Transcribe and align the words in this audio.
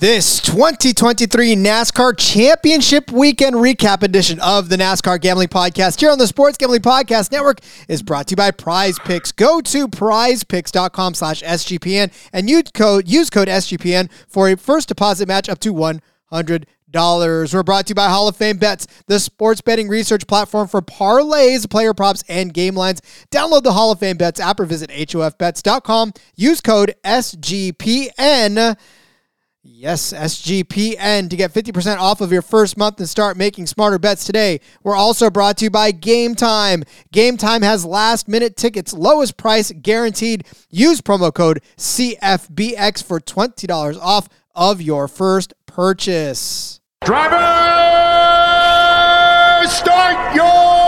This 0.00 0.38
2023 0.42 1.56
NASCAR 1.56 2.16
Championship 2.16 3.10
Weekend 3.10 3.56
Recap 3.56 4.04
edition 4.04 4.38
of 4.38 4.68
the 4.68 4.76
NASCAR 4.76 5.20
Gambling 5.20 5.48
Podcast 5.48 5.98
here 5.98 6.12
on 6.12 6.18
the 6.18 6.28
Sports 6.28 6.56
Gambling 6.56 6.82
Podcast 6.82 7.32
Network 7.32 7.58
is 7.88 8.00
brought 8.04 8.28
to 8.28 8.32
you 8.34 8.36
by 8.36 8.52
Prize 8.52 8.96
Picks. 9.00 9.32
Go 9.32 9.60
to 9.60 9.88
prizepicks.com 9.88 11.14
slash 11.14 11.42
SGPN 11.42 12.12
and 12.32 12.48
use 12.48 12.70
code, 12.72 13.08
use 13.08 13.28
code 13.28 13.48
SGPN 13.48 14.08
for 14.28 14.48
a 14.48 14.56
first 14.56 14.86
deposit 14.86 15.26
match 15.26 15.48
up 15.48 15.58
to 15.58 15.74
$100. 15.74 16.64
We're 17.52 17.62
brought 17.64 17.86
to 17.86 17.90
you 17.90 17.94
by 17.96 18.08
Hall 18.08 18.28
of 18.28 18.36
Fame 18.36 18.58
Bets, 18.58 18.86
the 19.08 19.18
sports 19.18 19.60
betting 19.62 19.88
research 19.88 20.28
platform 20.28 20.68
for 20.68 20.80
parlays, 20.80 21.68
player 21.68 21.92
props, 21.92 22.22
and 22.28 22.54
game 22.54 22.76
lines. 22.76 23.02
Download 23.32 23.64
the 23.64 23.72
Hall 23.72 23.90
of 23.90 23.98
Fame 23.98 24.16
Bets 24.16 24.38
app 24.38 24.60
or 24.60 24.64
visit 24.64 24.90
HOFBets.com. 24.90 26.12
Use 26.36 26.60
code 26.60 26.94
SGPN. 27.04 28.76
Yes, 29.70 30.14
SGPN 30.14 31.28
to 31.28 31.36
get 31.36 31.52
50% 31.52 31.98
off 31.98 32.22
of 32.22 32.32
your 32.32 32.40
first 32.40 32.78
month 32.78 32.98
and 33.00 33.08
start 33.08 33.36
making 33.36 33.66
smarter 33.66 33.98
bets 33.98 34.24
today. 34.24 34.60
We're 34.82 34.96
also 34.96 35.28
brought 35.28 35.58
to 35.58 35.66
you 35.66 35.70
by 35.70 35.90
Game 35.90 36.34
Time. 36.34 36.84
Game 37.12 37.36
Time 37.36 37.60
has 37.60 37.84
last 37.84 38.28
minute 38.28 38.56
tickets, 38.56 38.94
lowest 38.94 39.36
price 39.36 39.70
guaranteed. 39.70 40.46
Use 40.70 41.02
promo 41.02 41.32
code 41.32 41.60
CFBX 41.76 43.04
for 43.04 43.20
$20 43.20 43.98
off 44.00 44.30
of 44.54 44.80
your 44.80 45.06
first 45.06 45.52
purchase. 45.66 46.80
Driver, 47.04 47.36
start 49.68 50.34
your 50.34 50.87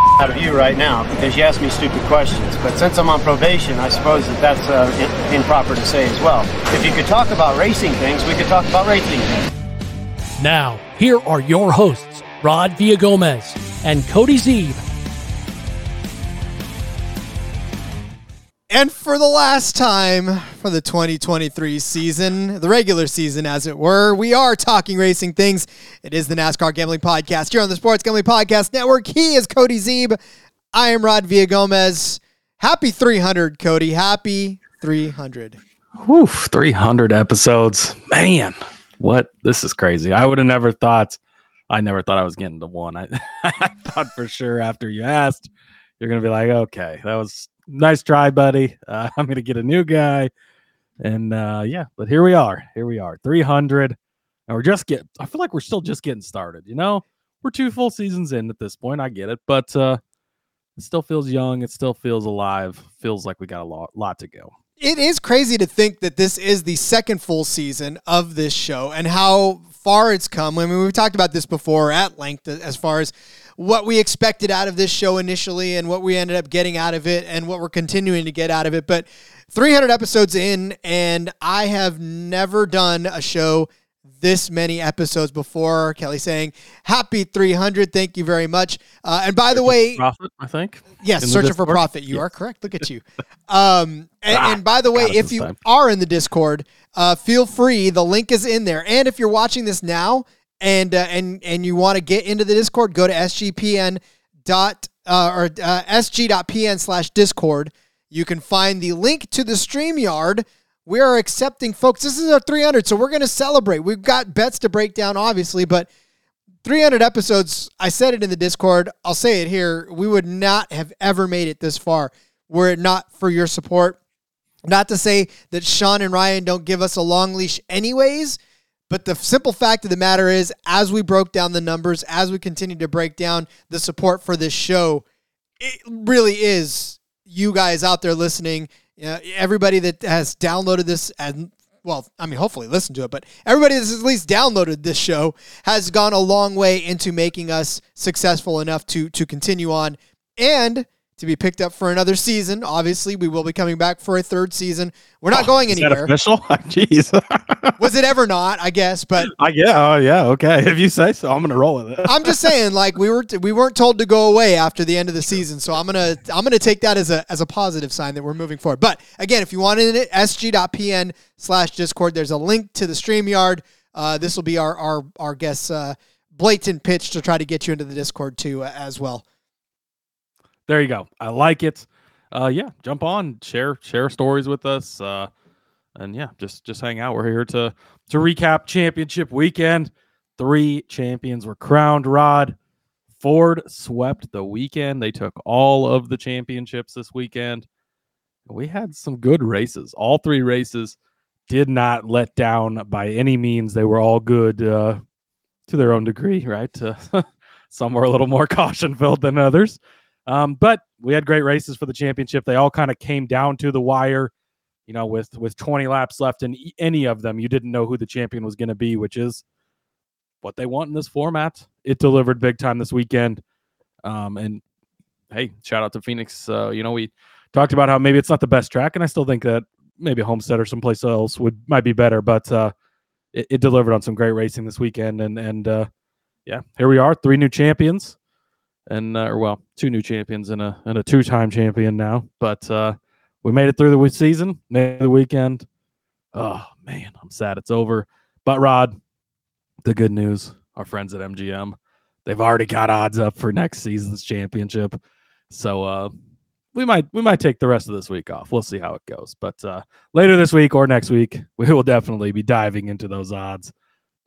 out 0.21 0.29
of 0.29 0.37
you 0.37 0.55
right 0.55 0.77
now 0.77 1.01
because 1.15 1.35
you 1.35 1.41
ask 1.41 1.59
me 1.59 1.69
stupid 1.69 1.99
questions. 2.03 2.55
But 2.57 2.77
since 2.77 2.99
I'm 2.99 3.09
on 3.09 3.21
probation, 3.21 3.79
I 3.79 3.89
suppose 3.89 4.27
that 4.27 4.39
that's 4.39 4.69
uh, 4.69 5.33
improper 5.33 5.73
to 5.73 5.81
say 5.83 6.07
as 6.07 6.21
well. 6.21 6.43
If 6.75 6.85
you 6.85 6.91
could 6.91 7.07
talk 7.07 7.31
about 7.31 7.57
racing 7.57 7.91
things, 7.93 8.23
we 8.25 8.35
could 8.35 8.45
talk 8.45 8.63
about 8.67 8.85
racing 8.85 9.19
things. 9.19 10.43
Now, 10.43 10.79
here 10.99 11.19
are 11.21 11.41
your 11.41 11.71
hosts, 11.71 12.21
Rod 12.43 12.71
Villagomez 12.73 13.83
and 13.83 14.07
Cody 14.09 14.37
Zeeb. 14.37 14.90
And 18.73 18.89
for 18.89 19.17
the 19.19 19.27
last 19.27 19.75
time 19.75 20.39
for 20.61 20.69
the 20.69 20.79
2023 20.79 21.77
season, 21.79 22.61
the 22.61 22.69
regular 22.69 23.05
season, 23.05 23.45
as 23.45 23.67
it 23.67 23.77
were, 23.77 24.15
we 24.15 24.33
are 24.33 24.55
talking 24.55 24.97
racing 24.97 25.33
things. 25.33 25.67
It 26.03 26.13
is 26.13 26.29
the 26.29 26.35
NASCAR 26.35 26.73
Gambling 26.73 27.01
Podcast 27.01 27.51
here 27.51 27.59
on 27.59 27.67
the 27.67 27.75
Sports 27.75 28.01
Gambling 28.01 28.23
Podcast 28.23 28.71
Network. 28.71 29.07
He 29.07 29.35
is 29.35 29.45
Cody 29.45 29.77
Zeeb. 29.77 30.17
I 30.71 30.91
am 30.91 31.03
Rod 31.03 31.25
Villagomez. 31.25 32.21
Happy 32.59 32.91
300, 32.91 33.59
Cody. 33.59 33.91
Happy 33.91 34.61
300. 34.81 35.57
Whew, 36.05 36.25
300 36.25 37.11
episodes. 37.11 37.93
Man, 38.09 38.55
what? 38.99 39.31
This 39.43 39.65
is 39.65 39.73
crazy. 39.73 40.13
I 40.13 40.25
would 40.25 40.37
have 40.37 40.47
never 40.47 40.71
thought, 40.71 41.17
I 41.69 41.81
never 41.81 42.01
thought 42.01 42.19
I 42.19 42.23
was 42.23 42.37
getting 42.37 42.61
to 42.61 42.67
one. 42.67 42.95
I, 42.95 43.09
I 43.43 43.67
thought 43.83 44.13
for 44.15 44.29
sure 44.29 44.61
after 44.61 44.89
you 44.89 45.03
asked, 45.03 45.49
you're 45.99 46.09
going 46.09 46.21
to 46.21 46.25
be 46.25 46.31
like, 46.31 46.47
okay, 46.47 47.01
that 47.03 47.15
was 47.15 47.49
nice 47.67 48.03
try, 48.03 48.29
buddy. 48.29 48.77
Uh, 48.87 49.09
I'm 49.17 49.25
going 49.25 49.35
to 49.35 49.41
get 49.41 49.57
a 49.57 49.63
new 49.63 49.83
guy. 49.83 50.29
And 50.99 51.33
uh, 51.33 51.63
yeah, 51.65 51.85
but 51.97 52.07
here 52.07 52.23
we 52.23 52.33
are. 52.33 52.63
Here 52.75 52.85
we 52.85 52.99
are. 52.99 53.19
300. 53.23 53.95
And 54.47 54.55
we're 54.55 54.61
just 54.61 54.85
get. 54.85 55.07
I 55.19 55.25
feel 55.25 55.39
like 55.39 55.53
we're 55.53 55.59
still 55.61 55.81
just 55.81 56.03
getting 56.03 56.21
started. 56.21 56.67
You 56.67 56.75
know, 56.75 57.03
we're 57.43 57.51
two 57.51 57.71
full 57.71 57.89
seasons 57.89 58.33
in 58.33 58.49
at 58.49 58.59
this 58.59 58.75
point. 58.75 59.01
I 59.01 59.09
get 59.09 59.29
it. 59.29 59.39
But 59.47 59.75
uh, 59.75 59.97
it 60.77 60.83
still 60.83 61.01
feels 61.01 61.29
young. 61.29 61.63
It 61.63 61.71
still 61.71 61.93
feels 61.93 62.25
alive. 62.25 62.81
Feels 62.99 63.25
like 63.25 63.39
we 63.39 63.47
got 63.47 63.61
a 63.61 63.65
lot, 63.65 63.91
lot 63.95 64.19
to 64.19 64.27
go. 64.27 64.51
It 64.81 64.97
is 64.97 65.19
crazy 65.19 65.59
to 65.59 65.67
think 65.67 65.99
that 65.99 66.17
this 66.17 66.39
is 66.39 66.63
the 66.63 66.75
second 66.75 67.21
full 67.21 67.45
season 67.45 67.99
of 68.07 68.33
this 68.33 68.51
show 68.51 68.91
and 68.91 69.05
how 69.05 69.61
far 69.73 70.11
it's 70.11 70.27
come. 70.27 70.57
I 70.57 70.65
mean, 70.65 70.81
we've 70.81 70.91
talked 70.91 71.13
about 71.13 71.31
this 71.31 71.45
before 71.45 71.91
at 71.91 72.17
length 72.17 72.47
as 72.47 72.77
far 72.77 72.99
as 72.99 73.13
what 73.57 73.85
we 73.85 73.99
expected 73.99 74.49
out 74.49 74.67
of 74.67 74.77
this 74.77 74.89
show 74.89 75.19
initially 75.19 75.75
and 75.75 75.87
what 75.87 76.01
we 76.01 76.17
ended 76.17 76.35
up 76.35 76.49
getting 76.49 76.77
out 76.77 76.95
of 76.95 77.05
it 77.05 77.25
and 77.27 77.47
what 77.47 77.59
we're 77.59 77.69
continuing 77.69 78.25
to 78.25 78.31
get 78.31 78.49
out 78.49 78.65
of 78.65 78.73
it. 78.73 78.87
But 78.87 79.05
300 79.51 79.91
episodes 79.91 80.33
in, 80.33 80.75
and 80.83 81.31
I 81.39 81.67
have 81.67 81.99
never 81.99 82.65
done 82.65 83.05
a 83.05 83.21
show 83.21 83.69
this 84.21 84.49
many 84.49 84.79
episodes 84.79 85.31
before. 85.31 85.93
Kelly 85.95 86.17
saying, 86.19 86.53
Happy 86.83 87.23
300. 87.25 87.91
Thank 87.91 88.15
you 88.15 88.23
very 88.23 88.47
much. 88.47 88.77
Uh, 89.03 89.23
and 89.25 89.35
by 89.35 89.53
the 89.53 89.63
way, 89.63 89.97
profit, 89.97 90.31
I 90.39 90.47
think. 90.47 90.81
Yes, 91.03 91.25
searching 91.29 91.53
for 91.53 91.65
profit. 91.65 92.03
You 92.03 92.15
Yes. 92.15 92.21
are 92.21 92.29
correct. 92.29 92.63
Look 92.63 92.75
at 92.75 92.89
you. 92.89 93.01
Um, 93.49 94.07
and, 94.21 94.37
Ah, 94.37 94.53
and 94.53 94.63
by 94.63 94.79
the 94.81 94.91
way, 94.93 95.03
us 95.03 95.15
if 95.15 95.31
you 95.33 95.41
time. 95.41 95.57
are 95.65 95.89
in 95.89 95.99
the 95.99 96.05
Discord, 96.05 96.65
uh, 96.95 97.15
feel 97.15 97.45
free. 97.45 97.89
The 97.89 98.05
link 98.05 98.31
is 98.31 98.45
in 98.45 98.63
there. 98.63 98.85
And 98.87 99.09
if 99.09 99.19
you're 99.19 99.27
watching 99.27 99.65
this 99.65 99.83
now 99.83 100.23
and 100.61 100.95
uh, 100.95 100.99
and 101.09 101.43
and 101.43 101.65
you 101.65 101.75
want 101.75 101.97
to 101.97 102.01
get 102.01 102.23
into 102.25 102.45
the 102.45 102.53
Discord, 102.53 102.93
go 102.93 103.07
to 103.07 103.13
sgpn 103.13 103.97
dot 104.45 104.87
uh, 105.05 105.31
or 105.35 105.45
uh, 105.61 105.81
sg.pn 105.83 106.79
slash 106.79 107.09
Discord. 107.09 107.73
You 108.09 108.23
can 108.23 108.39
find 108.39 108.79
the 108.81 108.93
link 108.93 109.29
to 109.31 109.43
the 109.43 109.53
StreamYard. 109.53 110.45
We 110.85 110.99
are 110.99 111.17
accepting 111.17 111.73
folks. 111.73 112.01
This 112.01 112.17
is 112.17 112.31
our 112.31 112.39
300, 112.39 112.87
so 112.87 112.95
we're 112.95 113.09
going 113.09 113.21
to 113.21 113.27
celebrate. 113.27 113.79
We've 113.79 114.01
got 114.01 114.33
bets 114.33 114.59
to 114.59 114.69
break 114.69 114.93
down, 114.93 115.15
obviously, 115.15 115.65
but 115.65 115.89
300 116.63 117.01
episodes. 117.01 117.69
I 117.79 117.89
said 117.89 118.13
it 118.13 118.23
in 118.23 118.29
the 118.29 118.35
Discord. 118.35 118.89
I'll 119.05 119.13
say 119.13 119.41
it 119.41 119.47
here. 119.47 119.87
We 119.91 120.07
would 120.07 120.25
not 120.25 120.71
have 120.71 120.91
ever 120.99 121.27
made 121.27 121.47
it 121.47 121.59
this 121.59 121.77
far 121.77 122.11
were 122.51 122.69
it 122.69 122.79
not 122.79 123.11
for 123.13 123.29
your 123.29 123.47
support. 123.47 124.01
Not 124.65 124.89
to 124.89 124.97
say 124.97 125.29
that 125.51 125.63
Sean 125.63 126.01
and 126.01 126.13
Ryan 126.13 126.43
don't 126.43 126.65
give 126.65 126.81
us 126.81 126.97
a 126.97 127.01
long 127.01 127.33
leash, 127.33 127.59
anyways, 127.69 128.37
but 128.89 129.05
the 129.05 129.15
simple 129.15 129.53
fact 129.53 129.85
of 129.85 129.89
the 129.89 129.97
matter 129.97 130.27
is, 130.27 130.53
as 130.67 130.91
we 130.91 131.01
broke 131.01 131.31
down 131.31 131.53
the 131.53 131.61
numbers, 131.61 132.03
as 132.03 132.31
we 132.31 132.37
continue 132.37 132.75
to 132.75 132.87
break 132.87 133.15
down 133.15 133.47
the 133.69 133.79
support 133.79 134.21
for 134.21 134.35
this 134.35 134.53
show, 134.53 135.05
it 135.59 135.81
really 135.87 136.33
is 136.33 136.99
you 137.23 137.53
guys 137.53 137.83
out 137.83 138.01
there 138.01 138.13
listening. 138.13 138.67
Uh, 139.01 139.19
everybody 139.35 139.79
that 139.79 140.01
has 140.03 140.35
downloaded 140.35 140.83
this 140.83 141.11
and 141.17 141.51
well, 141.83 142.07
I 142.19 142.27
mean, 142.27 142.37
hopefully 142.37 142.67
listen 142.67 142.93
to 142.95 143.03
it, 143.03 143.11
but 143.11 143.25
everybody 143.45 143.75
that's 143.75 143.93
at 143.93 144.03
least 144.03 144.29
downloaded 144.29 144.83
this 144.83 144.97
show 144.97 145.33
has 145.63 145.89
gone 145.89 146.13
a 146.13 146.19
long 146.19 146.53
way 146.53 146.77
into 146.77 147.11
making 147.11 147.49
us 147.49 147.81
successful 147.95 148.59
enough 148.59 148.85
to 148.87 149.09
to 149.09 149.25
continue 149.25 149.71
on. 149.71 149.97
And 150.37 150.85
to 151.21 151.25
be 151.27 151.35
picked 151.35 151.61
up 151.61 151.71
for 151.71 151.91
another 151.91 152.15
season. 152.15 152.63
Obviously, 152.63 153.15
we 153.15 153.27
will 153.27 153.43
be 153.43 153.53
coming 153.53 153.77
back 153.77 153.99
for 153.99 154.17
a 154.17 154.23
third 154.23 154.53
season. 154.53 154.91
We're 155.21 155.31
not 155.31 155.45
going 155.45 155.69
Is 155.69 155.77
that 155.77 155.85
anywhere. 155.85 156.05
official? 156.05 156.37
Jeez. 156.67 157.79
Was 157.79 157.95
it 157.95 158.03
ever 158.03 158.25
not? 158.27 158.59
I 158.59 158.71
guess, 158.71 159.05
but 159.05 159.27
I 159.39 159.49
yeah, 159.49 159.93
oh, 159.93 159.97
yeah, 159.97 160.25
okay. 160.25 160.63
If 160.71 160.77
you 160.79 160.89
say 160.89 161.13
so, 161.13 161.31
I'm 161.31 161.41
gonna 161.41 161.57
roll 161.57 161.75
with 161.75 161.91
it. 161.91 161.99
I'm 162.09 162.23
just 162.23 162.41
saying, 162.41 162.73
like 162.73 162.97
we 162.97 163.09
were 163.09 163.23
we 163.41 163.51
weren't 163.51 163.75
told 163.75 163.99
to 163.99 164.05
go 164.05 164.29
away 164.29 164.55
after 164.55 164.83
the 164.83 164.97
end 164.97 165.09
of 165.09 165.15
the 165.15 165.21
season, 165.21 165.59
so 165.59 165.73
I'm 165.73 165.85
gonna 165.85 166.17
I'm 166.33 166.43
gonna 166.43 166.59
take 166.59 166.81
that 166.81 166.97
as 166.97 167.11
a 167.11 167.23
as 167.31 167.39
a 167.39 167.45
positive 167.45 167.93
sign 167.93 168.15
that 168.15 168.23
we're 168.23 168.33
moving 168.33 168.57
forward. 168.57 168.79
But 168.79 168.99
again, 169.19 169.41
if 169.41 169.51
you 169.53 169.59
wanted 169.59 169.95
it, 169.95 170.11
sg.pn 170.11 171.13
slash 171.37 171.71
discord, 171.71 172.15
there's 172.15 172.31
a 172.31 172.37
link 172.37 172.73
to 172.73 172.87
the 172.87 172.93
Streamyard. 172.93 173.61
Uh, 173.93 174.17
this 174.17 174.35
will 174.35 174.43
be 174.43 174.57
our 174.57 174.75
our 174.75 175.03
our 175.19 175.35
guess 175.35 175.69
uh, 175.69 175.93
blatant 176.31 176.81
pitch 176.81 177.11
to 177.11 177.21
try 177.21 177.37
to 177.37 177.45
get 177.45 177.67
you 177.67 177.73
into 177.73 177.85
the 177.85 177.93
Discord 177.93 178.37
too 178.37 178.63
uh, 178.63 178.71
as 178.75 178.99
well. 178.99 179.25
There 180.71 180.81
you 180.81 180.87
go. 180.87 181.05
I 181.19 181.27
like 181.27 181.63
it. 181.63 181.85
Uh, 182.31 182.47
yeah, 182.47 182.69
jump 182.81 183.03
on, 183.03 183.37
share 183.41 183.77
share 183.81 184.09
stories 184.09 184.47
with 184.47 184.65
us, 184.65 185.01
uh, 185.01 185.27
and 185.97 186.15
yeah, 186.15 186.27
just 186.37 186.63
just 186.63 186.79
hang 186.79 187.01
out. 187.01 187.13
We're 187.13 187.27
here 187.27 187.43
to 187.43 187.75
to 188.11 188.17
recap 188.17 188.67
championship 188.67 189.33
weekend. 189.33 189.91
Three 190.37 190.83
champions 190.83 191.45
were 191.45 191.55
crowned. 191.55 192.07
Rod 192.07 192.55
Ford 193.19 193.61
swept 193.67 194.31
the 194.31 194.45
weekend. 194.45 195.03
They 195.03 195.11
took 195.11 195.33
all 195.43 195.85
of 195.85 196.07
the 196.07 196.15
championships 196.15 196.93
this 196.93 197.13
weekend. 197.13 197.67
We 198.47 198.65
had 198.65 198.95
some 198.95 199.17
good 199.17 199.43
races. 199.43 199.93
All 199.93 200.19
three 200.19 200.41
races 200.41 200.95
did 201.49 201.67
not 201.67 202.05
let 202.09 202.33
down 202.35 202.81
by 202.87 203.09
any 203.09 203.35
means. 203.35 203.73
They 203.73 203.83
were 203.83 203.99
all 203.99 204.21
good. 204.21 204.61
Uh, 204.61 205.01
to 205.67 205.77
their 205.77 205.93
own 205.93 206.03
degree, 206.03 206.45
right? 206.45 206.75
Some 207.69 207.93
were 207.93 208.03
a 208.03 208.09
little 208.09 208.27
more 208.27 208.47
caution 208.47 208.93
filled 208.95 209.21
than 209.21 209.37
others. 209.37 209.79
Um, 210.27 210.55
but 210.55 210.81
we 210.99 211.13
had 211.13 211.25
great 211.25 211.43
races 211.43 211.77
for 211.77 211.85
the 211.85 211.93
championship. 211.93 212.45
They 212.45 212.55
all 212.55 212.69
kind 212.69 212.91
of 212.91 212.99
came 212.99 213.27
down 213.27 213.57
to 213.57 213.71
the 213.71 213.81
wire. 213.81 214.31
You 214.87 214.93
know, 214.93 215.05
with 215.05 215.37
with 215.37 215.55
20 215.55 215.87
laps 215.87 216.19
left 216.19 216.43
in 216.43 216.55
any 216.77 217.05
of 217.05 217.21
them, 217.21 217.39
you 217.39 217.47
didn't 217.47 217.71
know 217.71 217.85
who 217.85 217.97
the 217.97 218.05
champion 218.05 218.43
was 218.43 218.55
going 218.55 218.69
to 218.69 218.75
be, 218.75 218.95
which 218.95 219.15
is 219.15 219.43
what 220.41 220.55
they 220.55 220.65
want 220.65 220.89
in 220.89 220.93
this 220.93 221.07
format. 221.07 221.65
It 221.83 221.99
delivered 221.99 222.39
big 222.39 222.57
time 222.57 222.77
this 222.77 222.91
weekend. 222.91 223.41
Um, 224.03 224.37
and 224.37 224.61
hey, 225.31 225.51
shout 225.63 225.83
out 225.83 225.93
to 225.93 226.01
Phoenix. 226.01 226.49
Uh, 226.49 226.71
you 226.71 226.83
know, 226.83 226.91
we 226.91 227.11
talked 227.53 227.73
about 227.73 227.89
how 227.89 227.99
maybe 227.99 228.17
it's 228.17 228.29
not 228.29 228.39
the 228.39 228.47
best 228.47 228.71
track, 228.71 228.95
and 228.95 229.03
I 229.03 229.07
still 229.07 229.25
think 229.25 229.43
that 229.43 229.63
maybe 229.97 230.21
Homestead 230.21 230.59
or 230.59 230.65
someplace 230.65 231.03
else 231.03 231.39
would 231.39 231.61
might 231.67 231.83
be 231.83 231.93
better, 231.93 232.21
but 232.21 232.51
uh, 232.51 232.71
it, 233.33 233.47
it, 233.49 233.61
delivered 233.61 233.93
on 233.93 234.01
some 234.01 234.15
great 234.15 234.31
racing 234.31 234.65
this 234.65 234.79
weekend, 234.79 235.21
and 235.21 235.37
and 235.37 235.67
uh, 235.67 235.85
yeah, 236.45 236.61
here 236.77 236.87
we 236.87 236.97
are, 236.97 237.15
three 237.15 237.37
new 237.37 237.49
champions, 237.49 238.17
and 238.89 239.15
uh, 239.15 239.27
or 239.27 239.37
well, 239.37 239.61
two 239.77 239.89
new 239.89 240.01
champions 240.01 240.49
and 240.49 240.61
a 240.61 240.79
and 240.85 240.97
a 240.97 241.03
two 241.03 241.23
time 241.23 241.49
champion 241.49 241.97
now, 241.97 242.27
but 242.39 242.69
uh, 242.69 242.93
we 243.43 243.51
made 243.51 243.69
it 243.69 243.77
through 243.77 243.95
the 243.95 244.09
season, 244.09 244.59
made 244.69 244.99
the 244.99 245.09
weekend. 245.09 245.65
Oh 246.33 246.65
man, 246.83 247.11
I'm 247.21 247.31
sad 247.31 247.57
it's 247.57 247.71
over. 247.71 248.07
But 248.45 248.59
Rod, 248.59 248.99
the 249.83 249.93
good 249.93 250.11
news, 250.11 250.55
our 250.75 250.85
friends 250.85 251.13
at 251.13 251.21
MGM, 251.21 251.73
they've 252.25 252.41
already 252.41 252.65
got 252.65 252.89
odds 252.89 253.19
up 253.19 253.37
for 253.37 253.51
next 253.51 253.79
season's 253.79 254.23
championship. 254.23 254.99
So 255.51 255.83
uh 255.83 256.09
we 256.73 256.85
might 256.85 257.05
we 257.11 257.21
might 257.21 257.39
take 257.39 257.59
the 257.59 257.67
rest 257.67 257.89
of 257.89 257.95
this 257.95 258.09
week 258.09 258.29
off. 258.29 258.51
We'll 258.51 258.61
see 258.61 258.79
how 258.79 258.95
it 258.95 259.05
goes. 259.05 259.35
But 259.39 259.63
uh 259.63 259.81
later 260.13 260.37
this 260.37 260.53
week 260.53 260.73
or 260.73 260.87
next 260.87 261.09
week, 261.09 261.39
we 261.57 261.71
will 261.71 261.83
definitely 261.83 262.31
be 262.31 262.43
diving 262.43 262.87
into 262.87 263.07
those 263.07 263.31
odds 263.31 263.71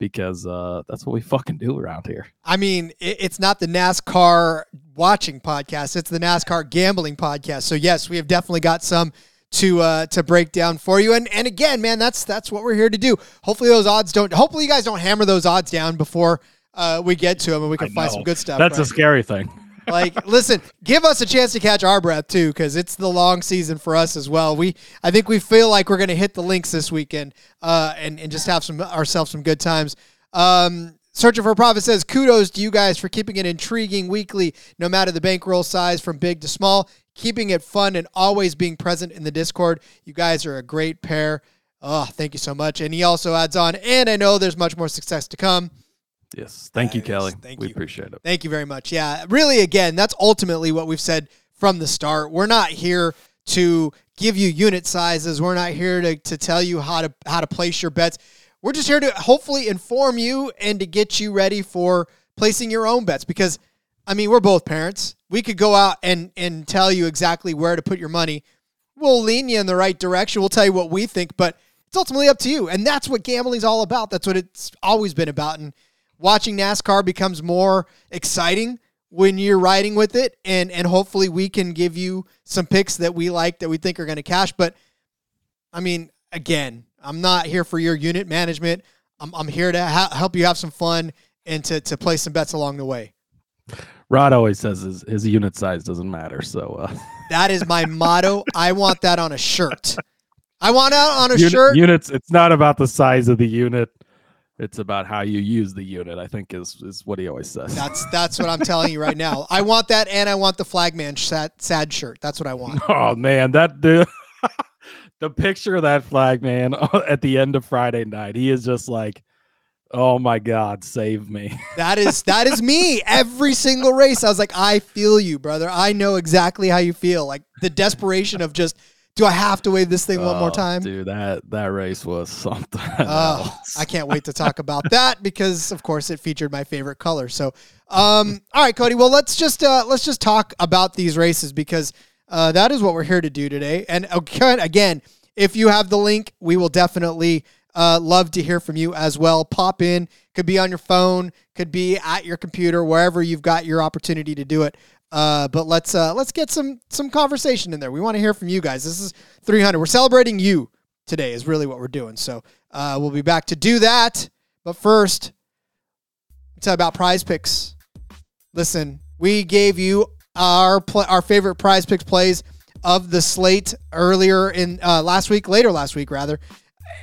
because 0.07 0.45
uh 0.45 0.83
that's 0.87 1.05
what 1.05 1.13
we 1.13 1.21
fucking 1.21 1.57
do 1.57 1.77
around 1.77 2.05
here. 2.07 2.27
I 2.43 2.57
mean, 2.57 2.91
it's 2.99 3.39
not 3.39 3.59
the 3.59 3.67
NASCAR 3.67 4.63
watching 4.95 5.39
podcast, 5.39 5.95
it's 5.95 6.09
the 6.09 6.19
NASCAR 6.19 6.69
gambling 6.69 7.15
podcast. 7.15 7.63
So 7.63 7.75
yes, 7.75 8.09
we 8.09 8.17
have 8.17 8.27
definitely 8.27 8.61
got 8.61 8.83
some 8.83 9.11
to 9.51 9.79
uh, 9.79 10.05
to 10.07 10.23
break 10.23 10.51
down 10.51 10.77
for 10.77 10.99
you. 10.99 11.13
And 11.13 11.27
and 11.29 11.47
again, 11.47 11.81
man, 11.81 11.99
that's 11.99 12.23
that's 12.23 12.51
what 12.51 12.63
we're 12.63 12.73
here 12.73 12.89
to 12.89 12.97
do. 12.97 13.15
Hopefully 13.43 13.69
those 13.69 13.87
odds 13.87 14.11
don't. 14.11 14.31
Hopefully 14.33 14.65
you 14.65 14.69
guys 14.69 14.83
don't 14.83 14.99
hammer 14.99 15.25
those 15.25 15.45
odds 15.45 15.71
down 15.71 15.95
before 15.95 16.41
uh, 16.73 17.01
we 17.03 17.15
get 17.15 17.39
to 17.39 17.51
them, 17.51 17.61
and 17.61 17.71
we 17.71 17.77
can 17.77 17.89
find 17.89 18.11
some 18.11 18.23
good 18.23 18.37
stuff. 18.37 18.59
That's 18.59 18.79
a 18.79 18.85
scary 18.85 19.23
thing. 19.23 19.49
Like, 19.87 20.25
listen, 20.25 20.61
give 20.83 21.03
us 21.03 21.21
a 21.21 21.25
chance 21.25 21.53
to 21.53 21.59
catch 21.59 21.83
our 21.83 22.01
breath 22.01 22.27
too, 22.27 22.49
because 22.49 22.75
it's 22.75 22.95
the 22.95 23.09
long 23.09 23.41
season 23.41 23.77
for 23.77 23.95
us 23.95 24.15
as 24.15 24.29
well. 24.29 24.55
We, 24.55 24.75
I 25.03 25.11
think 25.11 25.29
we 25.29 25.39
feel 25.39 25.69
like 25.69 25.89
we're 25.89 25.97
going 25.97 26.09
to 26.09 26.15
hit 26.15 26.33
the 26.33 26.43
links 26.43 26.71
this 26.71 26.91
weekend, 26.91 27.33
uh, 27.61 27.93
and 27.97 28.19
and 28.19 28.31
just 28.31 28.47
have 28.47 28.63
some 28.63 28.81
ourselves 28.81 29.31
some 29.31 29.43
good 29.43 29.59
times. 29.59 29.95
Um, 30.33 30.97
Searching 31.11 31.43
for 31.45 31.55
Profit 31.55 31.81
says, 31.81 32.03
kudos 32.03 32.49
to 32.51 32.61
you 32.61 32.69
guys 32.69 32.97
for 32.97 33.07
keeping 33.07 33.37
it 33.37 33.45
intriguing 33.45 34.09
weekly, 34.09 34.53
no 34.77 34.89
matter 34.89 35.13
the 35.13 35.21
bankroll 35.21 35.63
size 35.63 36.01
from 36.01 36.17
big 36.17 36.41
to 36.41 36.47
small 36.49 36.89
keeping 37.15 37.49
it 37.49 37.63
fun 37.63 37.95
and 37.95 38.07
always 38.13 38.53
being 38.53 38.77
present 38.77 39.11
in 39.11 39.23
the 39.23 39.31
Discord. 39.31 39.79
You 40.03 40.13
guys 40.13 40.45
are 40.45 40.57
a 40.57 40.63
great 40.63 41.01
pair. 41.01 41.41
Oh, 41.81 42.05
thank 42.05 42.33
you 42.33 42.39
so 42.39 42.53
much. 42.53 42.81
And 42.81 42.93
he 42.93 43.03
also 43.03 43.33
adds 43.33 43.55
on, 43.55 43.75
and 43.75 44.09
I 44.09 44.17
know 44.17 44.37
there's 44.37 44.57
much 44.57 44.77
more 44.77 44.89
success 44.89 45.27
to 45.29 45.37
come. 45.37 45.71
Yes. 46.35 46.69
Thank 46.73 46.93
you, 46.93 47.01
Kelly. 47.01 47.31
Thank 47.41 47.59
we 47.59 47.67
you. 47.67 47.73
appreciate 47.73 48.11
it. 48.11 48.19
Thank 48.23 48.43
you 48.43 48.49
very 48.49 48.65
much. 48.65 48.91
Yeah. 48.91 49.25
Really, 49.29 49.61
again, 49.61 49.95
that's 49.95 50.13
ultimately 50.19 50.71
what 50.71 50.85
we've 50.85 50.99
said 50.99 51.29
from 51.53 51.79
the 51.79 51.87
start. 51.87 52.31
We're 52.31 52.45
not 52.45 52.69
here 52.69 53.15
to 53.47 53.93
give 54.17 54.35
you 54.35 54.49
unit 54.49 54.85
sizes. 54.85 55.41
We're 55.41 55.55
not 55.55 55.71
here 55.71 56.01
to, 56.01 56.17
to 56.17 56.37
tell 56.37 56.61
you 56.61 56.81
how 56.81 57.01
to 57.01 57.13
how 57.25 57.39
to 57.39 57.47
place 57.47 57.81
your 57.81 57.91
bets. 57.91 58.17
We're 58.61 58.73
just 58.73 58.87
here 58.87 58.99
to 58.99 59.11
hopefully 59.11 59.69
inform 59.69 60.17
you 60.17 60.51
and 60.59 60.79
to 60.79 60.85
get 60.85 61.19
you 61.19 61.31
ready 61.31 61.61
for 61.61 62.07
placing 62.35 62.69
your 62.69 62.85
own 62.85 63.05
bets 63.05 63.23
because 63.23 63.57
I 64.07 64.13
mean, 64.13 64.29
we're 64.29 64.39
both 64.39 64.65
parents. 64.65 65.15
We 65.29 65.41
could 65.41 65.57
go 65.57 65.73
out 65.73 65.97
and 66.03 66.31
and 66.35 66.67
tell 66.67 66.91
you 66.91 67.05
exactly 67.05 67.53
where 67.53 67.77
to 67.77 67.81
put 67.81 67.97
your 67.97 68.09
money. 68.09 68.43
We'll 68.97 69.21
lean 69.21 69.47
you 69.47 69.59
in 69.59 69.67
the 69.67 69.75
right 69.75 69.97
direction. 69.97 70.41
We'll 70.41 70.49
tell 70.49 70.65
you 70.65 70.73
what 70.73 70.89
we 70.89 71.05
think, 71.05 71.37
but 71.37 71.57
it's 71.87 71.97
ultimately 71.97 72.27
up 72.27 72.39
to 72.39 72.49
you. 72.49 72.69
And 72.69 72.85
that's 72.85 73.07
what 73.07 73.23
gambling's 73.23 73.63
all 73.63 73.81
about. 73.81 74.09
That's 74.09 74.27
what 74.27 74.37
it's 74.37 74.71
always 74.83 75.13
been 75.13 75.29
about. 75.29 75.59
And 75.59 75.73
watching 76.17 76.57
NASCAR 76.57 77.03
becomes 77.03 77.43
more 77.43 77.87
exciting 78.11 78.79
when 79.09 79.37
you're 79.37 79.59
riding 79.59 79.95
with 79.95 80.15
it. 80.15 80.37
And 80.45 80.71
and 80.71 80.85
hopefully 80.85 81.29
we 81.29 81.49
can 81.49 81.73
give 81.73 81.97
you 81.97 82.25
some 82.43 82.65
picks 82.65 82.97
that 82.97 83.13
we 83.15 83.29
like 83.29 83.59
that 83.59 83.69
we 83.69 83.77
think 83.77 83.99
are 83.99 84.05
going 84.05 84.17
to 84.17 84.23
cash. 84.23 84.51
But 84.51 84.75
I 85.71 85.79
mean, 85.79 86.09
again, 86.31 86.85
I'm 87.03 87.21
not 87.21 87.45
here 87.45 87.63
for 87.63 87.79
your 87.79 87.95
unit 87.95 88.27
management. 88.27 88.83
I'm, 89.19 89.33
I'm 89.33 89.47
here 89.47 89.71
to 89.71 89.85
ha- 89.85 90.09
help 90.13 90.35
you 90.35 90.45
have 90.45 90.57
some 90.57 90.71
fun 90.71 91.13
and 91.45 91.63
to, 91.65 91.79
to 91.81 91.97
play 91.97 92.17
some 92.17 92.33
bets 92.33 92.53
along 92.53 92.77
the 92.77 92.85
way. 92.85 93.13
Rod 94.09 94.33
always 94.33 94.59
says 94.59 94.81
his, 94.81 95.03
his 95.07 95.25
unit 95.25 95.55
size 95.55 95.83
doesn't 95.83 96.09
matter. 96.09 96.41
So 96.41 96.77
uh. 96.79 96.97
that 97.29 97.51
is 97.51 97.65
my 97.67 97.85
motto. 97.85 98.43
I 98.53 98.71
want 98.71 99.01
that 99.01 99.19
on 99.19 99.31
a 99.31 99.37
shirt. 99.37 99.95
I 100.61 100.71
want 100.71 100.91
that 100.91 101.09
on 101.09 101.31
a 101.31 101.35
unit, 101.35 101.51
shirt. 101.51 101.75
Units. 101.75 102.09
It's 102.09 102.31
not 102.31 102.51
about 102.51 102.77
the 102.77 102.87
size 102.87 103.27
of 103.27 103.37
the 103.37 103.47
unit. 103.47 103.89
It's 104.57 104.79
about 104.79 105.05
how 105.05 105.21
you 105.21 105.39
use 105.39 105.73
the 105.73 105.83
unit. 105.83 106.17
I 106.17 106.27
think 106.27 106.53
is 106.53 106.81
is 106.81 107.05
what 107.05 107.19
he 107.19 107.27
always 107.27 107.49
says. 107.49 107.75
That's 107.75 108.05
that's 108.09 108.39
what 108.39 108.47
I'm 108.47 108.59
telling 108.59 108.91
you 108.93 109.01
right 109.01 109.17
now. 109.17 109.47
I 109.49 109.61
want 109.61 109.89
that, 109.89 110.07
and 110.07 110.29
I 110.29 110.35
want 110.35 110.57
the 110.57 110.63
flagman 110.63 111.17
sad, 111.17 111.51
sad 111.57 111.91
shirt. 111.91 112.19
That's 112.21 112.39
what 112.39 112.47
I 112.47 112.53
want. 112.53 112.81
Oh 112.89 113.15
man, 113.15 113.51
that 113.51 113.81
the 113.81 114.07
the 115.19 115.29
picture 115.29 115.75
of 115.75 115.81
that 115.81 116.03
flagman 116.03 116.73
at 117.07 117.21
the 117.21 117.37
end 117.37 117.55
of 117.55 117.65
Friday 117.65 118.05
night. 118.05 118.35
He 118.35 118.49
is 118.49 118.63
just 118.63 118.87
like 118.87 119.23
Oh 119.91 120.19
my 120.19 120.39
God, 120.39 120.83
save 120.83 121.29
me. 121.29 121.57
that 121.77 121.97
is 121.97 122.23
that 122.23 122.47
is 122.47 122.61
me. 122.61 123.01
Every 123.05 123.53
single 123.53 123.93
race. 123.93 124.23
I 124.23 124.29
was 124.29 124.39
like, 124.39 124.51
I 124.55 124.79
feel 124.79 125.19
you, 125.19 125.37
brother. 125.37 125.69
I 125.69 125.93
know 125.93 126.15
exactly 126.15 126.69
how 126.69 126.77
you 126.77 126.93
feel. 126.93 127.25
Like 127.25 127.43
the 127.61 127.69
desperation 127.69 128.41
of 128.41 128.51
just 128.53 128.77
do 129.15 129.25
I 129.25 129.31
have 129.31 129.61
to 129.61 129.71
wave 129.71 129.89
this 129.89 130.05
thing 130.05 130.19
oh, 130.19 130.25
one 130.25 130.37
more 130.37 130.49
oh, 130.49 130.53
time? 130.53 130.81
Dude, 130.81 131.07
that 131.07 131.49
that 131.49 131.67
race 131.67 132.05
was 132.05 132.29
something. 132.29 132.81
Oh, 132.99 133.59
I 133.77 133.85
can't 133.85 134.07
wait 134.07 134.25
to 134.25 134.33
talk 134.43 134.59
about 134.59 134.89
that 134.91 135.23
because 135.23 135.71
of 135.71 135.83
course 135.83 136.09
it 136.09 136.19
featured 136.19 136.51
my 136.51 136.63
favorite 136.63 136.97
color. 136.97 137.29
So 137.29 137.53
um 137.89 138.41
all 138.53 138.63
right, 138.63 138.75
Cody. 138.75 138.95
Well 138.95 139.09
let's 139.09 139.35
just 139.35 139.63
uh 139.63 139.85
let's 139.87 140.03
just 140.03 140.21
talk 140.21 140.53
about 140.59 140.93
these 140.93 141.17
races 141.17 141.53
because 141.53 141.93
uh 142.27 142.51
that 142.51 142.71
is 142.71 142.81
what 142.81 142.93
we're 142.93 143.03
here 143.03 143.21
to 143.21 143.29
do 143.29 143.47
today. 143.47 143.85
And 143.87 144.07
again, 144.11 145.01
if 145.35 145.55
you 145.55 145.69
have 145.69 145.89
the 145.89 145.97
link, 145.97 146.33
we 146.39 146.57
will 146.57 146.69
definitely 146.69 147.45
uh, 147.75 147.99
love 148.01 148.31
to 148.31 148.41
hear 148.41 148.59
from 148.59 148.77
you 148.77 148.93
as 148.93 149.17
well. 149.17 149.43
Pop 149.43 149.81
in, 149.81 150.07
could 150.33 150.45
be 150.45 150.57
on 150.57 150.69
your 150.69 150.77
phone, 150.77 151.31
could 151.55 151.71
be 151.71 151.97
at 151.97 152.25
your 152.25 152.37
computer, 152.37 152.83
wherever 152.83 153.21
you've 153.21 153.41
got 153.41 153.65
your 153.65 153.83
opportunity 153.83 154.33
to 154.33 154.45
do 154.45 154.63
it. 154.63 154.77
Uh, 155.15 155.47
but 155.47 155.65
let's 155.65 155.95
uh, 155.95 156.13
let's 156.13 156.33
get 156.33 156.51
some 156.51 156.81
some 156.89 157.09
conversation 157.09 157.71
in 157.71 157.79
there. 157.79 157.89
We 157.89 158.01
want 158.01 158.15
to 158.15 158.19
hear 158.19 158.33
from 158.33 158.49
you 158.49 158.59
guys. 158.59 158.83
This 158.83 158.99
is 158.99 159.13
300. 159.45 159.79
We're 159.79 159.85
celebrating 159.85 160.39
you 160.39 160.69
today. 161.07 161.31
Is 161.31 161.47
really 161.47 161.65
what 161.65 161.79
we're 161.79 161.87
doing. 161.87 162.17
So 162.17 162.43
uh, 162.71 162.97
we'll 162.99 163.11
be 163.11 163.21
back 163.21 163.45
to 163.45 163.55
do 163.55 163.79
that. 163.79 164.29
But 164.65 164.75
first, 164.75 165.31
tell 166.59 166.73
about 166.73 166.95
Prize 166.95 167.23
Picks. 167.23 167.77
Listen, 168.53 168.99
we 169.17 169.45
gave 169.45 169.79
you 169.79 170.07
our 170.35 170.81
pl- 170.81 171.05
our 171.07 171.21
favorite 171.21 171.55
Prize 171.55 171.85
Picks 171.85 172.03
plays 172.03 172.43
of 172.83 173.09
the 173.09 173.21
slate 173.21 173.73
earlier 173.93 174.49
in 174.51 174.79
uh, 174.83 175.01
last 175.01 175.29
week, 175.29 175.47
later 175.47 175.71
last 175.71 175.95
week 175.95 176.11
rather. 176.11 176.41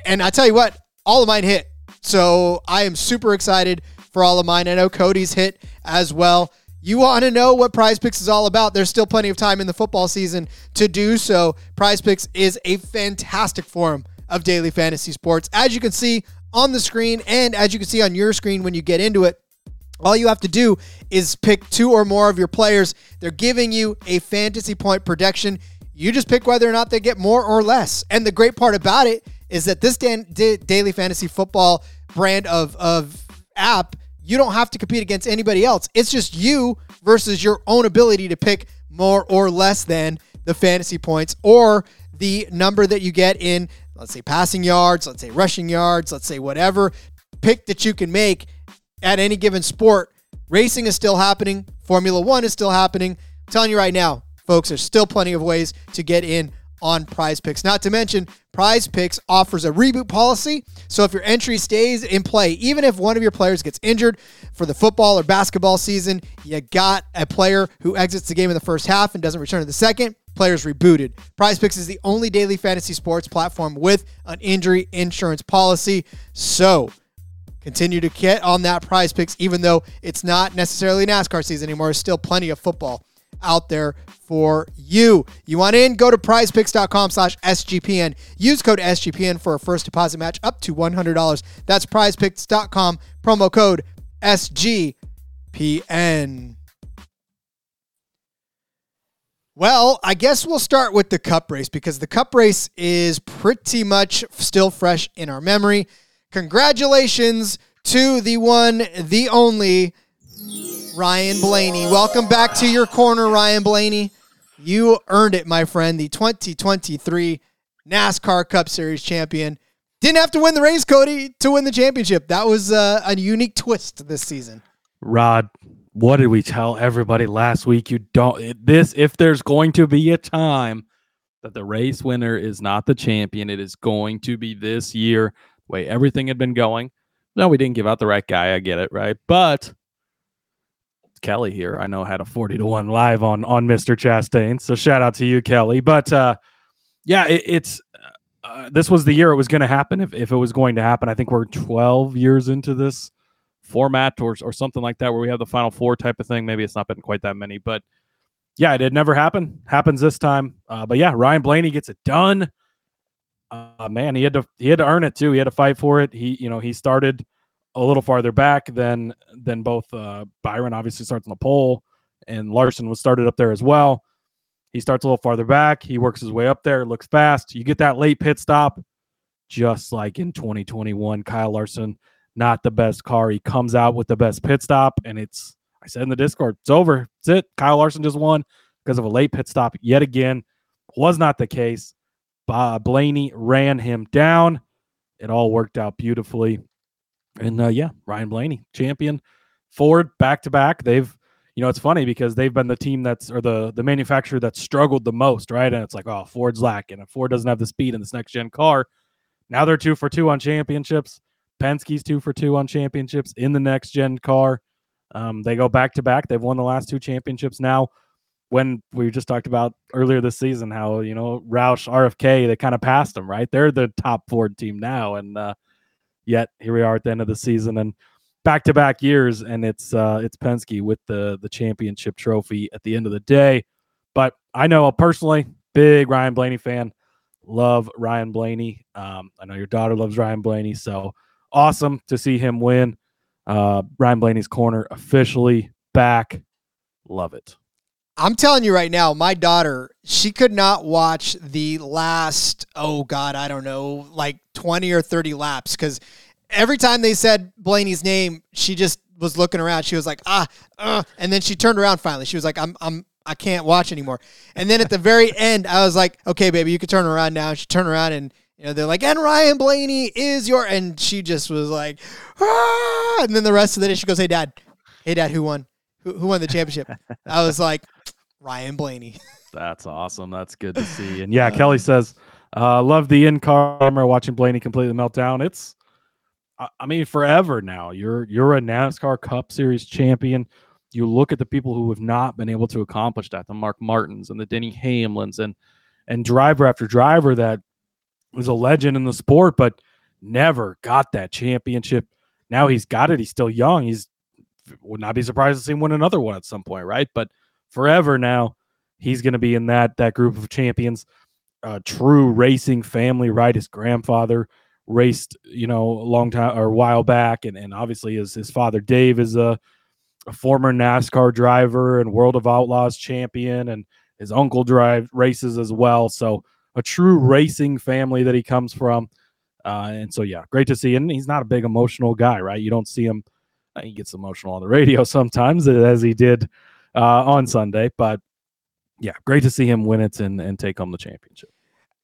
And 0.05 0.21
I 0.21 0.29
tell 0.29 0.45
you 0.45 0.53
what, 0.53 0.77
all 1.03 1.23
of 1.23 1.27
mine 1.27 1.43
hit. 1.43 1.65
So 2.03 2.61
I 2.67 2.83
am 2.83 2.95
super 2.95 3.33
excited 3.33 3.81
for 4.11 4.23
all 4.23 4.37
of 4.39 4.45
mine. 4.45 4.67
I 4.67 4.75
know 4.75 4.87
Cody's 4.87 5.33
hit 5.33 5.63
as 5.83 6.13
well. 6.13 6.53
You 6.85 6.97
want 6.97 7.23
to 7.23 7.31
know 7.31 7.53
what 7.53 7.71
Prize 7.71 7.97
Picks 7.97 8.19
is 8.19 8.27
all 8.27 8.45
about? 8.45 8.73
There's 8.73 8.89
still 8.89 9.05
plenty 9.05 9.29
of 9.29 9.37
time 9.37 9.61
in 9.61 9.67
the 9.67 9.73
football 9.73 10.09
season 10.09 10.49
to 10.73 10.89
do 10.89 11.17
so. 11.17 11.55
Prize 11.77 12.01
Picks 12.01 12.27
is 12.33 12.59
a 12.65 12.75
fantastic 12.75 13.63
forum 13.63 14.03
of 14.27 14.43
daily 14.43 14.69
fantasy 14.69 15.13
sports. 15.13 15.49
As 15.53 15.73
you 15.73 15.79
can 15.79 15.93
see 15.93 16.25
on 16.51 16.73
the 16.73 16.81
screen, 16.81 17.21
and 17.25 17.55
as 17.55 17.71
you 17.71 17.79
can 17.79 17.87
see 17.87 18.01
on 18.01 18.15
your 18.15 18.33
screen 18.33 18.63
when 18.63 18.73
you 18.73 18.81
get 18.81 18.99
into 18.99 19.23
it, 19.23 19.39
all 20.01 20.17
you 20.17 20.27
have 20.27 20.41
to 20.41 20.49
do 20.49 20.75
is 21.09 21.37
pick 21.37 21.69
two 21.69 21.93
or 21.93 22.03
more 22.03 22.29
of 22.29 22.37
your 22.37 22.49
players. 22.49 22.95
They're 23.21 23.31
giving 23.31 23.71
you 23.71 23.95
a 24.05 24.19
fantasy 24.19 24.75
point 24.75 25.05
projection. 25.05 25.59
You 25.93 26.11
just 26.11 26.27
pick 26.27 26.45
whether 26.45 26.67
or 26.67 26.73
not 26.73 26.89
they 26.89 26.99
get 26.99 27.17
more 27.17 27.45
or 27.45 27.63
less. 27.63 28.03
And 28.09 28.27
the 28.27 28.31
great 28.33 28.57
part 28.57 28.75
about 28.75 29.07
it 29.07 29.25
is 29.49 29.63
that 29.65 29.79
this 29.79 29.95
daily 29.95 30.91
fantasy 30.91 31.27
football 31.27 31.85
brand 32.13 32.45
of 32.45 32.75
of 32.75 33.23
app, 33.55 33.95
you 34.23 34.37
don't 34.37 34.53
have 34.53 34.69
to 34.71 34.77
compete 34.77 35.01
against 35.01 35.27
anybody 35.27 35.65
else. 35.65 35.89
It's 35.93 36.11
just 36.11 36.35
you 36.35 36.77
versus 37.03 37.43
your 37.43 37.61
own 37.67 37.85
ability 37.85 38.29
to 38.29 38.37
pick 38.37 38.67
more 38.89 39.25
or 39.29 39.49
less 39.49 39.83
than 39.83 40.19
the 40.45 40.53
fantasy 40.53 40.97
points 40.97 41.35
or 41.43 41.83
the 42.17 42.47
number 42.51 42.87
that 42.87 43.01
you 43.01 43.11
get 43.11 43.41
in, 43.41 43.67
let's 43.95 44.13
say 44.13 44.21
passing 44.21 44.63
yards, 44.63 45.07
let's 45.07 45.21
say 45.21 45.29
rushing 45.29 45.67
yards, 45.67 46.11
let's 46.11 46.27
say 46.27 46.39
whatever 46.39 46.91
pick 47.43 47.65
that 47.67 47.85
you 47.85 47.93
can 47.93 48.11
make 48.11 48.47
at 49.03 49.19
any 49.19 49.35
given 49.35 49.61
sport. 49.61 50.11
Racing 50.49 50.87
is 50.87 50.95
still 50.95 51.17
happening. 51.17 51.65
Formula 51.81 52.19
One 52.19 52.43
is 52.43 52.53
still 52.53 52.71
happening. 52.71 53.11
I'm 53.11 53.51
telling 53.51 53.69
you 53.69 53.77
right 53.77 53.93
now, 53.93 54.23
folks, 54.47 54.69
there's 54.69 54.81
still 54.81 55.05
plenty 55.05 55.33
of 55.33 55.41
ways 55.41 55.73
to 55.93 56.01
get 56.01 56.23
in 56.23 56.51
on 56.83 57.05
Prize 57.05 57.39
Picks. 57.39 57.63
Not 57.63 57.81
to 57.83 57.89
mention, 57.89 58.27
Prize 58.51 58.87
Picks 58.87 59.19
offers 59.27 59.65
a 59.65 59.71
reboot 59.71 60.07
policy. 60.07 60.63
So 60.89 61.03
if 61.05 61.13
your 61.13 61.23
entry 61.23 61.57
stays 61.57 62.03
in 62.03 62.21
play, 62.21 62.51
even 62.51 62.83
if 62.83 62.97
one 62.99 63.17
of 63.17 63.23
your 63.23 63.31
players 63.31 63.63
gets 63.63 63.79
injured 63.81 64.19
for 64.53 64.67
the 64.67 64.73
football 64.73 65.17
or 65.17 65.23
basketball 65.23 65.77
season, 65.77 66.21
you 66.43 66.61
got 66.61 67.05
a 67.15 67.25
player 67.25 67.67
who 67.81 67.97
exits 67.97 68.27
the 68.27 68.35
game 68.35 68.49
in 68.49 68.53
the 68.53 68.59
first 68.59 68.85
half 68.85 69.15
and 69.15 69.23
doesn't 69.23 69.41
return 69.41 69.61
in 69.61 69.67
the 69.67 69.73
second. 69.73 70.15
Players 70.35 70.65
rebooted. 70.65 71.13
Prize 71.37 71.57
Picks 71.57 71.77
is 71.77 71.87
the 71.87 71.99
only 72.03 72.29
daily 72.29 72.57
fantasy 72.57 72.93
sports 72.93 73.27
platform 73.27 73.75
with 73.75 74.03
an 74.25 74.39
injury 74.41 74.89
insurance 74.91 75.41
policy. 75.41 76.05
So 76.33 76.91
continue 77.61 78.01
to 78.01 78.09
get 78.09 78.43
on 78.43 78.63
that 78.63 78.81
Prize 78.81 79.13
Picks, 79.13 79.37
even 79.39 79.61
though 79.61 79.83
it's 80.01 80.23
not 80.23 80.53
necessarily 80.53 81.05
NASCAR 81.05 81.45
season 81.45 81.69
anymore. 81.69 81.87
There's 81.87 81.97
still 81.97 82.17
plenty 82.17 82.49
of 82.49 82.59
football 82.59 83.05
out 83.43 83.69
there 83.69 83.95
for 84.07 84.67
you. 84.75 85.25
You 85.45 85.57
want 85.57 85.75
in? 85.75 85.95
Go 85.95 86.09
to 86.09 86.17
prizepicks.com 86.17 87.09
slash 87.11 87.37
SGPN. 87.37 88.15
Use 88.37 88.61
code 88.61 88.79
SGPN 88.79 89.39
for 89.39 89.53
a 89.53 89.59
first 89.59 89.85
deposit 89.85 90.17
match 90.17 90.39
up 90.43 90.61
to 90.61 90.73
$100. 90.73 91.43
That's 91.65 91.85
prizepicks.com, 91.85 92.99
promo 93.21 93.51
code 93.51 93.83
SGPN. 94.21 94.95
Well, 99.55 99.99
I 100.03 100.15
guess 100.15 100.47
we'll 100.47 100.57
start 100.57 100.93
with 100.93 101.11
the 101.11 101.19
cup 101.19 101.51
race 101.51 101.69
because 101.69 101.99
the 101.99 102.07
cup 102.07 102.33
race 102.33 102.71
is 102.75 103.19
pretty 103.19 103.83
much 103.83 104.25
still 104.31 104.71
fresh 104.71 105.11
in 105.15 105.29
our 105.29 105.41
memory. 105.41 105.87
Congratulations 106.31 107.59
to 107.83 108.19
the 108.19 108.37
one, 108.37 108.87
the 108.97 109.29
only 109.29 109.93
Ryan 110.95 111.41
Blaney. 111.41 111.85
Welcome 111.87 112.27
back 112.27 112.53
to 112.55 112.69
your 112.69 112.85
corner, 112.85 113.27
Ryan 113.27 113.63
Blaney. 113.63 114.11
You 114.59 114.99
earned 115.07 115.33
it, 115.33 115.47
my 115.47 115.65
friend. 115.65 115.99
The 115.99 116.07
2023 116.07 117.39
NASCAR 117.89 118.47
Cup 118.47 118.69
Series 118.69 119.01
champion. 119.01 119.57
Didn't 120.01 120.17
have 120.17 120.31
to 120.31 120.39
win 120.39 120.53
the 120.53 120.61
race, 120.61 120.85
Cody, 120.85 121.35
to 121.39 121.51
win 121.51 121.63
the 121.63 121.71
championship. 121.71 122.27
That 122.27 122.45
was 122.45 122.71
uh, 122.71 123.01
a 123.05 123.15
unique 123.15 123.55
twist 123.55 124.07
this 124.07 124.21
season. 124.21 124.61
Rod, 125.01 125.49
what 125.93 126.17
did 126.17 126.27
we 126.27 126.43
tell 126.43 126.77
everybody 126.77 127.25
last 127.25 127.65
week? 127.65 127.89
You 127.89 127.99
don't 127.99 128.65
this 128.65 128.93
if 128.95 129.17
there's 129.17 129.41
going 129.41 129.71
to 129.73 129.87
be 129.87 130.11
a 130.11 130.17
time 130.17 130.85
that 131.41 131.53
the 131.53 131.63
race 131.63 132.03
winner 132.03 132.37
is 132.37 132.61
not 132.61 132.85
the 132.85 132.95
champion, 132.95 133.49
it 133.49 133.59
is 133.59 133.75
going 133.75 134.19
to 134.21 134.37
be 134.37 134.53
this 134.53 134.93
year. 134.93 135.33
The 135.67 135.73
way 135.73 135.87
everything 135.87 136.27
had 136.27 136.37
been 136.37 136.53
going. 136.53 136.91
No, 137.35 137.47
we 137.47 137.57
didn't 137.57 137.75
give 137.75 137.87
out 137.87 137.99
the 137.99 138.07
right 138.07 138.25
guy. 138.25 138.53
I 138.53 138.59
get 138.59 138.77
it, 138.77 138.89
right? 138.91 139.17
But 139.27 139.73
Kelly 141.23 141.51
here, 141.51 141.77
I 141.79 141.87
know 141.87 142.03
had 142.03 142.21
a 142.21 142.25
40 142.25 142.57
to 142.59 142.65
1 142.65 142.89
live 142.89 143.23
on 143.23 143.43
on 143.45 143.67
Mr. 143.67 143.95
Chastain. 143.95 144.61
So 144.61 144.75
shout 144.75 145.01
out 145.01 145.15
to 145.15 145.25
you, 145.25 145.41
Kelly. 145.41 145.79
But 145.79 146.13
uh 146.13 146.35
yeah, 147.05 147.25
it, 147.27 147.41
it's 147.45 147.81
uh, 148.43 148.69
this 148.71 148.89
was 148.91 149.05
the 149.05 149.13
year 149.13 149.31
it 149.31 149.35
was 149.35 149.47
going 149.47 149.61
to 149.61 149.67
happen 149.67 150.01
if, 150.01 150.13
if 150.13 150.31
it 150.31 150.35
was 150.35 150.51
going 150.51 150.75
to 150.75 150.81
happen. 150.81 151.09
I 151.09 151.13
think 151.13 151.31
we're 151.31 151.45
12 151.45 152.17
years 152.17 152.49
into 152.49 152.73
this 152.73 153.09
format 153.61 154.19
or, 154.19 154.35
or 154.41 154.51
something 154.51 154.81
like 154.81 154.97
that 154.97 155.11
where 155.11 155.21
we 155.21 155.29
have 155.29 155.39
the 155.39 155.45
final 155.45 155.71
four 155.71 155.95
type 155.95 156.19
of 156.19 156.27
thing. 156.27 156.45
Maybe 156.45 156.63
it's 156.63 156.75
not 156.75 156.87
been 156.87 157.01
quite 157.01 157.21
that 157.21 157.35
many, 157.35 157.57
but 157.57 157.81
yeah, 158.57 158.73
it 158.73 158.81
had 158.81 158.93
never 158.93 159.15
happened. 159.15 159.59
Happens 159.65 160.01
this 160.01 160.19
time. 160.19 160.55
Uh, 160.67 160.85
but 160.85 160.97
yeah, 160.97 161.13
Ryan 161.15 161.41
Blaney 161.41 161.71
gets 161.71 161.89
it 161.89 161.97
done. 162.05 162.51
Uh, 163.49 163.87
man, 163.89 164.15
he 164.15 164.23
had 164.23 164.33
to 164.33 164.45
he 164.57 164.69
had 164.69 164.79
to 164.79 164.85
earn 164.85 165.03
it 165.03 165.15
too. 165.15 165.31
He 165.31 165.37
had 165.37 165.45
to 165.45 165.51
fight 165.51 165.77
for 165.77 166.01
it. 166.01 166.11
He 166.13 166.37
you 166.39 166.49
know 166.49 166.59
he 166.59 166.73
started 166.73 167.25
a 167.75 167.83
little 167.83 168.01
farther 168.01 168.31
back 168.31 168.73
than 168.73 169.13
than 169.33 169.63
both 169.63 169.91
uh, 169.93 170.25
Byron 170.43 170.73
obviously 170.73 171.05
starts 171.05 171.27
on 171.27 171.31
the 171.31 171.35
pole 171.37 171.83
and 172.27 172.51
Larson 172.51 172.89
was 172.89 172.99
started 172.99 173.27
up 173.27 173.37
there 173.37 173.51
as 173.51 173.63
well. 173.63 174.03
He 174.71 174.79
starts 174.79 175.03
a 175.03 175.07
little 175.07 175.17
farther 175.17 175.45
back. 175.45 175.83
He 175.83 175.97
works 175.97 176.21
his 176.21 176.31
way 176.31 176.47
up 176.47 176.63
there. 176.63 176.85
Looks 176.85 177.07
fast. 177.07 177.53
You 177.53 177.63
get 177.63 177.77
that 177.77 177.97
late 177.97 178.19
pit 178.19 178.39
stop, 178.39 178.79
just 179.49 179.91
like 179.91 180.19
in 180.19 180.31
2021. 180.31 181.23
Kyle 181.23 181.51
Larson 181.51 181.97
not 182.35 182.63
the 182.63 182.71
best 182.71 183.03
car. 183.03 183.29
He 183.29 183.39
comes 183.39 183.75
out 183.75 183.93
with 183.93 184.07
the 184.07 184.15
best 184.15 184.41
pit 184.41 184.63
stop, 184.63 184.99
and 185.05 185.19
it's 185.19 185.55
I 185.83 185.87
said 185.87 186.03
in 186.03 186.09
the 186.09 186.15
Discord, 186.15 186.57
it's 186.61 186.69
over. 186.69 187.07
It's 187.19 187.27
it. 187.27 187.45
Kyle 187.57 187.77
Larson 187.77 188.03
just 188.03 188.17
won 188.17 188.43
because 188.83 188.97
of 188.97 189.05
a 189.05 189.09
late 189.09 189.31
pit 189.31 189.47
stop 189.47 189.75
yet 189.81 190.01
again. 190.01 190.43
Was 190.95 191.17
not 191.19 191.37
the 191.37 191.47
case. 191.47 191.93
Uh, 192.47 192.79
Blaney 192.79 193.31
ran 193.35 193.79
him 193.79 194.05
down. 194.11 194.61
It 195.19 195.29
all 195.29 195.51
worked 195.51 195.77
out 195.77 195.97
beautifully. 195.97 196.59
And 197.39 197.59
uh, 197.59 197.67
yeah, 197.67 197.89
Ryan 198.05 198.29
Blaney, 198.29 198.65
champion. 198.73 199.21
Ford 199.71 200.09
back 200.19 200.43
to 200.43 200.51
back. 200.51 200.83
They've, 200.83 201.15
you 201.55 201.61
know, 201.61 201.69
it's 201.69 201.79
funny 201.79 202.05
because 202.05 202.35
they've 202.35 202.53
been 202.53 202.67
the 202.67 202.75
team 202.75 203.03
that's 203.03 203.31
or 203.31 203.41
the 203.41 203.71
the 203.73 203.83
manufacturer 203.83 204.39
that 204.39 204.55
struggled 204.55 205.03
the 205.03 205.13
most, 205.13 205.51
right? 205.51 205.73
And 205.73 205.83
it's 205.83 205.95
like, 205.95 206.07
oh, 206.07 206.25
Ford's 206.25 206.61
lacking. 206.61 206.99
And 206.99 207.09
Ford 207.09 207.31
doesn't 207.31 207.47
have 207.47 207.59
the 207.59 207.65
speed 207.65 207.95
in 207.95 208.01
this 208.01 208.13
next 208.13 208.31
gen 208.31 208.49
car. 208.49 208.85
Now 209.49 209.65
they're 209.65 209.77
two 209.77 209.95
for 209.95 210.09
two 210.09 210.29
on 210.29 210.39
championships. 210.39 211.19
Penske's 211.59 212.03
two 212.03 212.19
for 212.19 212.33
two 212.33 212.55
on 212.55 212.67
championships 212.67 213.33
in 213.37 213.53
the 213.53 213.59
next 213.59 213.91
gen 213.91 214.17
car. 214.17 214.61
Um, 215.15 215.43
they 215.43 215.55
go 215.55 215.69
back 215.69 215.93
to 215.93 216.03
back. 216.03 216.27
They've 216.27 216.41
won 216.41 216.57
the 216.57 216.63
last 216.63 216.89
two 216.89 216.99
championships 216.99 217.59
now. 217.59 217.89
When 218.49 218.83
we 218.93 219.09
just 219.09 219.27
talked 219.27 219.47
about 219.47 219.73
earlier 219.93 220.21
this 220.21 220.37
season, 220.37 220.69
how 220.69 220.99
you 220.99 221.15
know 221.15 221.43
Roush 221.49 221.91
RFK 221.91 222.47
they 222.47 222.55
kind 222.55 222.75
of 222.75 222.81
passed 222.81 223.15
them, 223.15 223.29
right? 223.29 223.49
They're 223.51 223.71
the 223.71 223.91
top 223.97 224.23
Ford 224.29 224.57
team 224.57 224.77
now, 224.77 225.15
and 225.15 225.37
uh, 225.37 225.55
yet 226.25 226.49
here 226.59 226.73
we 226.73 226.81
are 226.81 226.95
at 226.95 227.03
the 227.03 227.11
end 227.11 227.21
of 227.21 227.27
the 227.27 227.35
season 227.35 227.77
and 227.77 227.93
back 228.43 228.63
to 228.65 228.73
back 228.73 229.01
years, 229.01 229.41
and 229.41 229.65
it's 229.65 229.93
uh, 229.93 230.21
it's 230.23 230.37
Penske 230.37 230.81
with 230.81 230.99
the 231.07 231.37
the 231.41 231.49
championship 231.49 232.15
trophy 232.15 232.69
at 232.73 232.83
the 232.83 232.95
end 232.95 233.05
of 233.05 233.11
the 233.11 233.19
day. 233.21 233.65
But 234.13 234.35
I 234.53 234.67
know 234.67 234.91
personally, 234.91 235.45
big 235.73 236.09
Ryan 236.09 236.33
Blaney 236.33 236.57
fan. 236.57 236.93
Love 237.45 237.89
Ryan 237.97 238.31
Blaney. 238.31 238.85
Um, 238.95 239.31
I 239.39 239.45
know 239.45 239.55
your 239.55 239.65
daughter 239.65 239.95
loves 239.95 240.17
Ryan 240.17 240.41
Blaney, 240.41 240.75
so 240.75 241.13
awesome 241.51 242.01
to 242.07 242.17
see 242.17 242.37
him 242.37 242.59
win. 242.59 242.97
Uh, 243.45 243.83
Ryan 243.97 244.19
Blaney's 244.19 244.47
corner 244.47 244.87
officially 244.91 245.71
back. 245.93 246.41
Love 247.07 247.33
it. 247.33 247.57
I'm 248.15 248.35
telling 248.35 248.63
you 248.63 248.73
right 248.73 248.91
now, 248.91 249.13
my 249.13 249.33
daughter, 249.33 249.89
she 250.03 250.31
could 250.31 250.51
not 250.51 250.85
watch 250.85 251.33
the 251.33 251.79
last, 251.79 252.67
oh 252.75 253.03
God, 253.03 253.35
I 253.35 253.47
don't 253.47 253.63
know, 253.63 254.07
like 254.11 254.37
20 254.53 254.91
or 254.91 255.01
30 255.01 255.33
laps 255.33 255.75
because 255.75 255.99
every 256.49 256.77
time 256.77 257.01
they 257.01 257.15
said 257.15 257.51
Blaney's 257.57 258.03
name, 258.03 258.43
she 258.53 258.75
just 258.75 258.99
was 259.17 259.37
looking 259.37 259.59
around. 259.59 259.83
She 259.83 259.95
was 259.95 260.05
like, 260.05 260.21
ah, 260.27 260.47
uh, 260.77 261.03
and 261.17 261.33
then 261.33 261.41
she 261.41 261.55
turned 261.55 261.79
around 261.79 261.99
finally. 261.99 262.25
She 262.25 262.37
was 262.37 262.43
like, 262.43 262.57
I'm, 262.57 262.75
I'm, 262.81 263.05
I 263.25 263.33
can't 263.33 263.65
watch 263.65 263.91
anymore. 263.91 264.19
And 264.55 264.69
then 264.69 264.79
at 264.79 264.89
the 264.89 264.97
very 264.97 265.31
end, 265.37 265.65
I 265.65 265.83
was 265.83 265.95
like, 265.95 266.19
okay, 266.27 266.51
baby, 266.51 266.71
you 266.71 266.77
can 266.77 266.89
turn 266.89 267.05
around 267.05 267.33
now. 267.33 267.55
She 267.55 267.65
turned 267.65 267.87
around 267.87 268.13
and 268.13 268.33
you 268.57 268.65
know, 268.65 268.73
they're 268.73 268.85
like, 268.85 269.03
and 269.03 269.19
Ryan 269.19 269.57
Blaney 269.57 270.11
is 270.15 270.47
your, 270.47 270.65
and 270.65 270.99
she 270.99 271.23
just 271.23 271.49
was 271.49 271.69
like, 271.69 271.99
ah! 272.39 273.23
and 273.23 273.35
then 273.35 273.43
the 273.43 273.51
rest 273.51 273.75
of 273.75 273.81
the 273.81 273.87
day 273.87 273.95
she 273.95 274.05
goes, 274.05 274.19
hey 274.19 274.27
dad, 274.27 274.53
hey 275.03 275.15
dad, 275.15 275.31
who 275.31 275.41
won? 275.41 275.65
Who, 276.03 276.13
who 276.13 276.27
won 276.27 276.41
the 276.41 276.47
championship? 276.47 276.87
I 277.25 277.43
was 277.45 277.59
like, 277.59 277.83
Ryan 278.43 278.75
Blaney. 278.75 279.15
That's 279.53 279.85
awesome. 279.85 280.29
That's 280.29 280.55
good 280.55 280.75
to 280.75 280.83
see. 280.83 281.21
And 281.21 281.33
yeah, 281.33 281.49
Kelly 281.49 281.77
says, 281.77 282.15
uh, 282.55 282.83
love 282.83 283.07
the 283.07 283.25
in 283.25 283.39
car 283.39 283.79
camera 283.79 284.05
watching 284.05 284.35
Blaney 284.35 284.59
completely 284.59 284.93
melt 284.93 285.13
down. 285.13 285.41
It's, 285.41 285.75
I 286.79 286.85
mean, 286.85 287.05
forever 287.05 287.61
now. 287.61 287.91
You're 287.91 288.25
you're 288.25 288.55
a 288.55 288.61
NASCAR 288.61 289.19
Cup 289.19 289.51
Series 289.51 289.85
champion. 289.85 290.47
You 290.91 291.09
look 291.09 291.31
at 291.31 291.39
the 291.39 291.45
people 291.45 291.73
who 291.73 291.89
have 291.89 291.99
not 291.99 292.37
been 292.37 292.49
able 292.49 292.67
to 292.67 292.81
accomplish 292.81 293.29
that, 293.29 293.47
the 293.47 293.53
Mark 293.53 293.77
Martins 293.81 294.29
and 294.29 294.39
the 294.39 294.45
Denny 294.45 294.71
Hamlins 294.71 295.39
and 295.39 295.55
and 296.07 296.23
driver 296.23 296.67
after 296.67 296.85
driver 296.85 297.33
that 297.35 297.61
was 298.33 298.47
a 298.47 298.53
legend 298.53 298.97
in 298.97 299.03
the 299.03 299.13
sport, 299.13 299.55
but 299.57 299.81
never 300.21 300.77
got 300.81 301.11
that 301.13 301.31
championship. 301.31 302.05
Now 302.49 302.67
he's 302.67 302.85
got 302.85 303.09
it. 303.09 303.19
He's 303.19 303.29
still 303.29 303.49
young. 303.49 303.83
He's 303.83 304.07
would 304.81 305.01
not 305.01 305.15
be 305.15 305.21
surprised 305.21 305.59
to 305.59 305.65
see 305.65 305.73
him 305.73 305.79
win 305.79 305.91
another 305.91 306.19
one 306.19 306.35
at 306.35 306.45
some 306.45 306.63
point, 306.63 306.85
right? 306.85 307.09
But 307.13 307.29
forever 307.73 308.17
now, 308.17 308.55
he's 308.97 309.21
going 309.21 309.33
to 309.33 309.39
be 309.39 309.55
in 309.55 309.65
that 309.65 309.97
that 309.97 310.13
group 310.13 310.37
of 310.37 310.49
champions. 310.49 311.05
A 311.63 311.79
true 311.79 312.31
racing 312.31 312.83
family, 312.83 313.29
right? 313.29 313.55
His 313.55 313.67
grandfather 313.67 314.47
raced, 314.85 315.37
you 315.45 315.65
know, 315.65 315.83
a 315.83 316.03
long 316.03 316.29
time 316.29 316.57
or 316.57 316.65
a 316.65 316.73
while 316.73 317.03
back, 317.03 317.45
and 317.45 317.57
and 317.57 317.73
obviously 317.73 318.15
his 318.15 318.33
his 318.33 318.51
father 318.51 318.79
Dave 318.79 319.19
is 319.19 319.35
a, 319.35 319.59
a 320.27 320.33
former 320.33 320.73
NASCAR 320.73 321.33
driver 321.33 321.99
and 321.99 322.11
World 322.11 322.35
of 322.35 322.47
Outlaws 322.47 322.97
champion, 322.97 323.69
and 323.69 323.85
his 324.19 324.31
uncle 324.31 324.63
drive 324.63 325.09
races 325.13 325.57
as 325.57 325.71
well. 325.71 326.09
So 326.09 326.43
a 326.75 326.81
true 326.81 327.17
racing 327.17 327.77
family 327.77 328.23
that 328.23 328.35
he 328.35 328.43
comes 328.43 328.73
from. 328.73 329.09
Uh, 329.65 329.91
and 329.93 330.13
so, 330.13 330.23
yeah, 330.23 330.43
great 330.49 330.67
to 330.67 330.75
see. 330.75 330.95
And 330.95 331.09
he's 331.09 331.27
not 331.27 331.41
a 331.41 331.45
big 331.45 331.63
emotional 331.63 332.15
guy, 332.15 332.39
right? 332.39 332.59
You 332.59 332.69
don't 332.69 332.87
see 332.87 333.05
him. 333.05 333.23
He 333.81 333.93
gets 333.93 334.13
emotional 334.13 334.53
on 334.53 334.61
the 334.61 334.67
radio 334.67 335.03
sometimes, 335.05 335.67
as 335.67 336.01
he 336.01 336.13
did 336.13 336.49
uh, 336.95 337.23
on 337.25 337.47
Sunday. 337.47 337.91
But 337.97 338.19
yeah, 338.99 339.13
great 339.25 339.43
to 339.43 339.49
see 339.49 339.65
him 339.65 339.83
win 339.85 340.01
it 340.01 340.19
and, 340.19 340.39
and 340.39 340.57
take 340.57 340.77
home 340.77 340.91
the 340.91 340.97
championship. 340.97 341.49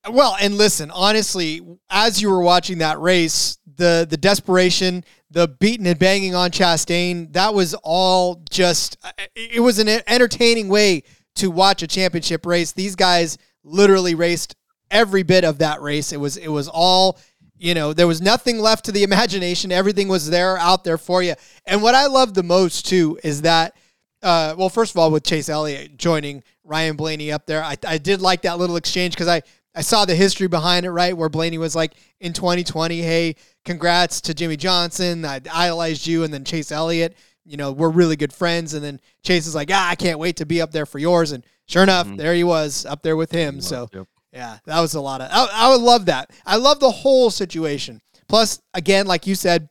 Well, 0.09 0.37
and 0.39 0.55
listen, 0.55 0.91
honestly, 0.91 1.61
as 1.89 2.21
you 2.21 2.29
were 2.29 2.41
watching 2.41 2.77
that 2.77 2.99
race, 2.99 3.57
the 3.75 4.07
the 4.09 4.17
desperation, 4.17 5.03
the 5.29 5.47
beating 5.47 5.87
and 5.87 5.99
banging 5.99 6.35
on 6.35 6.51
Chastain, 6.51 7.33
that 7.33 7.53
was 7.53 7.73
all 7.83 8.41
just 8.49 8.97
uh, 9.03 9.11
it 9.35 9.61
was 9.61 9.77
an 9.79 9.89
entertaining 10.07 10.69
way 10.69 11.03
to 11.35 11.51
watch 11.51 11.83
a 11.83 11.87
championship 11.87 12.45
race. 12.45 12.71
These 12.71 12.95
guys 12.95 13.37
literally 13.63 14.15
raced 14.15 14.55
every 14.89 15.23
bit 15.23 15.43
of 15.43 15.59
that 15.59 15.81
race. 15.81 16.13
It 16.13 16.19
was 16.19 16.37
it 16.37 16.49
was 16.49 16.69
all 16.69 17.19
you 17.61 17.73
know, 17.73 17.91
there 17.91 18.07
was 18.07 18.21
nothing 18.21 18.59
left 18.59 18.85
to 18.85 18.91
the 18.91 19.03
imagination. 19.09 19.71
Everything 19.71 20.07
was 20.07 20.29
there 20.29 20.57
out 20.57 20.83
there 20.83 20.97
for 20.97 21.21
you. 21.21 21.35
And 21.65 21.83
what 21.83 21.93
I 21.93 22.07
love 22.07 22.33
the 22.33 22.43
most 22.43 22.87
too 22.87 23.19
is 23.23 23.41
that 23.41 23.75
uh, 24.21 24.55
well, 24.57 24.69
first 24.69 24.93
of 24.93 24.97
all, 24.97 25.11
with 25.11 25.23
Chase 25.23 25.49
Elliott 25.49 25.97
joining 25.97 26.43
Ryan 26.63 26.95
Blaney 26.95 27.31
up 27.31 27.45
there, 27.45 27.63
I, 27.63 27.77
I 27.87 27.97
did 27.97 28.21
like 28.21 28.41
that 28.41 28.57
little 28.57 28.75
exchange 28.75 29.13
because 29.13 29.27
I, 29.27 29.41
I 29.75 29.81
saw 29.81 30.05
the 30.05 30.15
history 30.15 30.47
behind 30.47 30.85
it, 30.85 30.91
right? 30.91 31.15
Where 31.15 31.29
Blaney 31.29 31.57
was 31.57 31.75
like 31.75 31.93
in 32.19 32.33
2020, 32.33 33.01
hey, 33.01 33.35
congrats 33.63 34.19
to 34.21 34.33
Jimmie 34.33 34.57
Johnson. 34.57 35.23
I 35.23 35.39
idolized 35.53 36.05
you. 36.05 36.23
And 36.23 36.33
then 36.33 36.43
Chase 36.43 36.71
Elliott, 36.71 37.15
you 37.45 37.55
know, 37.55 37.71
we're 37.71 37.89
really 37.89 38.15
good 38.15 38.33
friends. 38.33 38.73
And 38.73 38.83
then 38.83 38.99
Chase 39.23 39.47
is 39.47 39.55
like, 39.55 39.69
ah, 39.71 39.89
I 39.89 39.95
can't 39.95 40.19
wait 40.19 40.37
to 40.37 40.45
be 40.45 40.61
up 40.61 40.71
there 40.71 40.85
for 40.85 40.99
yours. 40.99 41.31
And 41.31 41.45
sure 41.67 41.83
enough, 41.83 42.07
mm-hmm. 42.07 42.17
there 42.17 42.33
he 42.33 42.43
was 42.43 42.85
up 42.85 43.03
there 43.03 43.15
with 43.15 43.31
him. 43.31 43.61
So, 43.61 43.89
yep. 43.93 44.07
yeah, 44.33 44.57
that 44.65 44.81
was 44.81 44.95
a 44.95 45.01
lot 45.01 45.21
of, 45.21 45.29
I, 45.31 45.47
I 45.53 45.69
would 45.69 45.81
love 45.81 46.07
that. 46.07 46.31
I 46.45 46.57
love 46.57 46.79
the 46.79 46.91
whole 46.91 47.29
situation. 47.29 48.01
Plus, 48.27 48.61
again, 48.73 49.07
like 49.07 49.27
you 49.27 49.35
said, 49.35 49.69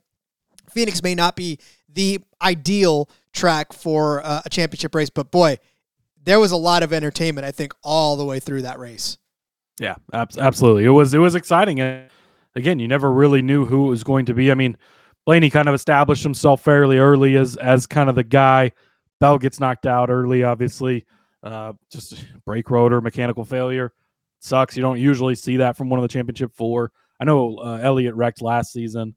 Phoenix 0.71 1.03
may 1.03 1.15
not 1.15 1.37
be 1.37 1.59
the 1.93 2.21
ideal 2.41 3.09
track 3.33 3.73
for 3.73 4.25
uh, 4.25 4.43
a 4.45 4.49
championship 4.51 4.95
race. 4.95 5.11
But 5.11 5.31
boy, 5.31 5.59
there 6.25 6.41
was 6.41 6.53
a 6.53 6.57
lot 6.57 6.83
of 6.83 6.93
entertainment. 6.93 7.47
I 7.47 7.51
think 7.51 7.75
all 7.83 8.17
the 8.17 8.25
way 8.25 8.41
through 8.41 8.63
that 8.63 8.79
race. 8.79 9.19
Yeah, 9.81 9.97
absolutely. 10.13 10.85
It 10.85 10.91
was 10.91 11.15
it 11.15 11.19
was 11.19 11.35
exciting. 11.35 11.81
And 11.81 12.11
again, 12.55 12.79
you 12.79 12.89
never 12.89 13.13
really 13.13 13.43
knew 13.43 13.65
who 13.65 13.87
it 13.87 13.91
was 13.91 14.05
going 14.05 14.27
to 14.27 14.35
be. 14.35 14.51
I 14.51 14.55
mean, 14.55 14.77
Blaney 15.25 15.51
kind 15.51 15.69
of 15.69 15.75
established 15.75 16.23
himself 16.23 16.63
fairly 16.63 16.99
early 16.99 17.37
as 17.37 17.57
as 17.57 17.87
kind 17.87 18.09
of 18.09 18.17
the 18.17 18.25
guy. 18.25 18.73
Bell 19.21 19.39
gets 19.39 19.61
knocked 19.61 19.87
out 19.87 20.11
early, 20.11 20.45
obviously. 20.45 21.07
Uh, 21.43 21.73
just 21.91 22.25
brake 22.45 22.71
rotor, 22.71 23.01
mechanical 23.01 23.45
failure. 23.45 23.93
Sucks. 24.41 24.77
You 24.77 24.83
don't 24.83 25.01
usually 25.01 25.35
see 25.35 25.59
that 25.59 25.77
from 25.77 25.89
one 25.89 25.99
of 25.99 26.03
the 26.03 26.09
championship 26.09 26.53
four. 26.55 26.93
I 27.21 27.25
know 27.25 27.57
uh, 27.57 27.79
Elliott 27.83 28.15
wrecked 28.15 28.43
last 28.43 28.73
season, 28.73 29.17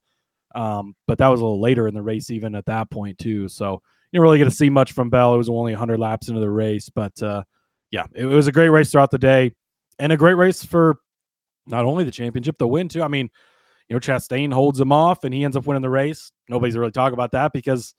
um, 0.56 0.96
but 1.08 1.20
that 1.20 1.28
was 1.28 1.40
a 1.40 1.44
little 1.44 1.62
later 1.62 1.88
in 1.88 1.94
the 1.94 2.02
race, 2.02 2.32
even 2.32 2.56
at 2.56 2.66
that 2.66 2.90
point 2.90 3.20
too. 3.20 3.48
So 3.48 3.82
didn't 4.12 4.24
really 4.24 4.38
get 4.38 4.46
to 4.46 4.52
see 4.52 4.70
much 4.70 4.92
from 4.92 5.10
Bell. 5.10 5.34
It 5.34 5.38
was 5.38 5.50
only 5.50 5.72
100 5.72 6.00
laps 6.00 6.28
into 6.28 6.40
the 6.40 6.50
race, 6.50 6.90
but 6.90 7.22
uh, 7.22 7.44
yeah, 7.92 8.06
it, 8.14 8.26
it, 8.26 8.28
was 8.28 8.48
a 8.48 8.52
great 8.52 8.70
race 8.70 8.92
throughout 8.92 9.12
the 9.12 9.18
day, 9.18 9.54
and 10.00 10.12
a 10.12 10.18
great 10.18 10.36
race 10.36 10.64
for 10.64 10.98
not 11.68 11.86
only 11.86 12.04
the 12.04 12.12
championship, 12.12 12.58
the 12.58 12.68
win 12.68 12.90
too. 12.90 13.04
I 13.04 13.08
mean, 13.08 13.30
you 13.88 13.96
know, 13.96 14.00
Chastain 14.00 14.52
holds 14.54 14.80
him 14.80 14.92
off, 14.92 15.24
and 15.24 15.34
he 15.34 15.44
ends 15.44 15.56
up 15.56 15.66
winning 15.66 15.82
the 15.82 15.90
race. 15.90 16.32
Nobody's 16.50 16.76
really 16.76 16.92
talking 16.92 17.14
about 17.14 17.32
that 17.32 17.54
because 17.54 17.94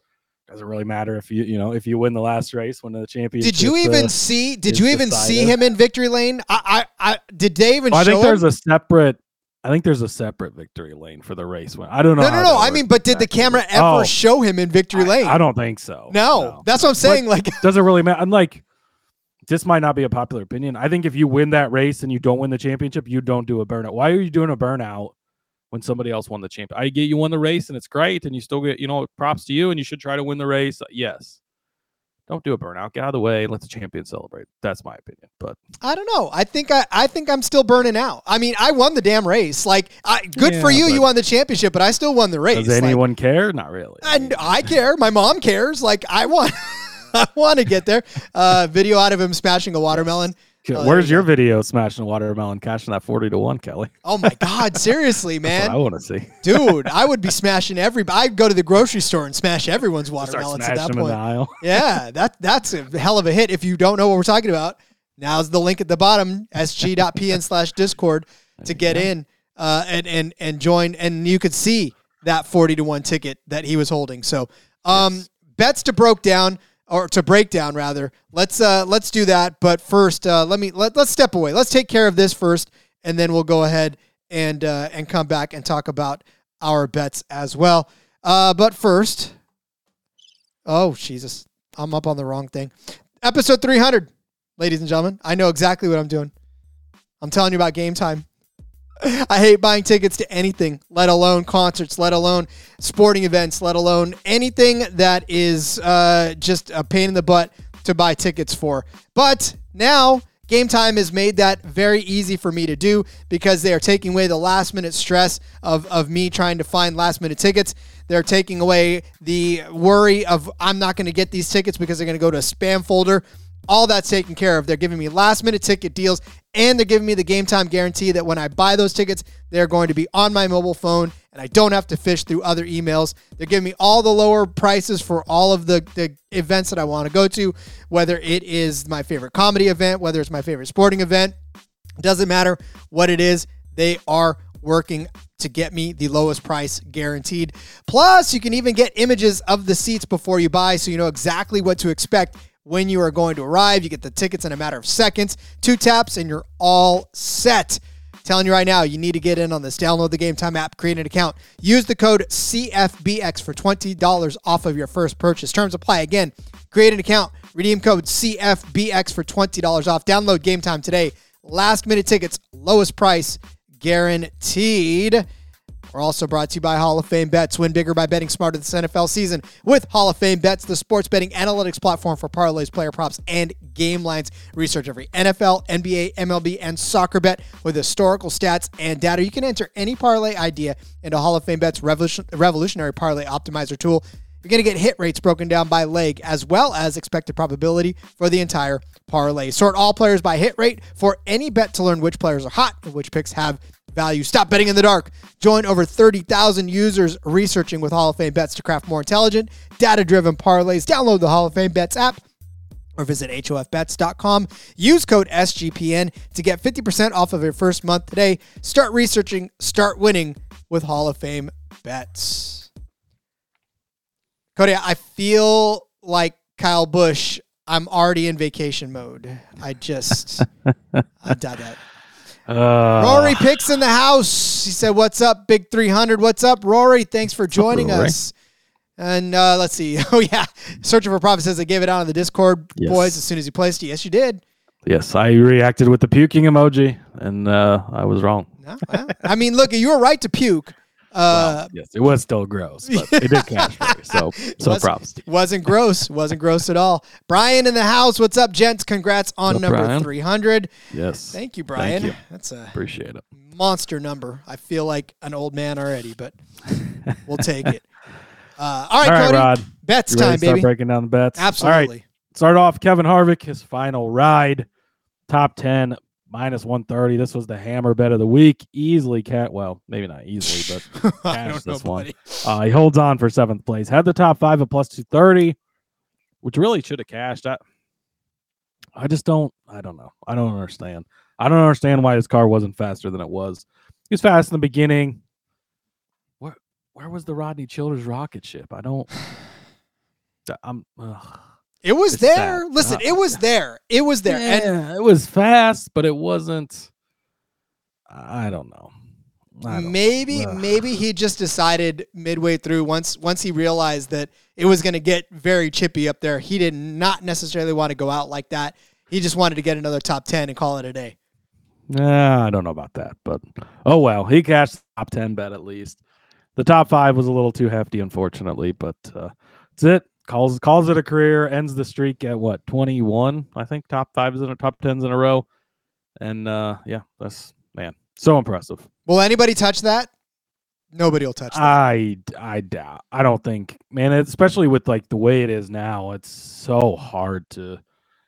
it 0.48 0.52
doesn't 0.52 0.66
really 0.66 0.84
matter 0.84 1.16
if 1.16 1.30
you 1.30 1.44
you 1.44 1.58
know 1.58 1.72
if 1.72 1.86
you 1.86 1.98
win 1.98 2.14
the 2.14 2.20
last 2.20 2.52
race, 2.52 2.82
when 2.82 2.92
the 2.92 3.06
championship. 3.06 3.52
Did 3.52 3.62
you 3.62 3.76
even 3.76 4.06
uh, 4.06 4.08
see? 4.08 4.56
Did 4.56 4.78
you 4.78 4.88
even 4.88 5.08
decided. 5.08 5.26
see 5.26 5.44
him 5.44 5.62
in 5.62 5.76
victory 5.76 6.08
lane? 6.08 6.40
I 6.48 6.86
I, 6.98 7.12
I 7.12 7.18
did 7.36 7.54
they 7.54 7.76
even? 7.76 7.92
Well, 7.92 8.00
I 8.00 8.04
think 8.04 8.18
him? 8.18 8.22
there's 8.22 8.42
a 8.42 8.52
separate 8.52 9.16
I 9.64 9.70
think 9.70 9.84
there's 9.84 10.02
a 10.02 10.08
separate 10.08 10.54
victory 10.54 10.92
lane 10.92 11.22
for 11.22 11.36
the 11.36 11.46
race. 11.46 11.76
I 11.78 12.02
don't 12.02 12.16
know. 12.16 12.22
No, 12.22 12.30
no, 12.30 12.42
no. 12.42 12.58
I 12.58 12.70
mean, 12.70 12.86
but 12.86 13.04
did 13.04 13.20
the 13.20 13.28
camera 13.28 13.64
ever 13.68 14.00
oh, 14.00 14.04
show 14.04 14.42
him 14.42 14.58
in 14.58 14.68
victory 14.68 15.04
lane? 15.04 15.26
I, 15.26 15.34
I 15.34 15.38
don't 15.38 15.54
think 15.54 15.78
so. 15.78 16.10
No, 16.12 16.42
no. 16.42 16.62
that's 16.66 16.82
what 16.82 16.88
I'm 16.88 16.94
saying. 16.96 17.26
But 17.26 17.46
like, 17.46 17.60
doesn't 17.62 17.84
really 17.84 18.02
matter. 18.02 18.20
I'm 18.20 18.30
like, 18.30 18.64
this 19.46 19.64
might 19.64 19.80
not 19.80 19.94
be 19.94 20.02
a 20.02 20.08
popular 20.08 20.42
opinion. 20.42 20.74
I 20.74 20.88
think 20.88 21.04
if 21.04 21.14
you 21.14 21.28
win 21.28 21.50
that 21.50 21.70
race 21.70 22.02
and 22.02 22.10
you 22.10 22.18
don't 22.18 22.38
win 22.38 22.50
the 22.50 22.58
championship, 22.58 23.06
you 23.06 23.20
don't 23.20 23.46
do 23.46 23.60
a 23.60 23.66
burnout. 23.66 23.92
Why 23.92 24.10
are 24.10 24.20
you 24.20 24.30
doing 24.30 24.50
a 24.50 24.56
burnout 24.56 25.10
when 25.70 25.82
somebody 25.82 26.10
else 26.10 26.28
won 26.28 26.40
the 26.40 26.48
champ? 26.48 26.72
I 26.74 26.88
get 26.88 27.02
you 27.02 27.16
won 27.16 27.30
the 27.30 27.38
race 27.38 27.68
and 27.68 27.76
it's 27.76 27.88
great, 27.88 28.24
and 28.24 28.34
you 28.34 28.40
still 28.40 28.62
get 28.62 28.80
you 28.80 28.88
know 28.88 29.06
props 29.16 29.44
to 29.44 29.52
you, 29.52 29.70
and 29.70 29.78
you 29.78 29.84
should 29.84 30.00
try 30.00 30.16
to 30.16 30.24
win 30.24 30.38
the 30.38 30.46
race. 30.46 30.80
Yes, 30.90 31.40
don't 32.28 32.44
do 32.44 32.52
a 32.52 32.58
burnout. 32.58 32.92
Get 32.92 33.02
out 33.02 33.08
of 33.08 33.12
the 33.12 33.20
way. 33.20 33.46
Let 33.46 33.60
the 33.60 33.68
champion 33.68 34.04
celebrate. 34.04 34.46
That's 34.62 34.84
my 34.84 34.94
opinion. 34.94 35.28
But 35.38 35.56
I 35.80 35.94
don't 35.94 36.08
know. 36.14 36.30
I 36.32 36.44
think 36.44 36.70
I, 36.70 36.84
I 36.90 37.06
think 37.06 37.28
I'm 37.28 37.42
still 37.42 37.64
burning 37.64 37.96
out. 37.96 38.22
I 38.26 38.38
mean, 38.38 38.54
I 38.58 38.70
won 38.72 38.94
the 38.94 39.02
damn 39.02 39.26
race. 39.26 39.66
Like, 39.66 39.88
I, 40.04 40.22
good 40.26 40.54
yeah, 40.54 40.60
for 40.60 40.70
you. 40.70 40.86
You 40.86 41.02
won 41.02 41.14
the 41.14 41.22
championship, 41.22 41.72
but 41.72 41.82
I 41.82 41.90
still 41.90 42.14
won 42.14 42.30
the 42.30 42.40
race. 42.40 42.66
Does 42.66 42.82
anyone 42.82 43.10
like, 43.10 43.18
care? 43.18 43.52
Not 43.52 43.70
really. 43.70 43.98
And 44.02 44.34
I 44.38 44.62
care. 44.62 44.96
My 44.96 45.10
mom 45.10 45.40
cares. 45.40 45.82
Like, 45.82 46.04
I 46.08 46.26
want. 46.26 46.52
I 47.14 47.26
want 47.34 47.58
to 47.58 47.64
get 47.66 47.84
there. 47.84 48.02
Uh, 48.34 48.66
video 48.70 48.96
out 48.98 49.12
of 49.12 49.20
him 49.20 49.34
smashing 49.34 49.74
a 49.74 49.80
watermelon. 49.80 50.34
Oh, 50.70 50.86
Where's 50.86 51.10
your 51.10 51.22
video 51.22 51.60
smashing 51.60 52.04
a 52.04 52.06
watermelon, 52.06 52.60
cashing 52.60 52.92
that 52.92 53.02
forty 53.02 53.28
to 53.28 53.36
one, 53.36 53.58
Kelly? 53.58 53.88
Oh 54.04 54.16
my 54.16 54.30
God, 54.38 54.76
seriously, 54.76 55.40
man! 55.40 55.68
I 55.68 55.74
want 55.74 55.94
to 55.94 56.00
see, 56.00 56.28
dude. 56.42 56.86
I 56.86 57.04
would 57.04 57.20
be 57.20 57.30
smashing 57.32 57.78
every. 57.78 58.04
I'd 58.06 58.36
go 58.36 58.48
to 58.48 58.54
the 58.54 58.62
grocery 58.62 59.00
store 59.00 59.26
and 59.26 59.34
smash 59.34 59.68
everyone's 59.68 60.10
watermelons 60.10 60.64
at 60.64 60.76
that 60.76 60.92
point. 60.92 61.48
yeah, 61.64 62.12
that 62.12 62.36
that's 62.40 62.74
a 62.74 62.96
hell 62.96 63.18
of 63.18 63.26
a 63.26 63.32
hit. 63.32 63.50
If 63.50 63.64
you 63.64 63.76
don't 63.76 63.96
know 63.96 64.08
what 64.08 64.14
we're 64.14 64.22
talking 64.22 64.50
about, 64.50 64.78
now's 65.18 65.50
the 65.50 65.58
link 65.58 65.80
at 65.80 65.88
the 65.88 65.96
bottom: 65.96 66.46
sg.pn 66.54 67.42
slash 67.42 67.72
discord 67.72 68.26
to 68.64 68.72
get 68.72 68.96
in 68.96 69.26
uh, 69.56 69.84
and 69.88 70.06
and 70.06 70.32
and 70.38 70.60
join, 70.60 70.94
and 70.94 71.26
you 71.26 71.40
could 71.40 71.54
see 71.54 71.92
that 72.22 72.46
forty 72.46 72.76
to 72.76 72.84
one 72.84 73.02
ticket 73.02 73.38
that 73.48 73.64
he 73.64 73.76
was 73.76 73.88
holding. 73.88 74.22
So, 74.22 74.48
um, 74.84 75.14
yes. 75.16 75.30
bets 75.56 75.82
to 75.84 75.92
broke 75.92 76.22
down 76.22 76.60
or 76.92 77.08
to 77.08 77.22
break 77.22 77.48
down 77.48 77.74
rather. 77.74 78.12
Let's 78.30 78.60
uh 78.60 78.84
let's 78.86 79.10
do 79.10 79.24
that. 79.24 79.58
But 79.60 79.80
first, 79.80 80.26
uh, 80.26 80.44
let 80.44 80.60
me 80.60 80.70
let 80.70 80.94
let's 80.94 81.10
step 81.10 81.34
away. 81.34 81.52
Let's 81.52 81.70
take 81.70 81.88
care 81.88 82.06
of 82.06 82.14
this 82.14 82.34
first, 82.34 82.70
and 83.02 83.18
then 83.18 83.32
we'll 83.32 83.44
go 83.44 83.64
ahead 83.64 83.96
and 84.30 84.62
uh, 84.62 84.90
and 84.92 85.08
come 85.08 85.26
back 85.26 85.54
and 85.54 85.64
talk 85.64 85.88
about 85.88 86.22
our 86.60 86.86
bets 86.86 87.24
as 87.30 87.56
well. 87.56 87.88
Uh, 88.22 88.52
but 88.52 88.74
first, 88.74 89.34
oh 90.66 90.94
Jesus, 90.94 91.46
I'm 91.78 91.94
up 91.94 92.06
on 92.06 92.18
the 92.18 92.26
wrong 92.26 92.46
thing. 92.46 92.70
Episode 93.22 93.62
300, 93.62 94.10
ladies 94.58 94.80
and 94.80 94.88
gentlemen. 94.88 95.18
I 95.24 95.34
know 95.34 95.48
exactly 95.48 95.88
what 95.88 95.98
I'm 95.98 96.08
doing. 96.08 96.30
I'm 97.22 97.30
telling 97.30 97.52
you 97.52 97.58
about 97.58 97.72
game 97.72 97.94
time. 97.94 98.26
I 99.28 99.38
hate 99.38 99.60
buying 99.60 99.82
tickets 99.82 100.16
to 100.18 100.32
anything, 100.32 100.80
let 100.88 101.08
alone 101.08 101.44
concerts, 101.44 101.98
let 101.98 102.12
alone 102.12 102.46
sporting 102.78 103.24
events, 103.24 103.60
let 103.60 103.74
alone 103.74 104.14
anything 104.24 104.84
that 104.92 105.24
is 105.28 105.78
uh, 105.80 106.34
just 106.38 106.70
a 106.70 106.84
pain 106.84 107.08
in 107.08 107.14
the 107.14 107.22
butt 107.22 107.52
to 107.84 107.94
buy 107.94 108.14
tickets 108.14 108.54
for. 108.54 108.84
But 109.14 109.56
now, 109.74 110.22
Game 110.46 110.68
Time 110.68 110.96
has 110.96 111.12
made 111.12 111.38
that 111.38 111.62
very 111.62 112.00
easy 112.00 112.36
for 112.36 112.52
me 112.52 112.66
to 112.66 112.76
do 112.76 113.04
because 113.28 113.62
they 113.62 113.72
are 113.72 113.80
taking 113.80 114.12
away 114.12 114.26
the 114.26 114.36
last 114.36 114.74
minute 114.74 114.94
stress 114.94 115.40
of, 115.62 115.86
of 115.86 116.10
me 116.10 116.30
trying 116.30 116.58
to 116.58 116.64
find 116.64 116.96
last 116.96 117.20
minute 117.20 117.38
tickets. 117.38 117.74
They're 118.06 118.22
taking 118.22 118.60
away 118.60 119.02
the 119.20 119.62
worry 119.72 120.26
of 120.26 120.50
I'm 120.60 120.78
not 120.78 120.96
going 120.96 121.06
to 121.06 121.12
get 121.12 121.30
these 121.30 121.48
tickets 121.48 121.78
because 121.78 121.98
they're 121.98 122.06
going 122.06 122.18
to 122.18 122.20
go 122.20 122.30
to 122.30 122.38
a 122.38 122.42
spam 122.42 122.84
folder 122.84 123.24
all 123.68 123.86
that's 123.86 124.10
taken 124.10 124.34
care 124.34 124.58
of. 124.58 124.66
They're 124.66 124.76
giving 124.76 124.98
me 124.98 125.08
last 125.08 125.44
minute 125.44 125.62
ticket 125.62 125.94
deals 125.94 126.20
and 126.54 126.78
they're 126.78 126.84
giving 126.84 127.06
me 127.06 127.14
the 127.14 127.24
game 127.24 127.46
time 127.46 127.66
guarantee 127.66 128.12
that 128.12 128.26
when 128.26 128.38
I 128.38 128.48
buy 128.48 128.76
those 128.76 128.92
tickets, 128.92 129.24
they're 129.50 129.66
going 129.66 129.88
to 129.88 129.94
be 129.94 130.06
on 130.12 130.32
my 130.32 130.48
mobile 130.48 130.74
phone 130.74 131.12
and 131.32 131.40
I 131.40 131.46
don't 131.46 131.72
have 131.72 131.86
to 131.88 131.96
fish 131.96 132.24
through 132.24 132.42
other 132.42 132.66
emails. 132.66 133.14
They're 133.36 133.46
giving 133.46 133.64
me 133.64 133.74
all 133.80 134.02
the 134.02 134.12
lower 134.12 134.44
prices 134.46 135.00
for 135.00 135.24
all 135.24 135.52
of 135.52 135.66
the, 135.66 135.80
the 135.94 136.14
events 136.30 136.70
that 136.70 136.78
I 136.78 136.84
want 136.84 137.08
to 137.08 137.12
go 137.12 137.26
to, 137.28 137.54
whether 137.88 138.18
it 138.18 138.42
is 138.42 138.88
my 138.88 139.02
favorite 139.02 139.32
comedy 139.32 139.68
event, 139.68 140.00
whether 140.00 140.20
it's 140.20 140.30
my 140.30 140.42
favorite 140.42 140.66
sporting 140.66 141.00
event. 141.00 141.34
Doesn't 142.00 142.28
matter 142.28 142.58
what 142.90 143.10
it 143.10 143.20
is, 143.20 143.46
they 143.74 143.98
are 144.06 144.36
working 144.60 145.08
to 145.38 145.48
get 145.48 145.72
me 145.72 145.92
the 145.92 146.08
lowest 146.08 146.42
price 146.42 146.80
guaranteed. 146.80 147.52
Plus, 147.86 148.32
you 148.32 148.40
can 148.40 148.54
even 148.54 148.74
get 148.74 148.92
images 148.96 149.40
of 149.42 149.66
the 149.66 149.74
seats 149.74 150.04
before 150.04 150.38
you 150.38 150.48
buy 150.48 150.76
so 150.76 150.90
you 150.90 150.96
know 150.96 151.08
exactly 151.08 151.60
what 151.60 151.78
to 151.78 151.88
expect 151.88 152.36
when 152.64 152.88
you 152.88 153.00
are 153.00 153.10
going 153.10 153.36
to 153.36 153.42
arrive. 153.42 153.82
You 153.82 153.90
get 153.90 154.02
the 154.02 154.10
tickets 154.10 154.44
in 154.44 154.52
a 154.52 154.56
matter 154.56 154.76
of 154.76 154.86
seconds, 154.86 155.36
two 155.60 155.76
taps, 155.76 156.16
and 156.16 156.28
you're 156.28 156.44
all 156.58 157.08
set. 157.12 157.78
Telling 158.24 158.46
you 158.46 158.52
right 158.52 158.66
now, 158.66 158.82
you 158.82 158.98
need 158.98 159.12
to 159.12 159.20
get 159.20 159.38
in 159.38 159.52
on 159.52 159.62
this. 159.62 159.76
Download 159.76 160.10
the 160.10 160.18
Game 160.18 160.36
Time 160.36 160.54
app, 160.54 160.76
create 160.76 160.98
an 160.98 161.06
account, 161.06 161.34
use 161.60 161.86
the 161.86 161.96
code 161.96 162.24
CFBX 162.28 163.42
for 163.42 163.52
$20 163.52 164.36
off 164.44 164.64
of 164.64 164.76
your 164.76 164.86
first 164.86 165.18
purchase. 165.18 165.50
Terms 165.50 165.74
apply. 165.74 166.00
Again, 166.00 166.32
create 166.70 166.92
an 166.92 167.00
account, 167.00 167.32
redeem 167.54 167.80
code 167.80 168.04
CFBX 168.04 169.12
for 169.12 169.24
$20 169.24 169.88
off. 169.88 170.04
Download 170.04 170.40
Game 170.40 170.60
Time 170.60 170.82
today. 170.82 171.10
Last 171.42 171.86
minute 171.86 172.06
tickets, 172.06 172.38
lowest 172.52 172.94
price 172.94 173.40
guaranteed. 173.80 175.26
We're 175.92 176.00
also 176.00 176.26
brought 176.26 176.50
to 176.50 176.54
you 176.56 176.60
by 176.60 176.76
Hall 176.76 176.98
of 176.98 177.06
Fame 177.06 177.28
Bets. 177.28 177.58
Win 177.58 177.72
bigger 177.72 177.94
by 177.94 178.06
betting 178.06 178.28
smarter 178.28 178.58
this 178.58 178.70
NFL 178.70 179.08
season 179.08 179.42
with 179.64 179.86
Hall 179.90 180.08
of 180.08 180.16
Fame 180.16 180.38
Bets, 180.38 180.64
the 180.64 180.76
sports 180.76 181.08
betting 181.08 181.30
analytics 181.30 181.80
platform 181.80 182.16
for 182.16 182.28
parlays, 182.28 182.72
player 182.72 182.90
props, 182.90 183.20
and 183.28 183.52
game 183.74 184.02
lines. 184.02 184.30
Research 184.54 184.88
every 184.88 185.08
NFL, 185.08 185.66
NBA, 185.66 186.14
MLB, 186.14 186.58
and 186.60 186.78
soccer 186.78 187.20
bet 187.20 187.40
with 187.62 187.76
historical 187.76 188.30
stats 188.30 188.68
and 188.78 189.00
data. 189.00 189.22
You 189.22 189.30
can 189.30 189.44
enter 189.44 189.70
any 189.76 189.94
parlay 189.94 190.34
idea 190.34 190.76
into 191.02 191.18
Hall 191.18 191.36
of 191.36 191.44
Fame 191.44 191.58
Bets 191.58 191.82
revolution, 191.82 192.24
revolutionary 192.32 192.92
parlay 192.94 193.24
optimizer 193.24 193.76
tool. 193.76 194.04
You're 194.42 194.50
going 194.50 194.64
to 194.64 194.68
get 194.68 194.76
hit 194.76 194.96
rates 194.98 195.20
broken 195.20 195.46
down 195.46 195.68
by 195.68 195.84
leg 195.84 196.20
as 196.24 196.44
well 196.44 196.74
as 196.74 196.96
expected 196.96 197.36
probability 197.36 197.94
for 198.16 198.28
the 198.28 198.40
entire 198.40 198.80
parlay. 199.06 199.50
Sort 199.50 199.76
all 199.76 199.94
players 199.94 200.20
by 200.20 200.36
hit 200.36 200.56
rate 200.58 200.80
for 200.96 201.18
any 201.28 201.48
bet 201.48 201.74
to 201.74 201.84
learn 201.84 202.00
which 202.00 202.18
players 202.18 202.44
are 202.44 202.50
hot 202.50 202.74
and 202.82 202.92
which 202.92 203.12
picks 203.12 203.32
have 203.32 203.60
value. 203.94 204.22
Stop 204.22 204.50
betting 204.50 204.68
in 204.68 204.76
the 204.76 204.82
dark. 204.82 205.10
Join 205.40 205.66
over 205.66 205.84
30,000 205.84 206.68
users 206.68 207.16
researching 207.24 207.80
with 207.80 207.92
Hall 207.92 208.10
of 208.10 208.16
Fame 208.16 208.32
bets 208.32 208.54
to 208.54 208.62
craft 208.62 208.88
more 208.88 209.00
intelligent, 209.00 209.50
data 209.78 210.04
driven 210.04 210.36
parlays. 210.36 210.84
Download 210.84 211.20
the 211.20 211.28
Hall 211.28 211.46
of 211.46 211.54
Fame 211.54 211.72
bets 211.72 211.96
app 211.96 212.20
or 212.96 213.04
visit 213.04 213.30
HOFBets.com. 213.30 214.48
Use 214.76 215.04
code 215.04 215.28
SGPN 215.28 216.12
to 216.34 216.42
get 216.42 216.62
50% 216.62 217.12
off 217.12 217.32
of 217.32 217.42
your 217.42 217.52
first 217.52 217.84
month 217.84 218.06
today. 218.06 218.38
Start 218.60 218.92
researching, 218.92 219.50
start 219.58 219.98
winning 219.98 220.36
with 220.70 220.82
Hall 220.84 221.08
of 221.08 221.16
Fame 221.16 221.50
bets. 221.82 222.70
Cody, 224.56 224.74
I 224.74 224.94
feel 224.94 225.88
like 226.02 226.34
Kyle 226.58 226.86
Busch. 226.86 227.40
I'm 227.66 227.88
already 227.88 228.26
in 228.26 228.36
vacation 228.36 228.92
mode. 228.92 229.38
I 229.62 229.72
just, 229.72 230.42
I 230.94 231.34
doubt 231.34 231.58
that. 231.58 231.78
Uh, 232.48 233.02
Rory 233.04 233.34
Picks 233.36 233.70
in 233.70 233.80
the 233.80 233.86
house. 233.88 234.64
He 234.64 234.70
said, 234.70 234.90
What's 234.90 235.20
up, 235.20 235.46
Big 235.46 235.70
300? 235.70 236.20
What's 236.20 236.42
up, 236.44 236.64
Rory? 236.64 237.04
Thanks 237.04 237.32
for 237.32 237.46
joining 237.46 237.88
Rory? 237.88 238.06
us. 238.06 238.32
And 238.98 239.34
uh, 239.34 239.56
let's 239.58 239.74
see. 239.74 239.98
Oh, 240.12 240.20
yeah. 240.20 240.44
Searching 240.82 241.10
for 241.12 241.18
Profit 241.18 241.44
says 241.44 241.58
I 241.58 241.64
gave 241.64 241.82
it 241.82 241.88
out 241.88 242.00
on 242.00 242.06
the 242.06 242.12
Discord, 242.12 242.70
Yes. 242.76 242.90
boys, 242.90 243.16
as 243.16 243.24
soon 243.24 243.38
as 243.38 243.46
you 243.46 243.52
placed 243.52 243.82
it. 243.82 243.86
Yes, 243.86 244.04
you 244.04 244.10
did. 244.10 244.44
Yes, 244.84 245.14
I 245.14 245.30
reacted 245.32 245.88
with 245.88 246.00
the 246.00 246.08
puking 246.08 246.44
emoji, 246.44 246.98
and 247.14 247.46
uh, 247.46 247.84
I 247.92 248.04
was 248.04 248.20
wrong. 248.22 248.46
No, 248.66 248.76
I 249.22 249.36
mean, 249.36 249.54
look, 249.56 249.72
you 249.72 249.88
were 249.90 249.98
right 250.00 250.20
to 250.20 250.28
puke. 250.28 250.72
Uh, 251.12 251.68
yes, 251.72 251.88
it 251.94 252.00
was 252.00 252.22
still 252.22 252.46
gross, 252.46 252.88
but 252.88 253.12
it 253.22 253.28
did 253.30 253.46
cash 253.46 253.76
for 253.76 253.98
me. 253.98 254.04
So, 254.04 254.30
so 254.58 254.78
props. 254.78 255.14
Wasn't 255.26 255.62
gross. 255.64 256.08
Wasn't 256.08 256.40
gross 256.40 256.70
at 256.70 256.76
all. 256.76 257.04
Brian 257.28 257.66
in 257.66 257.74
the 257.74 257.82
house. 257.84 258.18
What's 258.18 258.36
up, 258.38 258.52
gents? 258.52 258.82
Congrats 258.84 259.32
on 259.36 259.56
up, 259.56 259.60
number 259.62 259.98
300. 260.00 260.68
Yes, 260.94 261.30
Thank 261.32 261.56
you, 261.56 261.64
Brian. 261.64 262.04
you. 262.04 262.14
That's 262.30 262.52
a 262.52 262.64
appreciate 262.68 263.14
it. 263.16 263.24
monster 263.54 264.00
number. 264.00 264.40
I 264.46 264.56
feel 264.56 264.86
like 264.86 265.14
an 265.22 265.34
old 265.34 265.54
man 265.54 265.78
already, 265.78 266.14
but 266.14 266.32
we'll 267.26 267.36
take 267.38 267.66
it. 267.66 267.82
Uh, 268.58 268.86
all 268.90 269.00
right, 269.00 269.08
All 269.08 269.12
right, 269.14 269.24
Cody. 269.26 269.36
Rod. 269.38 269.60
Bets 269.82 270.14
time, 270.14 270.38
baby. 270.38 270.60
breaking 270.60 270.86
down 270.86 271.02
the 271.04 271.08
bets? 271.08 271.36
All 271.38 271.42
right, 271.44 271.48
Absolutely. 271.48 272.04
start 272.34 272.56
off 272.56 272.78
Kevin 272.78 273.06
Harvick, 273.06 273.42
his 273.42 273.60
final 273.60 274.08
ride, 274.08 274.66
top 275.26 275.56
10, 275.56 275.96
minus 276.32 276.64
130. 276.64 277.16
This 277.16 277.34
was 277.34 277.46
the 277.46 277.58
hammer 277.58 277.94
bet 277.94 278.10
of 278.10 278.18
the 278.18 278.26
week. 278.26 278.66
Easily 278.72 279.22
cat, 279.22 279.52
well, 279.52 279.82
maybe 279.88 280.06
not 280.06 280.26
easily, 280.26 280.80
but 281.02 281.12
cash 281.22 281.52
don't 281.52 281.66
know, 281.66 281.72
this 281.74 281.84
one. 281.84 282.10
uh, 282.46 282.62
he 282.62 282.70
holds 282.70 282.98
on 282.98 283.18
for 283.18 283.28
seventh 283.28 283.64
place. 283.66 283.88
Had 283.88 284.04
the 284.04 284.12
top 284.12 284.38
five 284.38 284.62
at 284.62 284.70
plus 284.70 284.88
230, 284.88 285.56
which 286.40 286.56
really 286.56 286.80
should 286.80 286.98
have 286.98 287.06
cashed. 287.06 287.46
I, 287.46 287.58
I 288.94 289.06
just 289.06 289.24
don't, 289.24 289.52
I 289.68 289.80
don't 289.82 289.96
know. 289.96 290.12
I 290.26 290.34
don't 290.34 290.54
understand. 290.54 291.04
I 291.38 291.48
don't 291.48 291.58
understand 291.58 292.02
why 292.02 292.16
his 292.16 292.26
car 292.26 292.48
wasn't 292.48 292.76
faster 292.76 293.10
than 293.10 293.20
it 293.20 293.28
was. 293.28 293.66
He 294.08 294.14
was 294.14 294.20
fast 294.20 294.50
in 294.50 294.54
the 294.54 294.58
beginning. 294.58 295.22
Where, 296.38 296.56
where 296.94 297.08
was 297.10 297.24
the 297.24 297.34
Rodney 297.34 297.66
Childers 297.66 298.04
rocket 298.04 298.44
ship? 298.44 298.72
I 298.72 298.80
don't. 298.80 299.08
I'm. 300.62 300.84
ugh. 300.98 301.40
It 301.82 301.92
was 301.94 302.14
It's 302.14 302.22
there. 302.22 302.60
sad. 302.62 302.74
Listen, 302.74 302.96
Uh, 302.96 303.00
it 303.04 303.12
was 303.16 303.36
there. 303.38 303.78
It 303.88 304.02
was 304.02 304.22
there. 304.22 304.36
And 304.38 304.94
it 304.96 305.02
was 305.02 305.26
fast, 305.26 305.90
but 305.94 306.04
it 306.06 306.14
wasn't. 306.14 306.90
I 308.08 308.50
don't 308.50 308.68
know. 308.70 308.90
I 309.64 309.80
don't 309.80 309.92
maybe 309.92 310.44
Ugh. 310.46 310.56
maybe 310.56 310.94
he 310.94 311.12
just 311.12 311.38
decided 311.38 312.06
midway 312.14 312.56
through 312.56 312.84
once 312.84 313.16
once 313.18 313.42
he 313.42 313.52
realized 313.52 314.10
that 314.10 314.30
it 314.56 314.64
was 314.66 314.82
going 314.82 314.94
to 314.94 315.00
get 315.00 315.26
very 315.30 315.70
chippy 315.70 316.08
up 316.08 316.20
there. 316.20 316.38
He 316.38 316.58
did 316.58 316.74
not 316.74 317.22
necessarily 317.22 317.72
want 317.72 317.90
to 317.90 317.94
go 317.94 318.10
out 318.10 318.28
like 318.28 318.48
that. 318.50 318.76
He 319.10 319.20
just 319.20 319.36
wanted 319.36 319.56
to 319.56 319.62
get 319.62 319.76
another 319.76 320.00
top 320.00 320.24
10 320.24 320.48
and 320.48 320.56
call 320.56 320.78
it 320.78 320.84
a 320.84 320.92
day. 320.92 321.16
Nah, 321.88 322.46
I 322.46 322.50
don't 322.50 322.64
know 322.64 322.70
about 322.70 322.94
that, 322.94 323.16
but 323.24 323.40
oh 323.84 323.98
well. 323.98 324.24
He 324.24 324.42
cashed 324.42 324.74
the 324.74 324.80
top 324.96 325.10
ten 325.10 325.34
bet 325.34 325.52
at 325.52 325.64
least. 325.64 326.00
The 326.54 326.64
top 326.64 326.88
five 326.88 327.16
was 327.16 327.26
a 327.26 327.32
little 327.32 327.52
too 327.52 327.68
hefty, 327.68 328.00
unfortunately, 328.00 328.72
but 328.72 328.96
uh, 329.14 329.28
that's 329.70 329.82
it. 329.84 330.02
Calls 330.26 330.58
calls 330.60 330.88
it 330.88 330.96
a 330.96 331.02
career. 331.02 331.48
Ends 331.48 331.74
the 331.74 331.84
streak 331.84 332.24
at 332.24 332.38
what 332.38 332.64
twenty 332.66 333.02
one? 333.02 333.46
I 333.56 333.64
think 333.64 333.88
top 333.88 334.14
fives 334.14 334.40
in 334.40 334.50
a 334.50 334.56
top 334.56 334.80
tens 334.80 335.02
in 335.02 335.10
a 335.10 335.16
row, 335.16 335.46
and 336.20 336.46
uh, 336.46 336.78
yeah, 336.86 337.00
that's 337.18 337.52
man, 337.74 337.94
so 338.16 338.38
impressive. 338.38 338.86
Will 339.06 339.20
anybody 339.20 339.54
touch 339.54 339.82
that? 339.82 340.08
Nobody 340.92 341.26
will 341.26 341.32
touch 341.32 341.54
that. 341.54 341.60
I 341.60 342.18
I 342.38 342.60
doubt. 342.60 343.04
I 343.10 343.22
don't 343.22 343.42
think, 343.42 343.78
man. 343.90 344.12
Especially 344.12 344.68
with 344.68 344.86
like 344.86 345.08
the 345.08 345.16
way 345.16 345.42
it 345.42 345.50
is 345.50 345.68
now, 345.68 346.12
it's 346.12 346.28
so 346.28 346.94
hard 346.94 347.48
to 347.50 347.78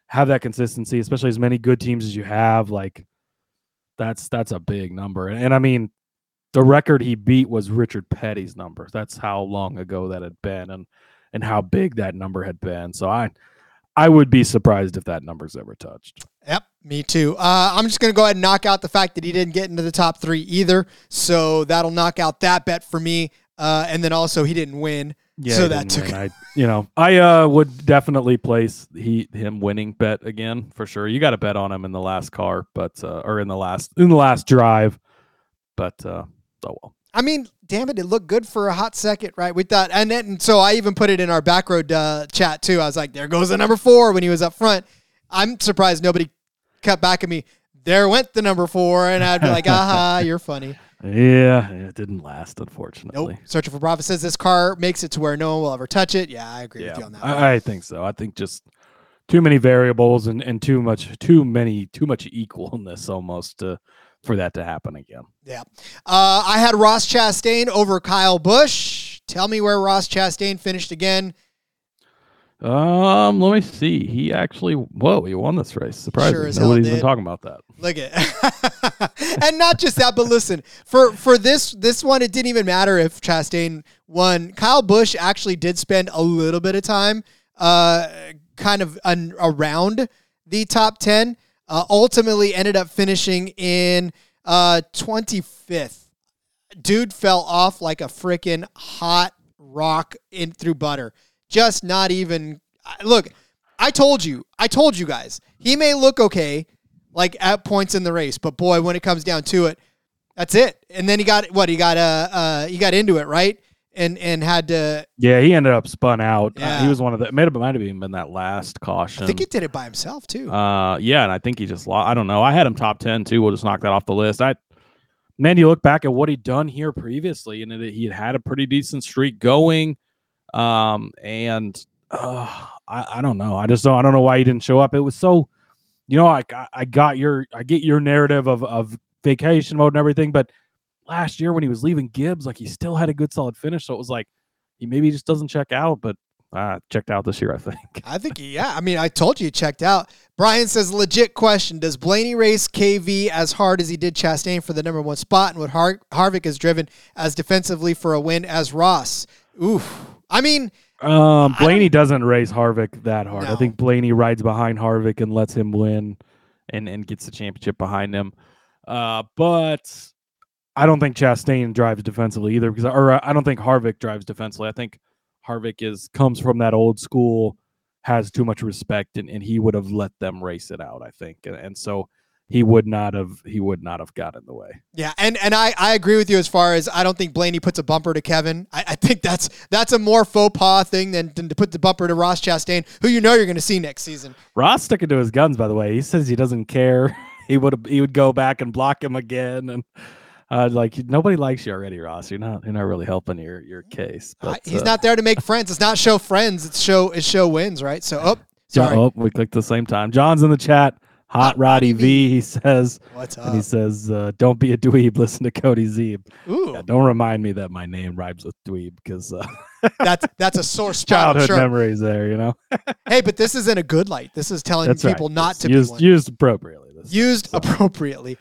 have 0.06 0.28
that 0.28 0.40
consistency, 0.40 0.98
especially 0.98 1.28
as 1.28 1.38
many 1.38 1.58
good 1.58 1.80
teams 1.80 2.04
as 2.04 2.16
you 2.16 2.24
have. 2.24 2.70
Like 2.70 3.06
that's 3.98 4.28
that's 4.28 4.50
a 4.50 4.58
big 4.58 4.92
number, 4.92 5.28
and, 5.28 5.44
and 5.44 5.54
I 5.54 5.60
mean, 5.60 5.90
the 6.54 6.62
record 6.62 7.02
he 7.02 7.14
beat 7.14 7.48
was 7.48 7.70
Richard 7.70 8.08
Petty's 8.08 8.56
number. 8.56 8.88
That's 8.92 9.16
how 9.16 9.42
long 9.42 9.78
ago 9.78 10.08
that 10.08 10.22
had 10.22 10.36
been, 10.42 10.70
and 10.70 10.86
and 11.34 11.44
how 11.44 11.60
big 11.60 11.96
that 11.96 12.14
number 12.14 12.44
had 12.44 12.58
been. 12.60 12.94
So 12.94 13.10
I 13.10 13.30
I 13.96 14.08
would 14.08 14.30
be 14.30 14.42
surprised 14.42 14.96
if 14.96 15.04
that 15.04 15.22
number's 15.22 15.54
ever 15.56 15.74
touched. 15.74 16.24
Yep, 16.48 16.62
me 16.82 17.02
too. 17.02 17.36
Uh, 17.38 17.72
I'm 17.74 17.84
just 17.86 18.00
going 18.00 18.12
to 18.12 18.16
go 18.16 18.24
ahead 18.24 18.36
and 18.36 18.42
knock 18.42 18.64
out 18.66 18.80
the 18.82 18.88
fact 18.88 19.14
that 19.16 19.24
he 19.24 19.30
didn't 19.32 19.54
get 19.54 19.70
into 19.70 19.82
the 19.82 19.92
top 19.92 20.20
three 20.20 20.40
either. 20.40 20.86
So 21.10 21.64
that'll 21.64 21.90
knock 21.92 22.18
out 22.18 22.40
that 22.40 22.64
bet 22.64 22.82
for 22.82 22.98
me. 22.98 23.30
Uh, 23.56 23.86
and 23.88 24.02
then 24.02 24.12
also 24.12 24.42
he 24.42 24.52
didn't 24.52 24.80
win. 24.80 25.14
Yeah, 25.36 25.54
So 25.54 25.68
that 25.68 25.88
took- 25.90 26.12
I, 26.12 26.30
you 26.56 26.66
know, 26.66 26.88
I 26.96 27.18
uh, 27.18 27.46
would 27.48 27.86
definitely 27.86 28.36
place 28.36 28.88
he 28.94 29.28
him 29.32 29.60
winning 29.60 29.92
bet 29.92 30.26
again 30.26 30.72
for 30.74 30.86
sure. 30.86 31.06
You 31.06 31.20
got 31.20 31.30
to 31.30 31.38
bet 31.38 31.56
on 31.56 31.70
him 31.70 31.84
in 31.84 31.92
the 31.92 32.00
last 32.00 32.30
car, 32.30 32.66
but 32.74 33.02
uh, 33.04 33.22
or 33.24 33.38
in 33.40 33.46
the 33.48 33.56
last 33.56 33.92
in 33.96 34.08
the 34.08 34.16
last 34.16 34.46
drive, 34.48 34.98
but 35.76 36.04
uh, 36.04 36.24
oh 36.66 36.76
well. 36.82 36.94
I 37.12 37.22
mean, 37.22 37.46
damn 37.66 37.88
it, 37.88 37.98
it 37.98 38.04
looked 38.06 38.26
good 38.26 38.46
for 38.46 38.68
a 38.68 38.74
hot 38.74 38.94
second, 38.94 39.32
right? 39.36 39.54
We 39.54 39.62
thought, 39.62 39.90
and 39.92 40.10
then 40.10 40.26
and 40.26 40.42
so 40.42 40.58
I 40.58 40.74
even 40.74 40.94
put 40.94 41.10
it 41.10 41.20
in 41.20 41.30
our 41.30 41.42
back 41.42 41.70
road 41.70 41.90
uh, 41.92 42.26
chat 42.32 42.62
too. 42.62 42.80
I 42.80 42.86
was 42.86 42.96
like, 42.96 43.12
there 43.12 43.28
goes 43.28 43.48
the 43.48 43.56
number 43.56 43.76
four 43.76 44.12
when 44.12 44.22
he 44.22 44.28
was 44.28 44.42
up 44.42 44.54
front. 44.54 44.86
I'm 45.30 45.58
surprised 45.60 46.02
nobody 46.02 46.30
cut 46.82 47.00
back 47.00 47.22
at 47.22 47.28
me. 47.28 47.44
There 47.84 48.08
went 48.08 48.32
the 48.32 48.42
number 48.42 48.66
four, 48.66 49.08
and 49.08 49.22
I'd 49.22 49.40
be 49.40 49.48
like, 49.48 49.66
aha, 49.66 50.22
you're 50.24 50.38
funny. 50.38 50.78
Yeah, 51.02 51.70
it 51.70 51.94
didn't 51.94 52.20
last, 52.20 52.60
unfortunately. 52.60 53.34
Nope. 53.34 53.42
Searching 53.44 53.72
for 53.72 53.78
Profit 53.78 54.06
says 54.06 54.22
this 54.22 54.36
car 54.36 54.74
makes 54.76 55.04
it 55.04 55.10
to 55.12 55.20
where 55.20 55.36
no 55.36 55.54
one 55.54 55.62
will 55.64 55.74
ever 55.74 55.86
touch 55.86 56.14
it. 56.14 56.30
Yeah, 56.30 56.50
I 56.50 56.62
agree 56.62 56.84
with 56.84 56.96
you 56.96 57.04
on 57.04 57.12
that. 57.12 57.22
one. 57.22 57.30
I, 57.30 57.54
I 57.54 57.58
think 57.58 57.84
so. 57.84 58.02
I 58.02 58.12
think 58.12 58.36
just 58.36 58.62
too 59.28 59.42
many 59.42 59.58
variables 59.58 60.26
and, 60.28 60.42
and 60.42 60.62
too 60.62 60.80
much 60.82 61.18
too 61.18 61.44
many 61.44 61.86
too 61.86 62.06
much 62.06 62.26
equalness 62.26 63.10
almost 63.10 63.58
to, 63.58 63.78
for 64.24 64.36
that 64.36 64.54
to 64.54 64.64
happen 64.64 64.96
again. 64.96 65.22
Yeah. 65.44 65.62
Uh, 66.06 66.42
I 66.46 66.58
had 66.58 66.74
Ross 66.74 67.06
Chastain 67.06 67.68
over 67.68 68.00
Kyle 68.00 68.38
Busch. 68.38 69.20
Tell 69.26 69.48
me 69.48 69.60
where 69.60 69.80
Ross 69.80 70.08
Chastain 70.08 70.58
finished 70.58 70.90
again. 70.90 71.34
Um, 72.60 73.40
let 73.40 73.52
me 73.52 73.60
see. 73.60 74.06
He 74.06 74.32
actually, 74.32 74.74
whoa, 74.74 75.22
he 75.24 75.34
won 75.34 75.54
this 75.54 75.76
race. 75.76 75.96
Surprising. 75.96 76.34
hell 76.34 76.70
Nobody's 76.70 76.88
been 76.88 77.00
talking 77.00 77.22
about 77.22 77.42
that. 77.42 77.60
Look 77.78 77.98
at, 77.98 79.42
and 79.44 79.58
not 79.58 79.78
just 79.78 79.96
that, 79.96 80.16
but 80.16 80.26
listen 80.26 80.62
for 80.86 81.12
for 81.12 81.36
this 81.36 81.72
this 81.72 82.02
one, 82.02 82.22
it 82.22 82.32
didn't 82.32 82.46
even 82.46 82.64
matter 82.64 82.96
if 82.96 83.20
Chastain 83.20 83.84
won. 84.06 84.52
Kyle 84.52 84.80
Busch 84.80 85.14
actually 85.18 85.56
did 85.56 85.78
spend 85.78 86.08
a 86.12 86.22
little 86.22 86.60
bit 86.60 86.74
of 86.74 86.82
time, 86.82 87.22
uh, 87.58 88.08
kind 88.56 88.80
of 88.80 88.98
an, 89.04 89.34
around 89.38 90.08
the 90.46 90.64
top 90.64 90.98
ten. 90.98 91.36
Uh, 91.68 91.84
ultimately, 91.88 92.54
ended 92.54 92.76
up 92.76 92.90
finishing 92.90 93.48
in 93.56 94.12
uh 94.44 94.82
25th. 94.92 96.08
Dude 96.80 97.12
fell 97.12 97.40
off 97.40 97.80
like 97.80 98.00
a 98.00 98.06
freaking 98.06 98.64
hot 98.76 99.32
rock 99.58 100.16
in 100.30 100.52
through 100.52 100.74
butter. 100.74 101.12
Just 101.48 101.84
not 101.84 102.10
even 102.10 102.60
look. 103.02 103.28
I 103.78 103.90
told 103.90 104.24
you. 104.24 104.44
I 104.58 104.68
told 104.68 104.96
you 104.96 105.06
guys. 105.06 105.40
He 105.58 105.76
may 105.76 105.94
look 105.94 106.20
okay, 106.20 106.66
like 107.12 107.36
at 107.40 107.64
points 107.64 107.94
in 107.94 108.02
the 108.02 108.12
race, 108.12 108.38
but 108.38 108.56
boy, 108.56 108.80
when 108.82 108.96
it 108.96 109.02
comes 109.02 109.24
down 109.24 109.42
to 109.44 109.66
it, 109.66 109.78
that's 110.36 110.54
it. 110.54 110.84
And 110.90 111.08
then 111.08 111.18
he 111.18 111.24
got 111.24 111.50
what 111.52 111.68
he 111.68 111.76
got. 111.76 111.96
Uh, 111.96 112.28
uh, 112.30 112.66
he 112.66 112.78
got 112.78 112.94
into 112.94 113.18
it 113.18 113.26
right, 113.26 113.58
and 113.96 114.18
and 114.18 114.42
had 114.42 114.68
to. 114.68 115.06
Yeah, 115.18 115.40
he 115.40 115.54
ended 115.54 115.72
up 115.72 115.86
spun 115.88 116.20
out. 116.20 116.52
Uh, 116.60 116.82
he 116.82 116.88
was 116.88 117.00
one 117.00 117.14
of 117.14 117.20
the. 117.20 117.26
It 117.26 117.34
might 117.34 117.42
have, 117.42 117.54
might 117.54 117.74
have 117.74 117.82
even 117.82 118.00
been 118.00 118.12
that 118.12 118.30
last 118.30 118.80
caution. 118.80 119.24
I 119.24 119.26
think 119.26 119.38
he 119.38 119.44
did 119.46 119.62
it 119.62 119.72
by 119.72 119.84
himself 119.84 120.26
too. 120.26 120.50
Uh, 120.52 120.98
yeah, 120.98 121.22
and 121.22 121.32
I 121.32 121.38
think 121.38 121.58
he 121.58 121.66
just 121.66 121.86
lost. 121.86 122.08
I 122.08 122.14
don't 122.14 122.26
know. 122.26 122.42
I 122.42 122.52
had 122.52 122.66
him 122.66 122.74
top 122.74 122.98
ten 122.98 123.24
too. 123.24 123.42
We'll 123.42 123.52
just 123.52 123.64
knock 123.64 123.80
that 123.80 123.92
off 123.92 124.06
the 124.06 124.14
list. 124.14 124.42
I, 124.42 124.54
man, 125.38 125.56
you 125.56 125.68
look 125.68 125.82
back 125.82 126.04
at 126.04 126.12
what 126.12 126.28
he'd 126.28 126.42
done 126.42 126.68
here 126.68 126.92
previously, 126.92 127.62
and 127.62 127.72
it, 127.72 127.92
he 127.92 128.04
had 128.04 128.14
had 128.14 128.34
a 128.34 128.40
pretty 128.40 128.66
decent 128.66 129.04
streak 129.04 129.38
going. 129.38 129.96
Um, 130.52 131.10
and 131.22 131.84
uh, 132.10 132.66
I, 132.86 133.06
I 133.16 133.22
don't 133.22 133.38
know. 133.38 133.56
I 133.56 133.66
just 133.66 133.84
don't. 133.84 133.98
I 133.98 134.02
don't 134.02 134.12
know 134.12 134.20
why 134.20 134.38
he 134.38 134.44
didn't 134.44 134.62
show 134.62 134.78
up. 134.78 134.94
It 134.94 135.00
was 135.00 135.14
so, 135.14 135.48
you 136.06 136.16
know, 136.16 136.26
I 136.26 136.42
got, 136.42 136.68
I 136.72 136.84
got 136.84 137.18
your, 137.18 137.46
I 137.52 137.62
get 137.62 137.82
your 137.82 137.98
narrative 138.00 138.46
of 138.46 138.62
of 138.62 138.96
vacation 139.24 139.78
mode 139.78 139.94
and 139.94 139.98
everything, 139.98 140.32
but 140.32 140.52
last 141.06 141.40
year 141.40 141.52
when 141.52 141.62
he 141.62 141.68
was 141.68 141.82
leaving 141.82 142.08
Gibbs, 142.08 142.46
like 142.46 142.58
he 142.58 142.66
still 142.66 142.96
had 142.96 143.08
a 143.08 143.14
good 143.14 143.32
solid 143.32 143.56
finish. 143.56 143.86
So 143.86 143.94
it 143.94 143.98
was 143.98 144.08
like 144.10 144.26
he 144.78 144.86
maybe 144.86 145.10
just 145.10 145.26
doesn't 145.26 145.48
check 145.48 145.72
out, 145.72 146.00
but 146.00 146.16
uh, 146.54 146.78
checked 146.90 147.10
out 147.10 147.24
this 147.24 147.40
year, 147.40 147.52
I 147.52 147.58
think. 147.58 147.78
I 148.04 148.16
think 148.18 148.34
yeah. 148.38 148.72
I 148.76 148.80
mean, 148.80 148.96
I 148.96 149.08
told 149.08 149.40
you 149.40 149.46
he 149.46 149.50
checked 149.50 149.82
out. 149.82 150.08
Brian 150.36 150.68
says, 150.68 150.92
legit 150.92 151.34
question: 151.34 151.78
Does 151.80 151.96
Blaney 151.96 152.34
race 152.34 152.68
KV 152.68 153.28
as 153.28 153.52
hard 153.52 153.80
as 153.80 153.88
he 153.88 153.96
did 153.96 154.14
Chastain 154.14 154.62
for 154.62 154.72
the 154.72 154.82
number 154.82 155.02
one 155.02 155.16
spot, 155.16 155.50
and 155.50 155.60
what 155.60 155.70
Har- 155.70 156.00
Harvick 156.12 156.44
has 156.44 156.56
driven 156.58 156.88
as 157.16 157.34
defensively 157.34 157.92
for 157.92 158.14
a 158.14 158.20
win 158.20 158.44
as 158.44 158.72
Ross? 158.72 159.26
Oof. 159.62 160.06
I 160.30 160.40
mean, 160.40 160.70
Um, 161.00 161.54
Blaney 161.58 161.88
doesn't 161.88 162.24
race 162.24 162.52
Harvick 162.52 163.02
that 163.02 163.26
hard. 163.26 163.44
I 163.46 163.56
think 163.56 163.76
Blaney 163.76 164.12
rides 164.12 164.42
behind 164.42 164.78
Harvick 164.78 165.20
and 165.20 165.32
lets 165.32 165.54
him 165.54 165.72
win, 165.72 166.16
and 166.70 166.88
and 166.88 167.04
gets 167.06 167.24
the 167.24 167.30
championship 167.32 167.78
behind 167.78 168.14
him. 168.14 168.32
Uh, 168.86 169.24
but 169.36 170.12
I 170.76 170.86
don't 170.86 171.00
think 171.00 171.16
Chastain 171.16 171.72
drives 171.72 172.02
defensively 172.02 172.56
either 172.56 172.70
because, 172.70 172.84
or 172.84 173.12
uh, 173.12 173.20
I 173.22 173.32
don't 173.32 173.44
think 173.44 173.60
Harvick 173.60 173.98
drives 173.98 174.24
defensively. 174.24 174.68
I 174.68 174.72
think 174.72 174.98
Harvick 175.48 175.82
is 175.82 176.08
comes 176.12 176.40
from 176.40 176.58
that 176.58 176.74
old 176.74 176.98
school, 176.98 177.56
has 178.02 178.30
too 178.30 178.44
much 178.44 178.62
respect, 178.62 179.16
and, 179.16 179.28
and 179.28 179.42
he 179.42 179.58
would 179.58 179.74
have 179.74 179.90
let 179.90 180.12
them 180.18 180.42
race 180.42 180.70
it 180.70 180.80
out. 180.80 181.02
I 181.04 181.10
think, 181.10 181.38
and, 181.44 181.54
and 181.54 181.78
so 181.78 182.08
he 182.48 182.62
would 182.62 182.86
not 182.86 183.14
have 183.14 183.40
he 183.46 183.60
would 183.60 183.82
not 183.82 184.00
have 184.00 184.12
got 184.14 184.36
in 184.36 184.44
the 184.46 184.52
way. 184.52 184.82
Yeah, 184.94 185.12
and 185.16 185.36
and 185.38 185.54
I, 185.54 185.74
I 185.78 185.94
agree 185.94 186.16
with 186.16 186.28
you 186.28 186.38
as 186.38 186.48
far 186.48 186.74
as 186.74 186.88
I 186.92 187.02
don't 187.02 187.16
think 187.16 187.32
Blaney 187.32 187.60
puts 187.60 187.78
a 187.78 187.82
bumper 187.82 188.12
to 188.12 188.20
Kevin. 188.20 188.66
I, 188.72 188.84
I 188.88 188.94
think 188.96 189.22
that's 189.22 189.48
that's 189.70 189.92
a 189.92 189.98
more 189.98 190.24
faux 190.24 190.58
pas 190.58 190.88
thing 190.88 191.12
than, 191.12 191.32
than 191.34 191.48
to 191.48 191.54
put 191.54 191.72
the 191.72 191.78
bumper 191.78 192.06
to 192.06 192.14
Ross 192.14 192.40
Chastain, 192.40 192.84
who 193.00 193.08
you 193.08 193.20
know 193.20 193.34
you're 193.34 193.46
going 193.46 193.54
to 193.56 193.62
see 193.62 193.78
next 193.78 194.02
season. 194.02 194.34
Ross 194.54 194.82
sticking 194.82 195.08
to 195.08 195.16
his 195.16 195.30
guns, 195.30 195.56
by 195.56 195.68
the 195.68 195.74
way. 195.74 195.94
He 195.94 196.02
says 196.02 196.28
he 196.28 196.36
doesn't 196.36 196.66
care. 196.66 197.16
He 197.46 197.58
would 197.58 197.86
he 197.86 198.00
would 198.00 198.14
go 198.14 198.32
back 198.32 198.62
and 198.62 198.72
block 198.72 199.04
him 199.04 199.16
again, 199.16 199.68
and 199.68 199.84
uh, 200.54 200.68
like 200.70 200.96
nobody 201.08 201.36
likes 201.36 201.66
you 201.66 201.72
already, 201.72 201.98
Ross. 201.98 202.30
You're 202.30 202.38
not 202.40 202.62
you're 202.64 202.72
not 202.72 202.82
really 202.82 203.06
helping 203.06 203.38
your 203.38 203.60
your 203.60 203.82
case. 203.82 204.34
Uh, 204.40 204.52
But, 204.52 204.60
he's 204.64 204.82
uh, 204.82 204.84
not 204.84 205.02
there 205.02 205.16
to 205.16 205.22
make 205.22 205.40
friends. 205.40 205.70
It's 205.70 205.80
not 205.80 205.98
show 205.98 206.18
friends. 206.18 206.64
It's 206.64 206.80
show 206.80 207.10
it's 207.10 207.26
show 207.26 207.48
wins, 207.48 207.82
right? 207.82 208.04
So, 208.04 208.20
oh, 208.22 208.36
sorry. 208.68 208.96
Oh, 208.96 209.12
we 209.16 209.30
clicked 209.30 209.52
the 209.52 209.62
same 209.62 209.84
time. 209.86 210.10
John's 210.12 210.42
in 210.42 210.50
the 210.50 210.56
chat. 210.56 210.94
Hot, 211.28 211.40
Hot 211.40 211.58
Roddy 211.58 211.92
Roddy 211.92 212.00
v. 212.00 212.28
He 212.28 212.40
says, 212.40 213.00
What's 213.14 213.36
and 213.36 213.56
he 213.56 213.62
says, 213.62 214.08
uh, 214.08 214.30
"Don't 214.38 214.58
be 214.60 214.72
a 214.72 214.76
dweeb. 214.76 215.16
Listen 215.18 215.42
to 215.42 215.50
Cody 215.50 215.86
Zeeb. 215.88 216.20
Ooh, 216.48 216.70
Yeah, 216.74 216.82
don't 216.84 217.02
remind 217.04 217.42
me 217.42 217.50
that 217.52 217.72
my 217.72 217.86
name 217.86 218.14
rhymes 218.14 218.44
with 218.44 218.54
dweeb 218.64 218.94
because 219.02 219.32
uh, 219.32 219.44
that's 219.98 220.24
that's 220.38 220.58
a 220.58 220.62
source 220.62 220.98
spot. 220.98 221.08
Childhood 221.34 221.46
sure. 221.48 221.56
memories 221.56 221.98
there. 221.98 222.28
You 222.28 222.36
know, 222.36 222.54
Hey, 223.08 223.20
but 223.20 223.36
this 223.36 223.56
is 223.56 223.66
in 223.66 223.78
a 223.78 223.82
good 223.82 224.08
light. 224.08 224.30
This 224.34 224.52
is 224.52 224.62
telling 224.62 224.86
that's 224.86 225.02
people 225.02 225.26
right. 225.26 225.34
not 225.34 225.50
It's 225.52 225.60
to 225.60 225.70
used 225.70 225.88
be 225.88 225.92
one. 225.94 226.02
used 226.02 226.28
appropriately. 226.28 226.90
This 226.94 227.10
time. 227.10 227.18
used 227.18 227.48
So- 227.50 227.56
appropriately. 227.58 228.38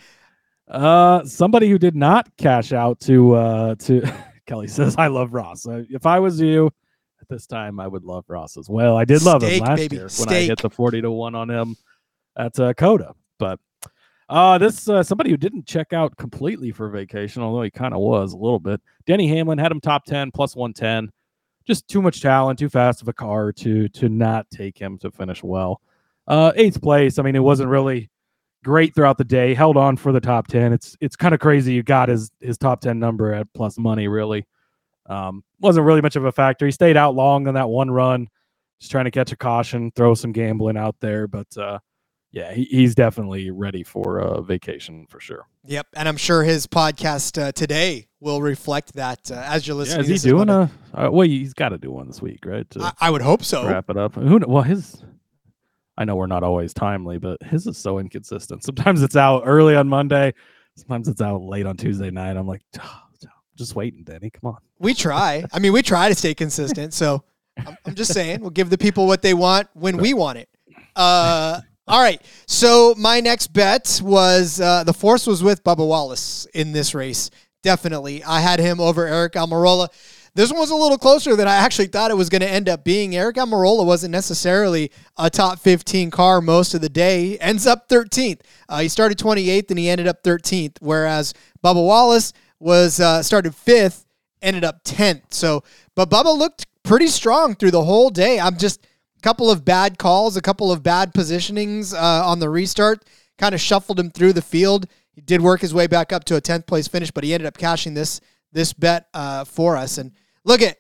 Uh, 0.68 1.24
somebody 1.26 1.70
who 1.70 1.78
did 1.78 1.96
not 1.96 2.30
cash 2.38 2.72
out 2.72 3.00
to 3.02 3.36
uh 3.36 3.76
to 3.76 4.02
Kelly 4.46 4.68
says, 4.68 4.96
"I 4.98 5.08
love 5.08 5.34
Ross. 5.34 5.68
Uh, 5.68 5.84
if 5.90 6.06
I 6.06 6.20
was 6.20 6.40
you." 6.40 6.72
At 7.22 7.30
this 7.30 7.48
time, 7.48 7.80
I 7.80 7.88
would 7.88 8.04
love 8.04 8.26
Ross 8.28 8.58
as 8.58 8.70
well. 8.70 8.98
I 8.98 9.06
did 9.06 9.24
love 9.24 9.44
him 9.44 9.62
last 9.62 9.78
baby, 9.78 9.96
year 9.96 10.10
when 10.18 10.30
I 10.30 10.42
hit 10.42 10.62
the 10.62 10.70
forty 10.70 11.02
to 11.02 11.10
one 11.10 11.36
on 11.36 11.50
him 11.50 11.76
at 12.38 12.60
uh, 12.60 12.74
COTA. 12.74 13.14
But 13.40 13.60
uh, 14.30 14.58
this 14.58 14.90
uh, 14.90 15.04
somebody 15.04 15.30
who 15.30 15.38
didn't 15.38 15.66
check 15.66 15.94
out 15.94 16.18
completely 16.18 16.72
for 16.72 16.90
vacation, 16.90 17.42
although 17.42 17.62
he 17.62 17.72
kind 17.72 17.94
of 17.94 18.00
was 18.02 18.34
a 18.34 18.38
little 18.38 18.60
bit. 18.60 18.82
Denny 19.06 19.28
Hamlin 19.28 19.58
had 19.58 19.72
him 19.72 19.80
top 19.80 20.06
ten 20.06 20.32
plus 20.32 20.56
one 20.56 20.74
ten. 20.74 21.10
Just 21.66 21.88
too 21.88 22.02
much 22.02 22.22
talent, 22.22 22.60
too 22.60 22.68
fast 22.68 23.02
of 23.02 23.08
a 23.08 23.14
car 23.14 23.52
to 23.54 23.88
to 23.90 24.10
not 24.10 24.50
take 24.50 24.78
him 24.78 24.98
to 25.00 25.12
finish 25.12 25.44
well. 25.44 25.82
Uh, 26.28 26.52
eighth 26.56 26.82
place. 26.82 27.20
I 27.20 27.24
mean, 27.24 27.36
it 27.36 27.44
wasn't 27.44 27.70
really 27.70 28.10
great 28.64 28.96
throughout 28.96 29.18
the 29.18 29.24
day. 29.24 29.54
Held 29.54 29.78
on 29.78 29.98
for 29.98 30.12
the 30.12 30.20
top 30.22 30.48
ten. 30.48 30.74
It's 30.74 30.98
it's 31.02 31.16
kind 31.16 31.34
of 31.34 31.40
crazy. 31.40 31.74
You 31.74 31.84
got 31.84 32.10
his 32.10 32.32
his 32.40 32.58
top 32.58 32.82
ten 32.82 33.00
number 33.00 33.34
at 33.34 33.52
plus 33.54 33.78
money. 33.78 34.08
Really, 34.08 34.46
um, 35.08 35.44
wasn't 35.60 35.86
really 35.86 36.02
much 36.02 36.16
of 36.16 36.26
a 36.26 36.32
factor. 36.32 36.66
He 36.66 36.72
stayed 36.72 36.98
out 36.98 37.16
long 37.16 37.48
on 37.48 37.54
that 37.56 37.70
one 37.70 37.92
run, 37.92 38.28
just 38.80 38.92
trying 38.92 39.06
to 39.06 39.12
catch 39.12 39.32
a 39.32 39.36
caution, 39.38 39.92
throw 39.96 40.14
some 40.14 40.32
gambling 40.32 40.78
out 40.78 40.96
there. 41.00 41.28
But 41.28 41.56
uh, 41.58 41.80
yeah, 42.32 42.52
he, 42.54 42.64
he's 42.66 42.96
definitely 42.96 43.52
ready 43.52 43.84
for 43.84 44.20
a 44.20 44.42
vacation 44.42 45.06
for 45.08 45.20
sure. 45.20 45.46
Yep, 45.66 45.88
and 45.96 46.10
I'm 46.10 46.18
sure 46.18 46.44
his 46.44 46.66
podcast 46.68 47.42
uh, 47.42 47.52
today 47.52 48.08
will 48.20 48.42
reflect 48.42 48.94
that 48.96 49.30
uh, 49.32 49.36
as 49.46 49.68
you're 49.68 49.76
Yeah, 49.76 49.80
listening. 49.80 50.02
is 50.02 50.08
he 50.08 50.14
is 50.16 50.24
doing 50.24 50.50
a? 50.50 50.70
Uh, 50.94 51.10
well, 51.12 51.28
he's 51.28 51.54
got 51.54 51.70
to 51.70 51.78
do 51.78 51.92
one 51.92 52.08
this 52.08 52.22
week, 52.22 52.40
right? 52.46 52.66
I, 52.80 52.92
I 53.00 53.10
would 53.12 53.22
hope 53.22 53.44
so. 53.44 53.68
wrap 53.68 53.90
it 53.90 53.98
up. 53.98 54.16
Who? 54.16 54.40
Well, 54.48 54.64
his. 54.64 55.04
I 55.98 56.06
know 56.06 56.16
we're 56.16 56.28
not 56.28 56.44
always 56.44 56.74
timely, 56.74 57.20
but 57.20 57.42
his 57.44 57.68
is 57.68 57.78
so 57.78 58.00
inconsistent. 58.00 58.64
Sometimes 58.64 59.04
it's 59.04 59.16
out 59.16 59.44
early 59.46 59.76
on 59.76 59.88
Monday. 59.88 60.34
Sometimes 60.76 61.08
it's 61.08 61.22
out 61.22 61.42
late 61.42 61.66
on 61.66 61.78
Tuesday 61.78 62.10
night. 62.10 62.36
I'm 62.36 62.48
like, 62.48 62.62
just 63.56 63.76
waiting, 63.76 64.04
Denny. 64.04 64.32
Come 64.32 64.52
on. 64.52 64.58
We 64.80 64.94
try. 64.94 65.46
I 65.54 65.60
mean, 65.60 65.74
we 65.74 65.82
try 65.84 66.10
to 66.10 66.16
stay 66.16 66.34
consistent. 66.34 66.94
So 66.94 67.24
I'm, 67.58 67.78
I'm 67.86 67.96
just 67.96 68.12
saying, 68.12 68.42
we'll 68.42 68.50
give 68.50 68.70
the 68.70 68.78
people 68.78 69.06
what 69.06 69.22
they 69.22 69.36
want 69.36 69.68
when 69.74 69.98
we 69.98 70.14
want 70.14 70.40
it. 70.40 70.50
Uh, 70.96 71.62
all 71.88 72.02
right. 72.02 72.22
So 72.48 72.96
my 72.98 73.20
next 73.20 73.54
bet 73.54 74.02
was 74.04 74.60
uh, 74.60 74.84
the 74.84 74.94
force 74.94 75.28
was 75.28 75.44
with 75.44 75.64
Bubba 75.64 75.88
Wallace 75.88 76.48
in 76.54 76.72
this 76.72 76.96
race. 76.96 77.30
Definitely, 77.62 78.24
I 78.24 78.42
had 78.42 78.60
him 78.60 78.82
over 78.82 79.08
Eric 79.08 79.34
Almirola. 79.34 79.88
This 80.36 80.52
one 80.52 80.60
was 80.60 80.72
a 80.72 80.76
little 80.76 80.98
closer 80.98 81.36
than 81.36 81.48
I 81.48 81.56
actually 81.56 81.88
thought 81.88 82.10
it 82.10 82.18
was 82.18 82.30
going 82.30 82.42
to 82.42 82.50
end 82.50 82.68
up 82.68 82.84
being. 82.84 83.16
Eric 83.16 83.36
Almirola 83.36 83.86
wasn't 83.86 84.12
necessarily 84.12 84.92
a 85.16 85.30
top 85.30 85.60
15 85.60 86.10
car 86.10 86.42
most 86.42 86.74
of 86.74 86.82
the 86.82 86.90
day. 86.90 87.38
Ends 87.38 87.68
up 87.68 87.88
13th. 87.88 88.42
Uh, 88.68 88.80
he 88.80 88.90
started 88.90 89.20
28th 89.20 89.70
and 89.70 89.78
he 89.78 89.90
ended 89.90 90.08
up 90.08 90.24
13th. 90.24 90.78
Whereas 90.82 91.36
Bubba 91.64 91.86
Wallace 91.86 92.34
was 92.60 93.00
uh, 93.00 93.22
started 93.22 93.54
fifth, 93.54 94.08
ended 94.42 94.64
up 94.64 94.84
10th. 94.84 95.22
So, 95.30 95.64
but 95.94 96.10
Bubba 96.10 96.36
looked 96.36 96.66
pretty 96.82 97.08
strong 97.08 97.54
through 97.54 97.72
the 97.72 97.84
whole 97.84 98.10
day. 98.10 98.40
I'm 98.40 98.58
just 98.58 98.84
a 99.18 99.22
couple 99.22 99.52
of 99.52 99.64
bad 99.64 100.00
calls, 100.00 100.36
a 100.36 100.42
couple 100.42 100.72
of 100.72 100.82
bad 100.82 101.14
positionings 101.14 101.94
uh, 101.94 102.28
on 102.28 102.40
the 102.40 102.50
restart, 102.50 103.06
kind 103.38 103.54
of 103.54 103.62
shuffled 103.62 104.00
him 104.00 104.10
through 104.10 104.34
the 104.34 104.42
field. 104.42 104.88
He 105.12 105.22
did 105.22 105.42
work 105.42 105.62
his 105.62 105.76
way 105.76 105.86
back 105.86 106.12
up 106.12 106.24
to 106.26 106.38
a 106.38 106.42
10th 106.42 106.66
place 106.66 106.88
finish, 106.88 107.12
but 107.12 107.24
he 107.24 107.36
ended 107.36 107.46
up 107.46 107.58
cashing 107.58 107.94
this 107.94 108.20
this 108.52 108.72
bet 108.72 109.08
uh, 109.14 109.44
for 109.44 109.76
us. 109.76 109.98
And 109.98 110.12
look 110.44 110.62
at, 110.62 110.78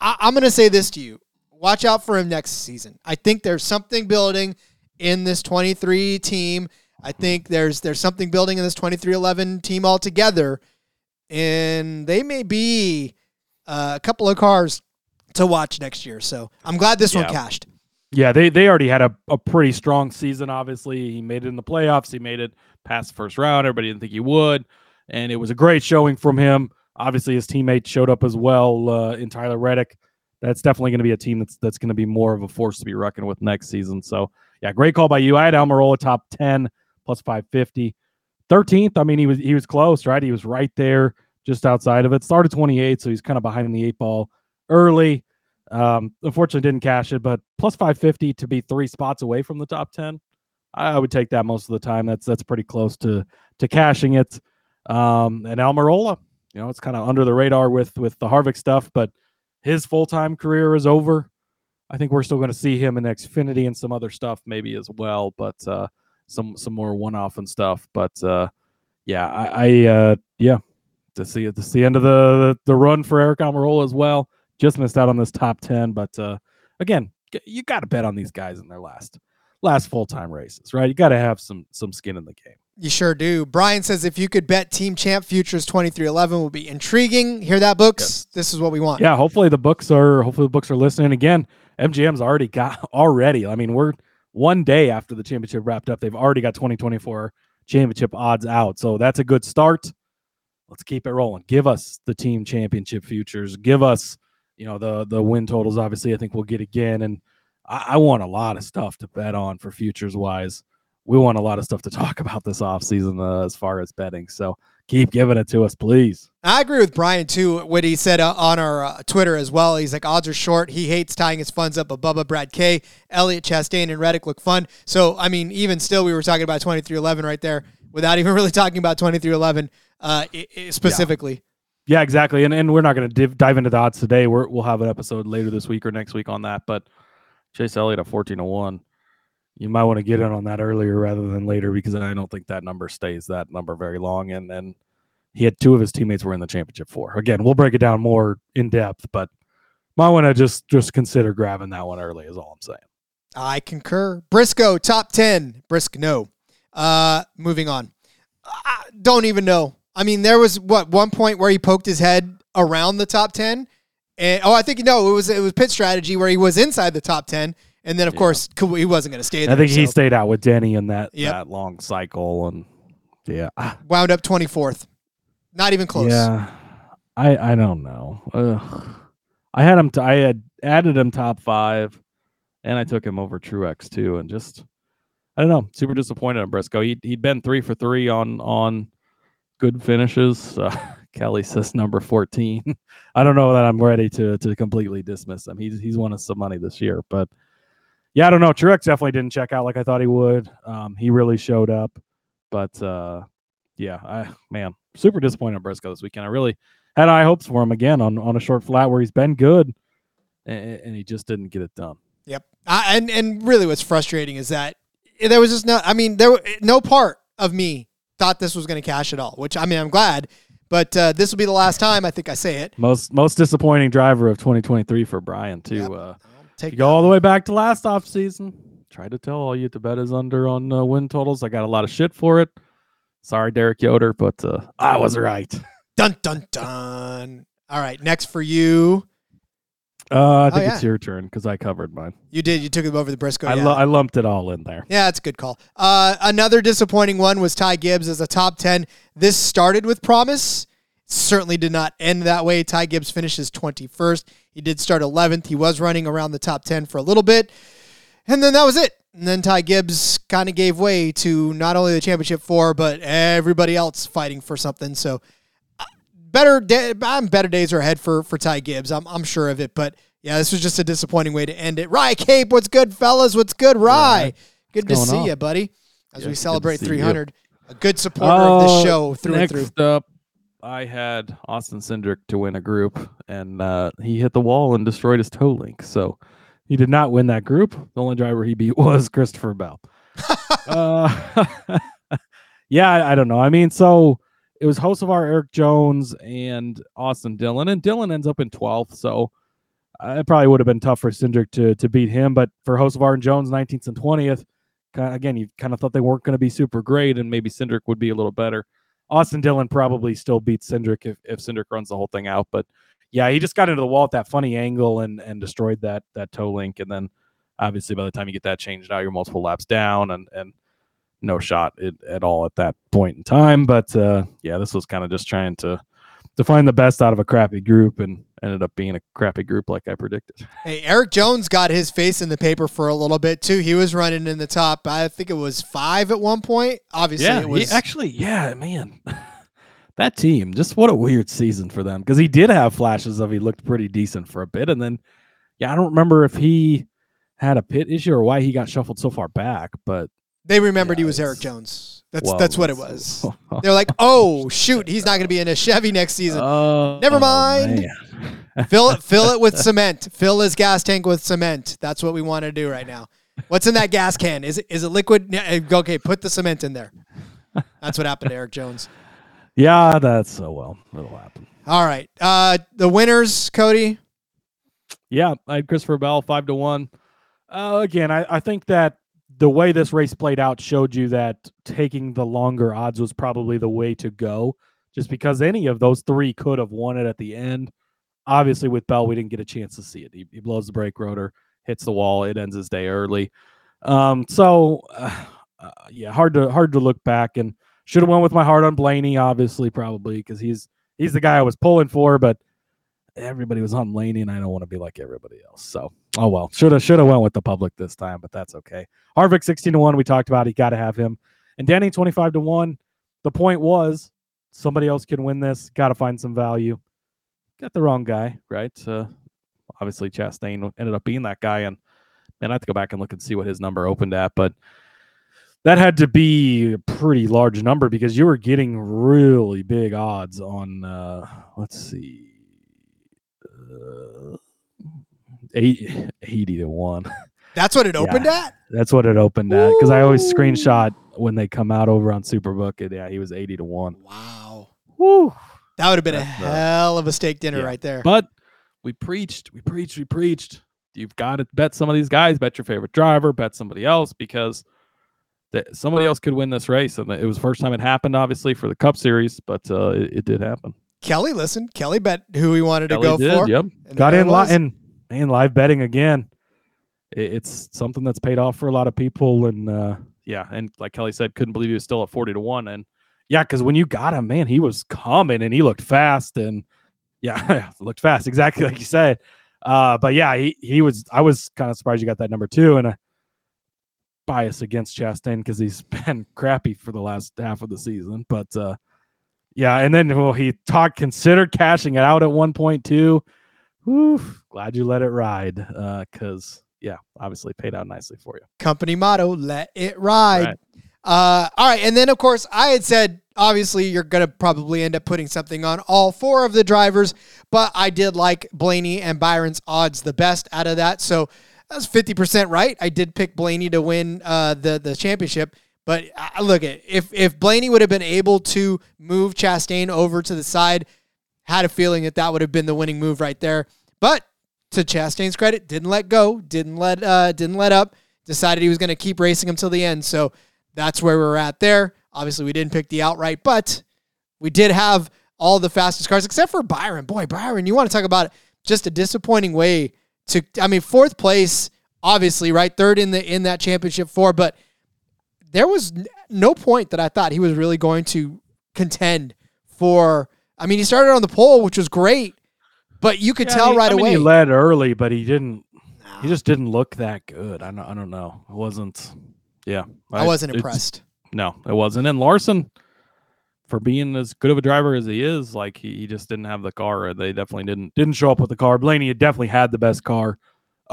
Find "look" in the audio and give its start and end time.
124.26-124.40, 396.78-397.02, 423.00-423.12, 516.42-516.62, 556.68-556.96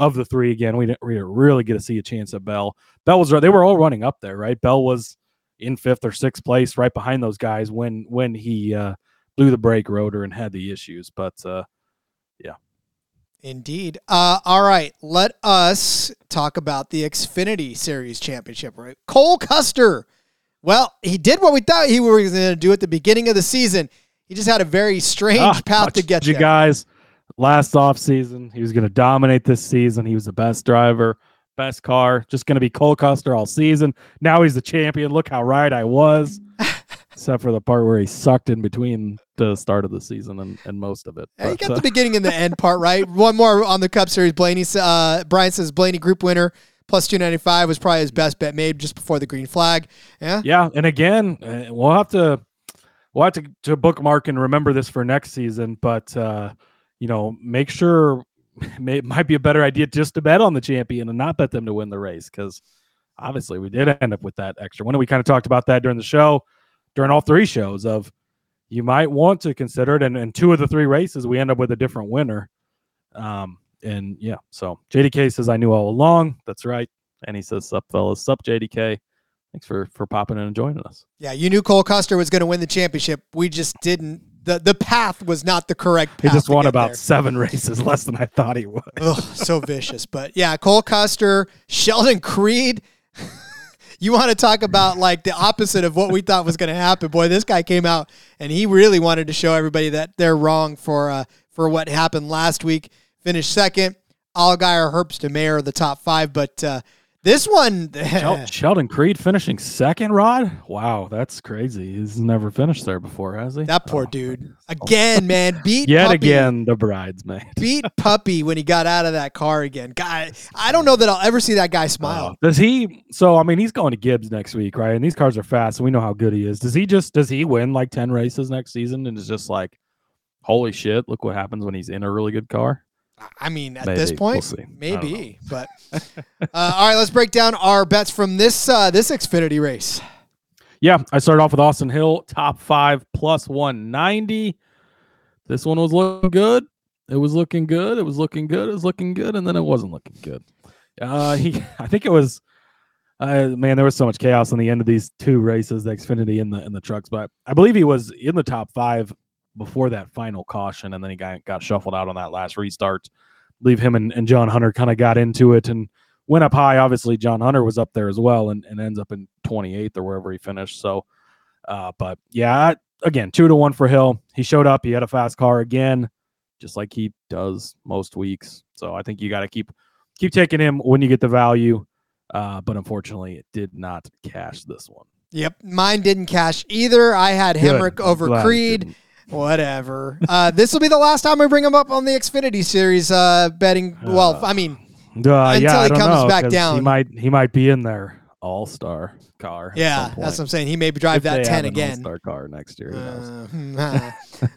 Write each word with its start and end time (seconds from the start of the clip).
of 0.00 0.14
the 0.14 0.24
three. 0.24 0.50
Again, 0.50 0.76
we 0.76 0.86
didn't, 0.86 0.98
we 1.02 1.14
didn't 1.14 1.28
really 1.32 1.62
get 1.62 1.74
to 1.74 1.80
see 1.80 1.98
a 1.98 2.02
chance 2.02 2.34
at 2.34 2.44
Bell. 2.44 2.74
Bell 3.04 3.18
was 3.20 3.30
they 3.30 3.48
were 3.48 3.62
all 3.62 3.76
running 3.76 4.02
up 4.02 4.20
there, 4.20 4.36
right? 4.36 4.60
Bell 4.60 4.82
was 4.82 5.16
in 5.60 5.76
fifth 5.76 6.04
or 6.04 6.10
sixth 6.12 6.44
place, 6.44 6.76
right 6.78 6.92
behind 6.92 7.22
those 7.22 7.36
guys 7.38 7.70
when 7.70 8.06
when 8.08 8.34
he 8.34 8.74
uh, 8.74 8.94
blew 9.36 9.50
the 9.50 9.58
brake 9.58 9.88
rotor 9.88 10.24
and 10.24 10.32
had 10.34 10.52
the 10.52 10.72
issues. 10.72 11.10
But 11.10 11.34
uh, 11.44 11.64
yeah 12.42 12.54
Indeed. 13.42 13.98
Uh, 14.08 14.38
all 14.44 14.62
right, 14.62 14.92
let 15.02 15.32
us 15.42 16.12
talk 16.28 16.56
about 16.56 16.90
the 16.90 17.08
Xfinity 17.08 17.76
Series 17.76 18.20
Championship. 18.20 18.74
Right, 18.76 18.96
Cole 19.06 19.38
Custer. 19.38 20.06
Well, 20.62 20.94
he 21.02 21.16
did 21.16 21.40
what 21.40 21.52
we 21.54 21.60
thought 21.60 21.88
he 21.88 22.00
was 22.00 22.32
going 22.32 22.50
to 22.50 22.56
do 22.56 22.72
at 22.72 22.80
the 22.80 22.88
beginning 22.88 23.28
of 23.30 23.34
the 23.34 23.40
season. 23.42 23.88
He 24.26 24.34
just 24.34 24.48
had 24.48 24.60
a 24.60 24.64
very 24.64 25.00
strange 25.00 25.40
Ah, 25.40 25.60
path 25.64 25.94
to 25.94 26.02
get 26.02 26.26
you 26.26 26.34
there. 26.34 26.40
guys 26.40 26.84
last 27.40 27.74
off 27.74 27.96
season. 27.98 28.50
He 28.54 28.60
was 28.60 28.72
going 28.72 28.84
to 28.84 28.90
dominate 28.90 29.44
this 29.44 29.64
season. 29.64 30.04
He 30.04 30.14
was 30.14 30.26
the 30.26 30.32
best 30.32 30.64
driver, 30.66 31.18
best 31.56 31.82
car. 31.82 32.24
Just 32.28 32.46
going 32.46 32.56
to 32.56 32.60
be 32.60 32.70
Cole 32.70 32.94
Custer 32.94 33.34
all 33.34 33.46
season. 33.46 33.94
Now 34.20 34.42
he's 34.42 34.54
the 34.54 34.60
champion. 34.60 35.10
Look 35.10 35.28
how 35.28 35.42
right 35.42 35.72
I 35.72 35.84
was, 35.84 36.38
except 37.12 37.42
for 37.42 37.50
the 37.50 37.60
part 37.60 37.86
where 37.86 37.98
he 37.98 38.06
sucked 38.06 38.50
in 38.50 38.60
between 38.60 39.18
the 39.36 39.56
start 39.56 39.84
of 39.84 39.90
the 39.90 40.00
season 40.00 40.38
and, 40.40 40.58
and 40.66 40.78
most 40.78 41.06
of 41.06 41.16
it. 41.16 41.28
Yeah, 41.38 41.46
you 41.46 41.50
But, 41.52 41.60
got 41.60 41.70
uh, 41.70 41.74
the 41.76 41.82
beginning 41.82 42.14
and 42.16 42.24
the 42.24 42.34
end 42.34 42.58
part 42.58 42.78
right. 42.80 43.08
One 43.08 43.36
more 43.36 43.64
on 43.64 43.80
the 43.80 43.88
Cup 43.88 44.10
Series. 44.10 44.34
Blaney, 44.34 44.64
uh, 44.78 45.24
Brian 45.24 45.50
says 45.50 45.72
Blaney 45.72 45.98
Group 45.98 46.22
winner 46.22 46.52
plus 46.88 47.06
two 47.06 47.18
ninety 47.18 47.38
five 47.38 47.68
was 47.68 47.78
probably 47.78 48.00
his 48.00 48.10
best 48.10 48.38
bet 48.38 48.54
made 48.54 48.78
just 48.78 48.96
before 48.96 49.18
the 49.18 49.26
green 49.26 49.46
flag. 49.46 49.86
Yeah, 50.20 50.42
yeah, 50.44 50.68
and 50.74 50.84
again, 50.84 51.38
uh, 51.40 51.72
we'll 51.72 51.92
have 51.92 52.08
to 52.08 52.40
we'll 53.14 53.24
have 53.24 53.32
to, 53.34 53.44
to 53.62 53.76
bookmark 53.76 54.28
and 54.28 54.38
remember 54.38 54.72
this 54.72 54.88
for 54.90 55.04
next 55.04 55.30
season. 55.32 55.78
But 55.80 56.14
uh, 56.16 56.52
you 57.00 57.08
know, 57.08 57.36
make 57.42 57.68
sure 57.68 58.22
may, 58.78 58.98
it 58.98 59.04
might 59.04 59.26
be 59.26 59.34
a 59.34 59.40
better 59.40 59.64
idea 59.64 59.86
just 59.86 60.14
to 60.14 60.22
bet 60.22 60.40
on 60.40 60.54
the 60.54 60.60
champion 60.60 61.08
and 61.08 61.18
not 61.18 61.36
bet 61.36 61.50
them 61.50 61.66
to 61.66 61.74
win 61.74 61.90
the 61.90 61.98
race 61.98 62.30
because 62.30 62.62
obviously 63.18 63.58
we 63.58 63.68
did 63.68 63.96
end 64.00 64.14
up 64.14 64.22
with 64.22 64.36
that 64.36 64.56
extra 64.60 64.86
one. 64.86 64.94
And 64.94 65.00
we 65.00 65.06
kind 65.06 65.20
of 65.20 65.26
talked 65.26 65.46
about 65.46 65.66
that 65.66 65.82
during 65.82 65.96
the 65.96 66.04
show, 66.04 66.44
during 66.94 67.10
all 67.10 67.20
three 67.20 67.46
shows 67.46 67.84
of 67.84 68.12
you 68.68 68.82
might 68.82 69.10
want 69.10 69.40
to 69.42 69.54
consider 69.54 69.96
it. 69.96 70.02
And 70.02 70.16
in 70.16 70.32
two 70.32 70.52
of 70.52 70.58
the 70.58 70.68
three 70.68 70.86
races, 70.86 71.26
we 71.26 71.38
end 71.38 71.50
up 71.50 71.58
with 71.58 71.72
a 71.72 71.76
different 71.76 72.08
winner. 72.08 72.48
Um, 73.14 73.58
and 73.82 74.16
yeah, 74.20 74.36
so 74.50 74.78
JDK 74.92 75.32
says 75.32 75.48
I 75.48 75.56
knew 75.56 75.72
all 75.72 75.88
along. 75.88 76.36
That's 76.46 76.64
right. 76.64 76.88
And 77.26 77.34
he 77.36 77.42
says, 77.42 77.68
"Sup, 77.68 77.84
fellas, 77.90 78.22
sup, 78.22 78.42
JDK." 78.44 78.98
Thanks 79.52 79.66
for 79.66 79.88
for 79.92 80.06
popping 80.06 80.36
in 80.36 80.44
and 80.44 80.54
joining 80.56 80.82
us. 80.84 81.04
yeah. 81.18 81.32
You 81.32 81.50
knew 81.50 81.62
Cole 81.62 81.82
Custer 81.82 82.16
was 82.16 82.30
going 82.30 82.40
to 82.40 82.46
win 82.46 82.60
the 82.60 82.66
championship. 82.66 83.22
We 83.34 83.48
just 83.48 83.76
didn't. 83.82 84.22
The 84.42 84.58
The 84.58 84.74
path 84.74 85.24
was 85.24 85.44
not 85.44 85.68
the 85.68 85.74
correct. 85.74 86.18
Path. 86.18 86.32
He 86.32 86.36
just 86.36 86.48
won 86.48 86.66
about 86.66 86.88
there. 86.88 86.94
seven 86.96 87.36
races 87.38 87.80
less 87.80 88.04
than 88.04 88.16
I 88.16 88.26
thought 88.26 88.56
he 88.56 88.66
would. 88.66 88.82
Ugh, 89.00 89.20
so 89.34 89.60
vicious. 89.60 90.06
But 90.06 90.36
yeah, 90.36 90.56
Cole 90.56 90.82
Custer, 90.82 91.46
Sheldon 91.68 92.20
Creed. 92.20 92.82
you 94.00 94.12
want 94.12 94.30
to 94.30 94.34
talk 94.34 94.62
about 94.62 94.96
like 94.98 95.24
the 95.24 95.32
opposite 95.32 95.84
of 95.84 95.94
what 95.96 96.10
we 96.10 96.20
thought 96.22 96.44
was 96.44 96.56
going 96.56 96.68
to 96.68 96.74
happen? 96.74 97.08
Boy, 97.10 97.28
this 97.28 97.44
guy 97.44 97.62
came 97.62 97.84
out 97.84 98.10
and 98.38 98.50
he 98.50 98.66
really 98.66 98.98
wanted 98.98 99.26
to 99.26 99.32
show 99.32 99.52
everybody 99.54 99.90
that 99.90 100.16
they're 100.16 100.36
wrong 100.36 100.76
for 100.76 101.10
uh, 101.10 101.24
for 101.50 101.68
what 101.68 101.88
happened 101.88 102.28
last 102.28 102.64
week. 102.64 102.90
Finished 103.20 103.52
second. 103.52 103.96
Allgaier, 104.36 104.92
Herbst, 104.92 105.28
Mayer 105.30 105.56
are 105.56 105.62
the 105.62 105.72
top 105.72 106.00
five, 106.02 106.32
but 106.32 106.62
uh, 106.62 106.80
this 107.22 107.46
one, 107.46 107.90
Sheldon 108.50 108.88
Creed 108.88 109.18
finishing 109.18 109.58
second, 109.58 110.12
Rod? 110.12 110.50
Wow, 110.68 111.08
that's 111.10 111.40
crazy. 111.40 111.96
He's 111.96 112.18
never 112.18 112.50
finished 112.50 112.86
there 112.86 112.98
before, 113.00 113.36
has 113.36 113.54
he? 113.56 113.64
that 113.64 113.86
poor 113.86 114.04
Oh, 114.06 114.10
dude 114.10 114.54
again, 114.68 115.26
man, 115.26 115.60
beat 115.64 115.88
Yet 115.88 116.04
Puppy. 116.06 116.14
again, 116.14 116.64
the 116.64 116.76
bridesmaid. 116.76 117.44
beat 117.56 117.84
Puppy 117.96 118.42
when 118.42 118.56
he 118.56 118.62
got 118.62 118.86
out 118.86 119.04
of 119.06 119.12
that 119.12 119.34
car 119.34 119.62
again. 119.62 119.92
God, 119.94 120.32
I 120.54 120.72
don't 120.72 120.84
know 120.84 120.96
that 120.96 121.08
I'll 121.08 121.20
ever 121.20 121.40
see 121.40 121.54
that 121.54 121.70
guy 121.70 121.86
smile. 121.88 122.26
Uh, 122.26 122.34
does 122.46 122.56
he? 122.56 123.04
So 123.12 123.36
I 123.36 123.42
mean, 123.42 123.58
he's 123.58 123.72
going 123.72 123.90
to 123.90 123.96
Gibbs 123.98 124.30
next 124.30 124.54
week, 124.54 124.76
right? 124.78 124.94
And 124.94 125.04
these 125.04 125.14
cars 125.14 125.36
are 125.36 125.42
fast, 125.42 125.78
so 125.78 125.84
we 125.84 125.90
know 125.90 126.00
how 126.00 126.12
good 126.14 126.32
he 126.32 126.46
is. 126.46 126.58
Does 126.58 126.74
he 126.74 126.86
just? 126.86 127.12
Does 127.12 127.28
he 127.28 127.44
win 127.44 127.72
like 127.72 127.90
ten 127.90 128.10
races 128.10 128.50
next 128.50 128.72
season? 128.72 129.06
And 129.06 129.18
is 129.18 129.28
just 129.28 129.50
like, 129.50 129.78
holy 130.42 130.72
shit! 130.72 131.08
Look 131.08 131.22
what 131.24 131.34
happens 131.34 131.64
when 131.64 131.74
he's 131.74 131.88
in 131.90 132.02
a 132.02 132.10
really 132.10 132.32
good 132.32 132.48
car. 132.48 132.84
I 133.38 133.48
mean, 133.48 133.76
at 133.76 133.86
Maybe. 133.86 133.98
this 133.98 134.10
We'll 134.10 134.18
point, 134.18 134.54
don't 134.56 134.78
maybe. 134.78 135.38
But 135.48 135.68
uh, 135.92 135.98
all 136.52 136.88
right, 136.88 136.96
let's 136.96 137.10
break 137.10 137.30
down 137.30 137.54
our 137.54 137.84
bets 137.84 138.10
from 138.10 138.36
this 138.36 138.68
uh, 138.68 138.90
this 138.90 139.10
Xfinity 139.10 139.60
race. 139.60 140.00
Yeah, 140.80 140.98
I 141.12 141.18
started 141.18 141.42
off 141.42 141.50
with 141.50 141.60
Austin 141.60 141.90
Hill, 141.90 142.22
top 142.26 142.58
five 142.58 143.04
plus 143.12 143.46
190. 143.46 144.56
This 145.46 145.66
one 145.66 145.78
was 145.78 145.92
looking 145.92 146.30
good. 146.30 146.64
It 147.10 147.16
was 147.16 147.34
looking 147.34 147.66
good. 147.66 147.98
It 147.98 148.02
was 148.02 148.16
looking 148.16 148.46
good. 148.46 148.68
It 148.68 148.72
was 148.72 148.84
looking 148.84 149.12
good, 149.12 149.36
and 149.36 149.46
then 149.46 149.56
it 149.56 149.62
wasn't 149.62 149.92
looking 149.92 150.16
good. 150.22 150.42
Uh, 151.00 151.36
he, 151.36 151.62
I 151.78 151.86
think 151.86 152.06
it 152.06 152.12
was, 152.12 152.40
uh, 153.18 153.48
man, 153.48 153.76
there 153.76 153.84
was 153.84 153.96
so 153.96 154.06
much 154.06 154.18
chaos 154.18 154.52
on 154.52 154.58
the 154.58 154.70
end 154.70 154.80
of 154.80 154.86
these 154.86 155.10
two 155.18 155.40
races, 155.40 155.84
the 155.84 155.90
Xfinity 155.90 156.40
and 156.40 156.52
the 156.52 156.58
and 156.58 156.74
the 156.74 156.80
trucks. 156.80 157.08
But 157.08 157.30
I 157.46 157.52
believe 157.52 157.74
he 157.74 157.84
was 157.84 158.10
in 158.10 158.34
the 158.34 158.42
top 158.42 158.72
five 158.72 159.12
before 159.60 159.90
that 159.90 160.10
final 160.12 160.42
caution, 160.42 160.94
and 160.94 161.04
then 161.04 161.10
he 161.10 161.16
got 161.16 161.44
got 161.44 161.62
shuffled 161.62 161.94
out 161.94 162.08
on 162.08 162.16
that 162.16 162.32
last 162.32 162.56
restart. 162.56 163.08
Leave 163.62 163.78
him 163.78 163.94
and, 163.94 164.12
and 164.12 164.26
John 164.26 164.48
Hunter 164.48 164.72
kind 164.72 164.90
of 164.90 164.96
got 164.96 165.18
into 165.18 165.52
it 165.52 165.68
and 165.68 165.88
went 166.26 166.44
up 166.44 166.54
high. 166.54 166.78
Obviously, 166.78 167.18
John 167.18 167.42
Hunter 167.42 167.62
was 167.62 167.76
up 167.76 167.92
there 167.92 168.08
as 168.08 168.18
well, 168.18 168.50
and, 168.50 168.64
and 168.64 168.80
ends 168.80 168.98
up 168.98 169.12
in 169.12 169.28
28th 169.46 169.98
or 169.98 170.02
wherever 170.02 170.32
he 170.32 170.38
finished. 170.38 170.80
So, 170.80 171.04
uh, 171.68 171.92
but 171.98 172.18
yeah, 172.30 172.74
again, 173.02 173.30
two 173.30 173.48
to 173.48 173.54
one 173.54 173.74
for 173.74 173.86
Hill. 173.86 174.22
He 174.34 174.42
showed 174.42 174.66
up. 174.66 174.84
He 174.84 174.92
had 174.92 175.02
a 175.02 175.08
fast 175.08 175.36
car 175.36 175.60
again 175.60 176.08
just 176.60 176.76
like 176.76 176.92
he 176.92 177.12
does 177.28 177.74
most 177.84 178.16
weeks. 178.16 178.62
So 178.74 178.94
I 178.94 179.02
think 179.02 179.20
you 179.20 179.30
got 179.30 179.40
to 179.40 179.48
keep 179.48 179.72
keep 180.18 180.32
taking 180.32 180.60
him 180.60 180.78
when 180.78 181.02
you 181.02 181.08
get 181.08 181.20
the 181.20 181.28
value. 181.28 181.84
Uh, 182.32 182.60
but 182.60 182.76
unfortunately, 182.76 183.36
it 183.36 183.46
did 183.52 183.74
not 183.74 184.08
cash 184.22 184.62
this 184.64 184.88
one. 184.88 185.06
Yep, 185.32 185.56
mine 185.64 186.02
didn't 186.02 186.26
cash 186.26 186.64
either. 186.68 187.14
I 187.14 187.30
had 187.32 187.56
Good. 187.58 188.00
over 188.00 188.26
Glad 188.26 188.44
Creed. 188.44 188.94
Whatever. 189.28 190.18
uh, 190.28 190.50
this 190.50 190.72
will 190.72 190.80
be 190.80 190.88
the 190.88 190.98
last 190.98 191.22
time 191.22 191.40
I 191.40 191.46
bring 191.46 191.64
him 191.64 191.74
up 191.74 191.90
on 191.90 192.04
the 192.04 192.12
Xfinity 192.12 192.64
series 192.64 193.10
uh, 193.10 193.50
betting. 193.58 193.96
Well, 194.02 194.40
I 194.44 194.52
mean, 194.52 194.72
Uh, 194.72 195.16
Until 195.16 195.32
yeah, 195.32 195.50
I 195.50 195.54
he 195.84 195.88
don't 195.88 195.98
comes 195.98 196.22
know, 196.22 196.28
back 196.28 196.44
'cause 196.44 196.52
He 196.52 196.56
down. 196.58 196.82
might 196.82 197.06
he 197.18 197.30
might 197.30 197.52
be 197.52 197.68
in 197.70 197.82
there 197.82 198.22
all 198.40 198.66
star 198.66 199.14
car. 199.38 199.72
yeah, 199.76 200.08
that's 200.16 200.38
what 200.38 200.40
I'm 200.40 200.46
saying. 200.48 200.66
He 200.68 200.76
may 200.76 200.90
drive 200.90 201.18
If 201.18 201.22
that 201.24 201.36
they 201.38 201.44
10 201.44 201.54
have 201.64 201.64
again. 201.66 201.90
all-star 201.92 202.18
car 202.18 202.48
next 202.48 202.78
year. 202.78 202.92
Uh, 202.94 203.46
hmm, 203.46 203.78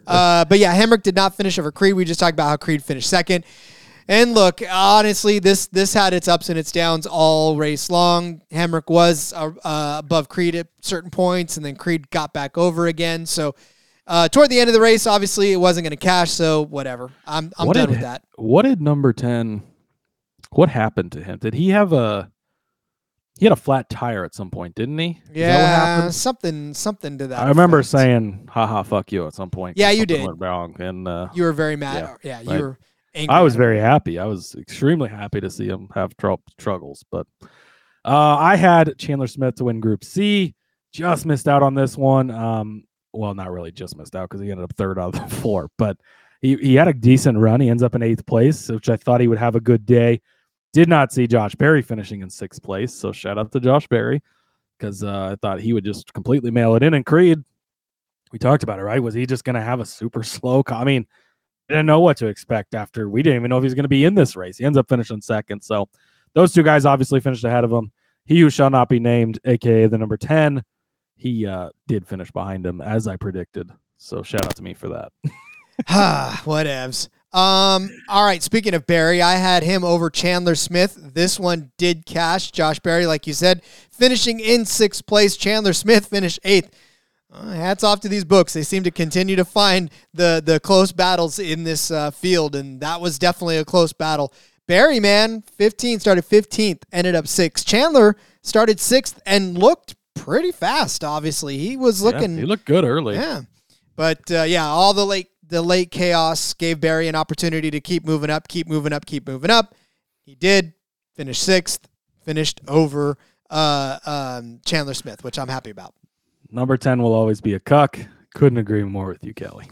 uh, 0.06 0.44
but 0.44 0.58
yeah, 0.58 0.74
Hemric 0.78 1.02
did 1.02 1.14
not 1.16 1.36
finish 1.36 1.58
over 1.58 1.72
Creed. 1.72 1.94
We 1.94 2.04
just 2.04 2.20
talked 2.20 2.34
about 2.34 2.48
how 2.48 2.56
Creed 2.56 2.82
finished 2.84 3.08
second. 3.08 3.44
And 4.06 4.34
look, 4.34 4.60
honestly, 4.70 5.38
this 5.38 5.66
this 5.68 5.94
had 5.94 6.12
its 6.12 6.28
ups 6.28 6.50
and 6.50 6.58
its 6.58 6.70
downs 6.70 7.06
all 7.06 7.56
race 7.56 7.88
long. 7.90 8.42
Hemric 8.52 8.88
was 8.90 9.32
uh, 9.34 9.50
uh, 9.64 9.96
above 10.04 10.28
Creed 10.28 10.54
at 10.54 10.66
certain 10.82 11.10
points, 11.10 11.56
and 11.56 11.64
then 11.64 11.74
Creed 11.76 12.10
got 12.10 12.34
back 12.34 12.58
over 12.58 12.86
again. 12.86 13.24
So 13.24 13.54
uh, 14.06 14.28
toward 14.28 14.50
the 14.50 14.60
end 14.60 14.68
of 14.68 14.74
the 14.74 14.80
race, 14.80 15.06
obviously, 15.06 15.52
it 15.52 15.56
wasn't 15.56 15.84
going 15.84 15.90
to 15.90 15.96
cash. 15.96 16.30
So 16.30 16.64
whatever, 16.66 17.10
I'm 17.26 17.52
I'm 17.58 17.66
What 17.66 17.74
done 17.74 17.86
did 17.88 17.90
with 17.90 18.00
that. 18.00 18.22
What 18.36 18.62
did 18.62 18.80
number 18.80 19.12
ten? 19.12 19.62
What 20.50 20.68
happened 20.68 21.12
to 21.12 21.22
him? 21.22 21.38
Did 21.38 21.54
he 21.54 21.70
have 21.70 21.92
a? 21.92 22.30
He 23.38 23.46
had 23.46 23.52
a 23.52 23.56
flat 23.56 23.90
tire 23.90 24.24
at 24.24 24.32
some 24.32 24.48
point, 24.50 24.76
didn't 24.76 24.96
he? 24.96 25.20
Is 25.30 25.36
Yeah, 25.36 26.10
something 26.10 26.72
something 26.74 27.18
to 27.18 27.26
that. 27.28 27.42
I 27.42 27.48
remember 27.48 27.80
effect. 27.80 27.90
saying 27.90 28.48
"haha, 28.48 28.84
fuck 28.84 29.10
you" 29.10 29.26
at 29.26 29.34
some 29.34 29.50
point. 29.50 29.76
Yeah, 29.76 29.90
you 29.90 30.06
did. 30.06 30.24
Went 30.24 30.38
wrong, 30.40 30.80
and 30.80 31.08
uh, 31.08 31.28
you 31.34 31.42
were 31.42 31.52
very 31.52 31.74
mad. 31.74 32.16
Yeah, 32.22 32.40
you 32.42 32.50
right. 32.50 32.60
were. 32.60 32.78
Angry 33.16 33.34
I 33.34 33.42
was 33.42 33.54
very 33.54 33.78
happy. 33.78 34.18
I 34.18 34.24
was 34.26 34.56
extremely 34.56 35.08
happy 35.08 35.40
to 35.40 35.48
see 35.48 35.66
him 35.68 35.88
have 35.94 36.16
trou- 36.16 36.42
struggles. 36.58 37.04
But 37.12 37.26
uh, 38.04 38.36
I 38.36 38.56
had 38.56 38.98
Chandler 38.98 39.28
Smith 39.28 39.54
to 39.56 39.64
win 39.64 39.78
Group 39.80 40.02
C. 40.04 40.54
Just 40.92 41.24
missed 41.24 41.46
out 41.48 41.62
on 41.62 41.74
this 41.74 41.96
one. 41.96 42.30
Um, 42.32 42.84
well, 43.14 43.34
not 43.34 43.50
really 43.50 43.72
just 43.72 43.96
missed 43.96 44.16
out 44.16 44.28
because 44.28 44.40
he 44.40 44.50
ended 44.50 44.64
up 44.64 44.74
third 44.74 44.98
out 44.98 45.14
of 45.16 45.30
the 45.30 45.36
four. 45.40 45.70
But 45.78 45.98
he, 46.42 46.56
he 46.56 46.74
had 46.74 46.88
a 46.88 46.92
decent 46.92 47.38
run. 47.38 47.60
He 47.60 47.68
ends 47.68 47.82
up 47.82 47.94
in 47.94 48.02
eighth 48.02 48.26
place, 48.26 48.68
which 48.68 48.88
I 48.88 48.96
thought 48.96 49.20
he 49.20 49.28
would 49.28 49.38
have 49.38 49.54
a 49.54 49.60
good 49.60 49.86
day. 49.86 50.20
Did 50.72 50.88
not 50.88 51.12
see 51.12 51.26
Josh 51.26 51.54
Berry 51.54 51.82
finishing 51.82 52.20
in 52.20 52.30
sixth 52.30 52.62
place. 52.62 52.92
So 52.92 53.12
shout 53.12 53.38
out 53.38 53.52
to 53.52 53.60
Josh 53.60 53.86
Berry 53.86 54.22
because 54.78 55.04
uh, 55.04 55.30
I 55.32 55.36
thought 55.36 55.60
he 55.60 55.72
would 55.72 55.84
just 55.84 56.12
completely 56.12 56.50
mail 56.50 56.74
it 56.74 56.82
in. 56.82 56.94
And 56.94 57.06
Creed, 57.06 57.42
we 58.32 58.38
talked 58.38 58.64
about 58.64 58.78
it, 58.78 58.82
right? 58.82 59.02
Was 59.02 59.14
he 59.14 59.26
just 59.26 59.44
going 59.44 59.54
to 59.54 59.62
have 59.62 59.80
a 59.80 59.86
super 59.86 60.22
slow? 60.24 60.62
co- 60.62 60.74
I 60.74 60.84
mean, 60.84 61.06
didn't 61.68 61.86
know 61.86 62.00
what 62.00 62.16
to 62.18 62.26
expect 62.26 62.74
after 62.74 63.08
we 63.08 63.22
didn't 63.22 63.36
even 63.36 63.48
know 63.48 63.58
if 63.58 63.62
he 63.62 63.66
was 63.66 63.74
going 63.74 63.84
to 63.84 63.88
be 63.88 64.04
in 64.04 64.14
this 64.14 64.36
race. 64.36 64.58
He 64.58 64.64
ends 64.64 64.76
up 64.76 64.88
finishing 64.88 65.22
second. 65.22 65.62
So 65.62 65.88
those 66.34 66.52
two 66.52 66.62
guys 66.62 66.84
obviously 66.84 67.20
finished 67.20 67.44
ahead 67.44 67.64
of 67.64 67.72
him. 67.72 67.90
He 68.26 68.40
who 68.40 68.50
shall 68.50 68.70
not 68.70 68.88
be 68.88 69.00
named, 69.00 69.38
aka 69.44 69.86
the 69.86 69.98
number 69.98 70.16
10, 70.16 70.62
he 71.16 71.46
uh, 71.46 71.70
did 71.86 72.06
finish 72.06 72.30
behind 72.30 72.66
him 72.66 72.80
as 72.80 73.06
I 73.06 73.16
predicted. 73.16 73.70
So 73.98 74.22
shout 74.22 74.44
out 74.44 74.56
to 74.56 74.62
me 74.62 74.74
for 74.74 74.88
that. 74.90 75.12
Ah, 75.88 76.40
Whatevs. 76.44 77.08
Um, 77.32 77.90
all 78.08 78.24
right. 78.24 78.40
Speaking 78.40 78.74
of 78.74 78.86
Berry, 78.86 79.20
I 79.20 79.34
had 79.34 79.64
him 79.64 79.82
over 79.82 80.08
Chandler 80.08 80.54
Smith. 80.54 80.96
This 81.14 81.40
one 81.40 81.72
did 81.78 82.06
cash. 82.06 82.52
Josh 82.52 82.78
Berry, 82.78 83.06
like 83.06 83.26
you 83.26 83.32
said, 83.32 83.64
finishing 83.90 84.38
in 84.38 84.66
sixth 84.66 85.04
place. 85.04 85.36
Chandler 85.36 85.72
Smith 85.72 86.06
finished 86.06 86.38
eighth. 86.44 86.70
Uh, 87.32 87.50
hats 87.50 87.82
off 87.82 87.98
to 88.00 88.08
these 88.08 88.24
books. 88.24 88.52
They 88.52 88.62
seem 88.62 88.84
to 88.84 88.92
continue 88.92 89.34
to 89.34 89.44
find 89.44 89.90
the 90.12 90.40
the 90.44 90.60
close 90.60 90.92
battles 90.92 91.40
in 91.40 91.64
this 91.64 91.90
uh, 91.90 92.12
field, 92.12 92.54
and 92.54 92.80
that 92.80 93.00
was 93.00 93.18
definitely 93.18 93.56
a 93.56 93.64
close 93.64 93.92
battle. 93.92 94.32
Berry, 94.68 95.00
man, 95.00 95.42
15 95.42 95.98
started 95.98 96.24
15th, 96.24 96.84
ended 96.92 97.16
up 97.16 97.26
sixth. 97.26 97.66
Chandler 97.66 98.16
started 98.42 98.78
sixth 98.78 99.20
and 99.26 99.58
looked 99.58 99.96
pretty 100.14 100.52
fast. 100.52 101.04
Obviously, 101.04 101.58
he 101.58 101.76
was 101.76 102.00
Yeah, 102.02 102.10
looking. 102.10 102.36
he 102.38 102.44
looked 102.44 102.64
good 102.64 102.84
early. 102.84 103.14
Yeah, 103.16 103.42
but 103.96 104.30
uh, 104.30 104.42
yeah, 104.42 104.64
all 104.66 104.94
the 104.94 105.04
late 105.06 105.28
the 105.46 105.60
late 105.62 105.90
chaos 105.90 106.54
gave 106.54 106.80
Berry 106.80 107.06
an 107.08 107.14
opportunity 107.14 107.70
to 107.70 107.80
keep 107.80 108.04
moving 108.04 108.30
up, 108.30 108.48
keep 108.48 108.66
moving 108.66 108.92
up, 108.92 109.04
keep 109.06 109.26
moving 109.28 109.50
up. 109.50 109.74
He 110.24 110.34
did 110.34 110.72
finish 111.14 111.38
sixth, 111.38 111.86
finished 112.24 112.60
over 112.66 113.18
uh, 113.50 113.98
um, 114.06 114.60
Chandler 114.64 114.94
Smith, 114.94 115.22
which 115.22 115.38
I'm 115.38 115.48
happy 115.48 115.70
about. 115.70 115.94
Number 116.50 116.76
10 116.78 117.02
will 117.02 117.12
always 117.12 117.40
be 117.42 117.52
a 117.54 117.60
cuck. 117.60 117.98
Couldn't 118.34 118.58
agree 118.58 118.84
more 118.84 119.08
with 119.08 119.22
you, 119.22 119.34
Kelly. 119.34 119.66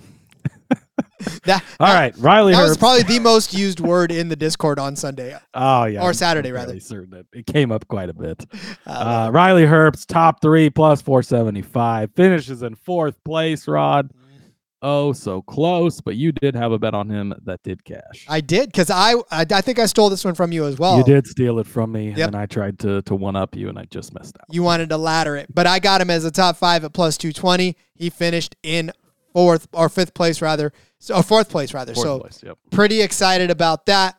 That 1.45 1.65
All 1.81 1.87
that, 1.89 1.95
right, 1.95 2.15
Riley 2.19 2.53
that 2.53 2.63
was 2.63 2.77
probably 2.77 3.03
the 3.03 3.19
most 3.19 3.53
used 3.53 3.81
word 3.81 4.13
in 4.13 4.29
the 4.29 4.37
Discord 4.37 4.79
on 4.79 4.95
Sunday. 4.97 5.37
Oh 5.55 5.85
yeah, 5.85 6.01
Or 6.03 6.09
I'm 6.09 6.15
Saturday, 6.15 6.53
rather. 6.53 6.79
Certain 6.81 7.11
that 7.11 7.27
it 7.33 7.47
came 7.47 7.73
up 7.73 7.87
quite 7.89 8.09
a 8.09 8.15
bit. 8.15 8.45
Uh, 8.87 9.27
Uh, 9.27 9.31
Riley 9.33 9.65
Herbst, 9.65 10.07
top 10.07 10.41
three 10.41 10.69
plus 10.71 11.01
475, 11.03 12.11
finishes 12.15 12.63
in 12.63 12.75
fourth 12.75 13.17
place. 13.25 13.67
Rod, 13.69 14.11
oh 14.83 15.13
so 15.13 15.43
close, 15.43 16.01
but 16.01 16.17
you 16.17 16.33
did 16.33 16.55
have 16.57 16.73
a 16.73 16.79
bet 16.79 16.95
on 16.95 17.09
him 17.09 17.33
that 17.45 17.63
did 17.63 17.85
cash. 17.85 18.27
I 18.29 18.41
did 18.41 18.71
because 18.71 18.91
I, 18.91 19.15
I 19.31 19.47
I 19.51 19.61
think 19.61 19.79
I 19.79 19.87
stole 19.87 20.11
this 20.11 20.25
one 20.25 20.35
from 20.35 20.51
you 20.53 20.65
as 20.67 20.79
well. 20.79 20.99
you 20.99 21.05
did 21.05 21.27
steal 21.27 21.59
it 21.61 21.67
from 21.67 21.93
me, 21.93 22.13
Yep. 22.17 22.29
and 22.29 22.37
I 22.37 22.47
tried 22.47 22.79
to 22.81 23.03
to 23.03 23.15
one 23.15 23.37
up 23.37 23.55
you, 23.57 23.69
and 23.69 23.79
I 23.79 23.85
just 23.87 24.13
missed 24.15 24.37
out. 24.41 24.47
You 24.53 24.63
wanted 24.63 24.89
to 24.91 24.97
ladder 24.97 25.37
it, 25.37 25.53
but 25.55 25.67
I 25.67 25.79
got 25.79 26.01
him 26.01 26.11
as 26.11 26.25
a 26.25 26.31
top 26.31 26.57
five 26.57 26.85
at 26.85 26.93
plus 26.93 27.17
two 27.17 27.33
twenty. 27.33 27.77
He 27.95 28.11
finished 28.11 28.57
in 28.63 28.91
fourth 29.33 29.69
or 29.73 29.89
fifth 29.89 30.15
place 30.15 30.41
rather, 30.43 30.73
so 30.99 31.17
or 31.17 31.23
fourth 31.23 31.49
place 31.49 31.75
rather. 31.75 31.95
Fourth 31.95 32.07
so 32.07 32.21
place, 32.21 32.43
yep. 32.43 32.59
pretty 32.71 33.01
excited 33.01 33.51
about 33.51 33.87
that. 33.87 34.19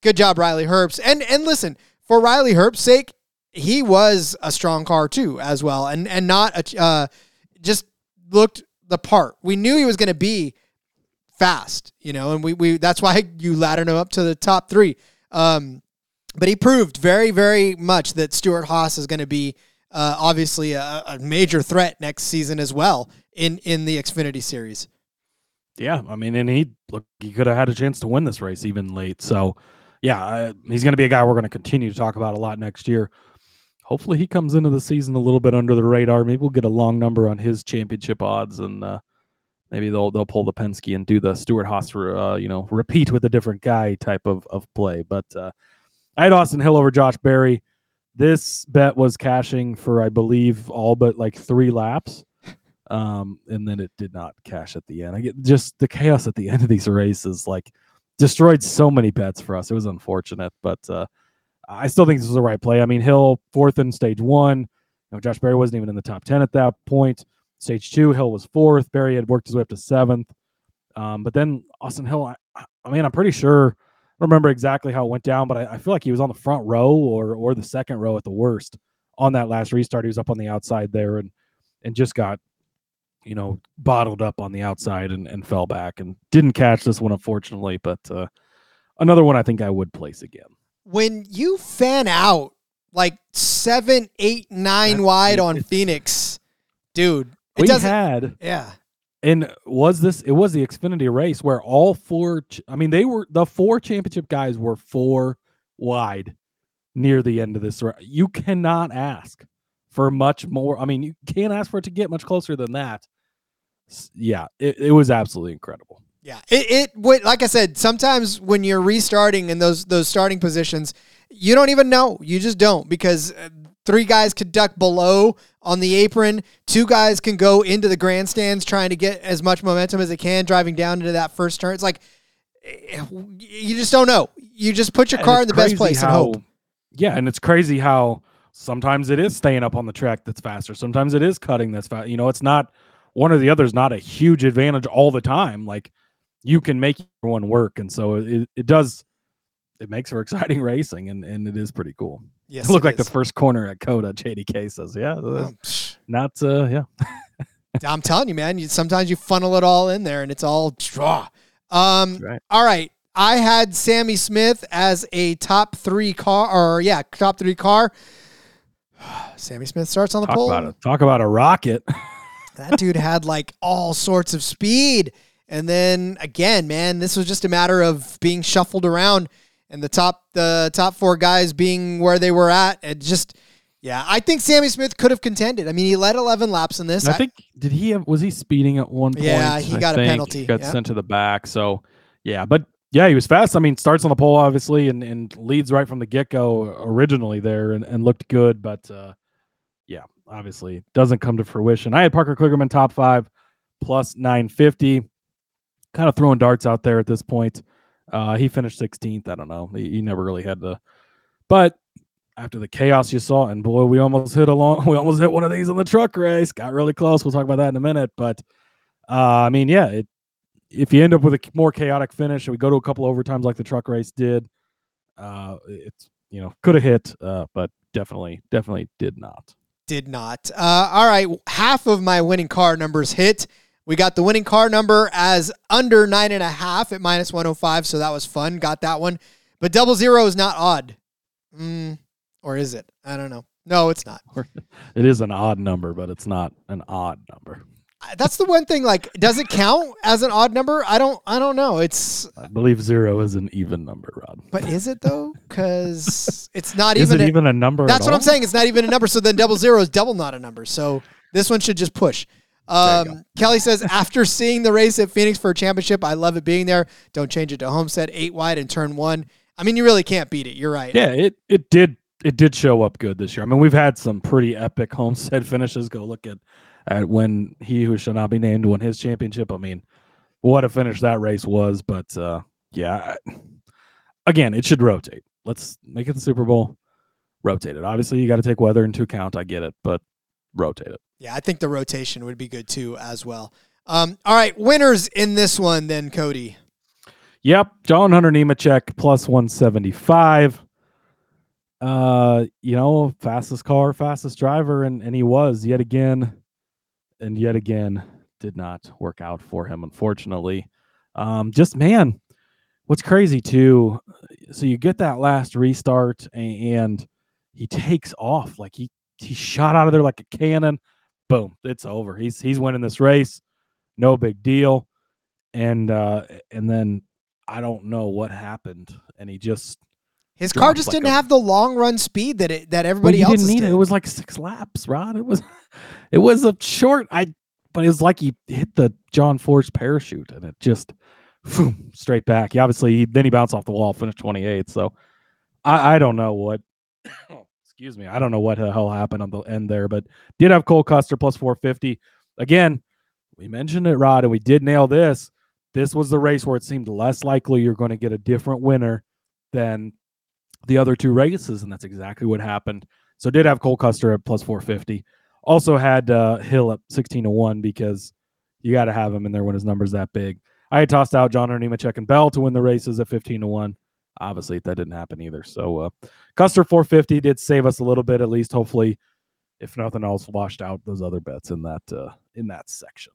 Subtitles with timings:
[0.00, 1.00] Good job, Riley Herbst.
[1.04, 1.76] And and listen,
[2.06, 3.12] for Riley Herbst's sake,
[3.52, 7.06] he was a strong car too, as well, and and not a uh,
[7.60, 7.86] just
[8.30, 9.36] looked the part.
[9.42, 10.54] We knew he was going to be
[11.38, 14.68] fast, you know, and we we that's why you laddered him up to the top
[14.68, 14.96] three.
[15.32, 15.82] Um,
[16.36, 19.54] but he proved very very much that Stewart-Haas is going to be
[19.90, 24.88] uh, obviously a, a major threat next season as well in in the Xfinity series.
[25.76, 28.40] Yeah, I mean, and he look, he could have had a chance to win this
[28.40, 29.20] race even late.
[29.20, 29.56] So,
[30.02, 32.34] yeah, uh, he's going to be a guy we're going to continue to talk about
[32.34, 33.10] a lot next year.
[33.82, 36.24] Hopefully, he comes into the season a little bit under the radar.
[36.24, 39.00] Maybe we'll get a long number on his championship odds, and uh,
[39.70, 43.24] maybe they'll they'll pull the Penske and do the Stewart-Haas, uh, you know, repeat with
[43.24, 45.02] a different guy type of of play.
[45.02, 45.50] But uh,
[46.16, 47.62] I had Austin Hill over Josh Berry.
[48.14, 52.24] This bet was cashing for I believe all but like three laps
[52.90, 55.16] um, and then it did not cash at the end.
[55.16, 57.72] I get just the chaos at the end of these races, like
[58.18, 59.70] destroyed so many bets for us.
[59.70, 61.06] It was unfortunate, but uh,
[61.68, 62.82] I still think this was the right play.
[62.82, 64.60] I mean, Hill fourth in stage one.
[64.60, 64.66] You
[65.12, 67.24] know, Josh Berry wasn't even in the top ten at that point.
[67.58, 68.90] Stage two, Hill was fourth.
[68.92, 70.30] Berry had worked his way up to seventh.
[70.96, 73.76] Um, but then Austin Hill, I, I mean, I'm pretty sure.
[74.20, 76.28] I remember exactly how it went down, but I, I feel like he was on
[76.28, 78.78] the front row or or the second row at the worst
[79.18, 80.04] on that last restart.
[80.04, 81.30] He was up on the outside there, and
[81.82, 82.38] and just got
[83.24, 87.00] you know bottled up on the outside and, and fell back and didn't catch this
[87.00, 88.26] one unfortunately but uh,
[89.00, 90.44] another one i think i would place again.
[90.84, 92.52] When you fan out
[92.92, 96.38] like seven, eight, nine wide it- on Phoenix,
[96.94, 97.90] dude, it we doesn't.
[97.90, 98.72] had yeah,
[99.22, 103.26] and was this it was the xfinity race where all four i mean they were
[103.30, 105.38] the four championship guys were four
[105.78, 106.36] wide
[106.94, 109.44] near the end of this you cannot ask
[109.90, 112.72] for much more i mean you can't ask for it to get much closer than
[112.72, 113.06] that
[114.14, 117.76] yeah it, it was absolutely incredible Yeah, it it would like I said.
[117.76, 120.94] Sometimes when you're restarting in those those starting positions,
[121.28, 122.18] you don't even know.
[122.22, 123.50] You just don't because uh,
[123.84, 126.42] three guys could duck below on the apron.
[126.66, 130.16] Two guys can go into the grandstands trying to get as much momentum as they
[130.16, 131.74] can, driving down into that first turn.
[131.74, 132.00] It's like
[132.64, 133.04] eh,
[133.38, 134.30] you just don't know.
[134.36, 136.42] You just put your car in the best place and hope.
[136.92, 138.22] Yeah, and it's crazy how
[138.52, 140.74] sometimes it is staying up on the track that's faster.
[140.74, 142.08] Sometimes it is cutting that's fast.
[142.08, 142.72] You know, it's not
[143.14, 145.66] one or the other is not a huge advantage all the time.
[145.66, 145.90] Like
[146.42, 149.04] you can make one work, and so it, it does.
[149.80, 152.22] It makes for exciting racing, and, and it is pretty cool.
[152.48, 154.12] Yes, it like the first corner at COTA.
[154.12, 155.52] JDK says, "Yeah, Oh,
[156.06, 156.82] not uh, yeah,
[157.86, 158.58] I'm telling you, man.
[158.58, 161.28] You, sometimes you funnel it all in there, and it's all draw.
[161.70, 162.40] Um, right.
[162.50, 162.90] All right.
[163.16, 167.92] I had Sammy Smith as a top three car, or yeah, top three car.
[169.36, 170.52] Sammy Smith starts on the talk pole.
[170.52, 170.80] about.
[170.80, 171.84] Talk about a rocket.
[172.56, 175.12] That dude had like all sorts of speed.
[175.48, 179.28] And then again, man, this was just a matter of being shuffled around
[179.70, 182.78] and the top the top four guys being where they were at.
[182.82, 183.36] It just
[183.82, 185.68] yeah, I think Sammy Smith could have contended.
[185.68, 187.06] I mean, he led 11 laps in this.
[187.06, 189.26] I think did he have was he speeding at one point?
[189.26, 190.10] Yeah, he I got a think.
[190.10, 190.70] penalty, Got yeah.
[190.70, 191.46] sent to the back.
[191.46, 191.82] So
[192.22, 193.56] yeah, but yeah, he was fast.
[193.56, 196.74] I mean, starts on the pole obviously and, and leads right from the get go
[196.78, 199.12] originally there and, and looked good, but uh
[200.26, 201.94] obviously doesn't come to fruition.
[201.94, 203.28] I had Parker Kligerman top five
[203.82, 205.02] plus nine fifty.
[205.92, 207.62] Kind of throwing darts out there at this point.
[208.12, 209.28] Uh he finished 16th.
[209.28, 209.70] I don't know.
[209.74, 210.80] He, he never really had to
[211.48, 211.76] but
[212.36, 214.86] after the chaos you saw, and boy, we almost hit along.
[214.88, 216.52] We almost hit one of these in the truck race.
[216.52, 217.24] Got really close.
[217.24, 218.10] We'll talk about that in a minute.
[218.16, 218.40] But
[219.08, 220.08] uh, I mean, yeah, it,
[220.70, 223.04] if you end up with a more chaotic finish, and we go to a couple
[223.04, 224.48] overtimes like the truck race did,
[225.16, 229.54] uh, it's you know could have hit, uh, but definitely, definitely did not.
[229.86, 230.50] Did not.
[230.54, 233.46] Uh, all right, half of my winning car numbers hit.
[233.86, 237.86] We got the winning car number as under nine and a half at minus 105,
[237.86, 238.58] so that was fun.
[238.58, 239.18] Got that one.
[239.60, 240.96] But double zero is not odd.
[241.58, 241.98] Mm,
[242.42, 242.90] or is it?
[243.04, 243.44] I don't know.
[243.66, 244.20] No, it's not.
[244.94, 247.64] It is an odd number, but it's not an odd number.
[248.16, 248.82] That's the one thing.
[248.82, 250.84] Like, does it count as an odd number?
[250.86, 251.20] I don't.
[251.26, 251.78] I don't know.
[251.78, 252.28] It's.
[252.36, 254.40] I believe zero is an even number, Rod.
[254.50, 255.34] But is it though?
[255.48, 257.20] Because it's not even.
[257.20, 257.86] it a- even a number?
[257.86, 258.16] That's at what all?
[258.16, 258.42] I'm saying.
[258.42, 259.06] It's not even a number.
[259.06, 260.64] So then double zero is double not a number.
[260.64, 261.02] So
[261.32, 262.26] this one should just push.
[262.66, 266.44] Um, Kelly says, after seeing the race at Phoenix for a championship, I love it
[266.44, 266.86] being there.
[267.12, 269.26] Don't change it to Homestead, eight wide and turn one.
[269.58, 270.56] I mean, you really can't beat it.
[270.56, 270.94] You're right.
[270.94, 273.44] Yeah, it it did it did show up good this year.
[273.44, 275.88] I mean, we've had some pretty epic homestead finishes.
[275.88, 276.38] Go look at
[276.86, 279.50] at when he who shall not be named won his championship.
[279.52, 279.82] I mean,
[280.40, 281.82] what a finish that race was.
[281.82, 282.40] But uh
[282.72, 283.34] yeah, I-
[284.26, 285.22] again, it should rotate.
[285.44, 286.76] Let's make it the Super Bowl.
[287.42, 287.84] Rotate it.
[287.84, 289.36] Obviously, you got to take weather into account.
[289.36, 290.00] I get it, but
[290.54, 291.00] rotate it.
[291.18, 293.52] Yeah, I think the rotation would be good too, as well.
[293.86, 296.56] Um, all right, winners in this one, then, Cody.
[297.42, 300.62] Yep, John Hunter Nemechek plus 175.
[301.80, 306.32] Uh, you know, fastest car, fastest driver, and and he was yet again,
[307.20, 308.02] and yet again
[308.40, 310.66] did not work out for him, unfortunately.
[311.14, 312.20] Um, just man,
[312.86, 314.00] what's crazy too.
[314.52, 317.06] So you get that last restart, and
[317.52, 320.78] he takes off like he he shot out of there like a cannon.
[321.28, 322.16] Boom, it's over.
[322.16, 323.40] He's he's winning this race,
[323.96, 324.86] no big deal.
[325.52, 327.02] And uh, and then
[327.46, 329.78] I don't know what happened, and he just
[330.36, 333.22] His car just like didn't a- have the long run speed that it that everybody
[333.22, 333.68] else didn't need did.
[333.68, 333.72] it.
[333.72, 335.16] It was like six laps, Rod.
[335.16, 335.42] It was
[336.10, 337.06] it was a short.
[337.10, 337.32] I
[337.72, 340.92] but it was like he hit the John Force parachute, and it just
[341.56, 342.52] boom, straight back.
[342.52, 344.70] He obviously he, then he bounced off the wall, finished twenty eighth.
[344.70, 344.92] So
[345.64, 346.60] I I don't know what.
[347.30, 348.06] Oh, excuse me.
[348.06, 350.04] I don't know what the hell happened on the end there, but
[350.38, 351.98] did have Cole Custer plus four fifty.
[352.38, 352.82] Again,
[353.36, 355.30] we mentioned it, Rod, and we did nail this.
[355.74, 358.60] This was the race where it seemed less likely you're going to get a different
[358.60, 359.02] winner
[359.52, 359.92] than
[360.66, 362.86] the other two races, and that's exactly what happened.
[363.18, 365.04] So did have Cole Custer at plus 450.
[365.42, 368.12] Also had uh, Hill at 16 to 1 because
[368.60, 370.40] you got to have him in there when his number's that big.
[370.70, 373.46] I had tossed out John Nemechek and Bell to win the races at 15 to
[373.46, 373.76] 1.
[374.20, 375.42] Obviously, that didn't happen either.
[375.42, 375.90] So uh,
[376.36, 378.52] Custer 450 did save us a little bit, at least.
[378.52, 378.98] Hopefully,
[379.60, 383.12] if nothing else, washed out those other bets in that uh, in that section.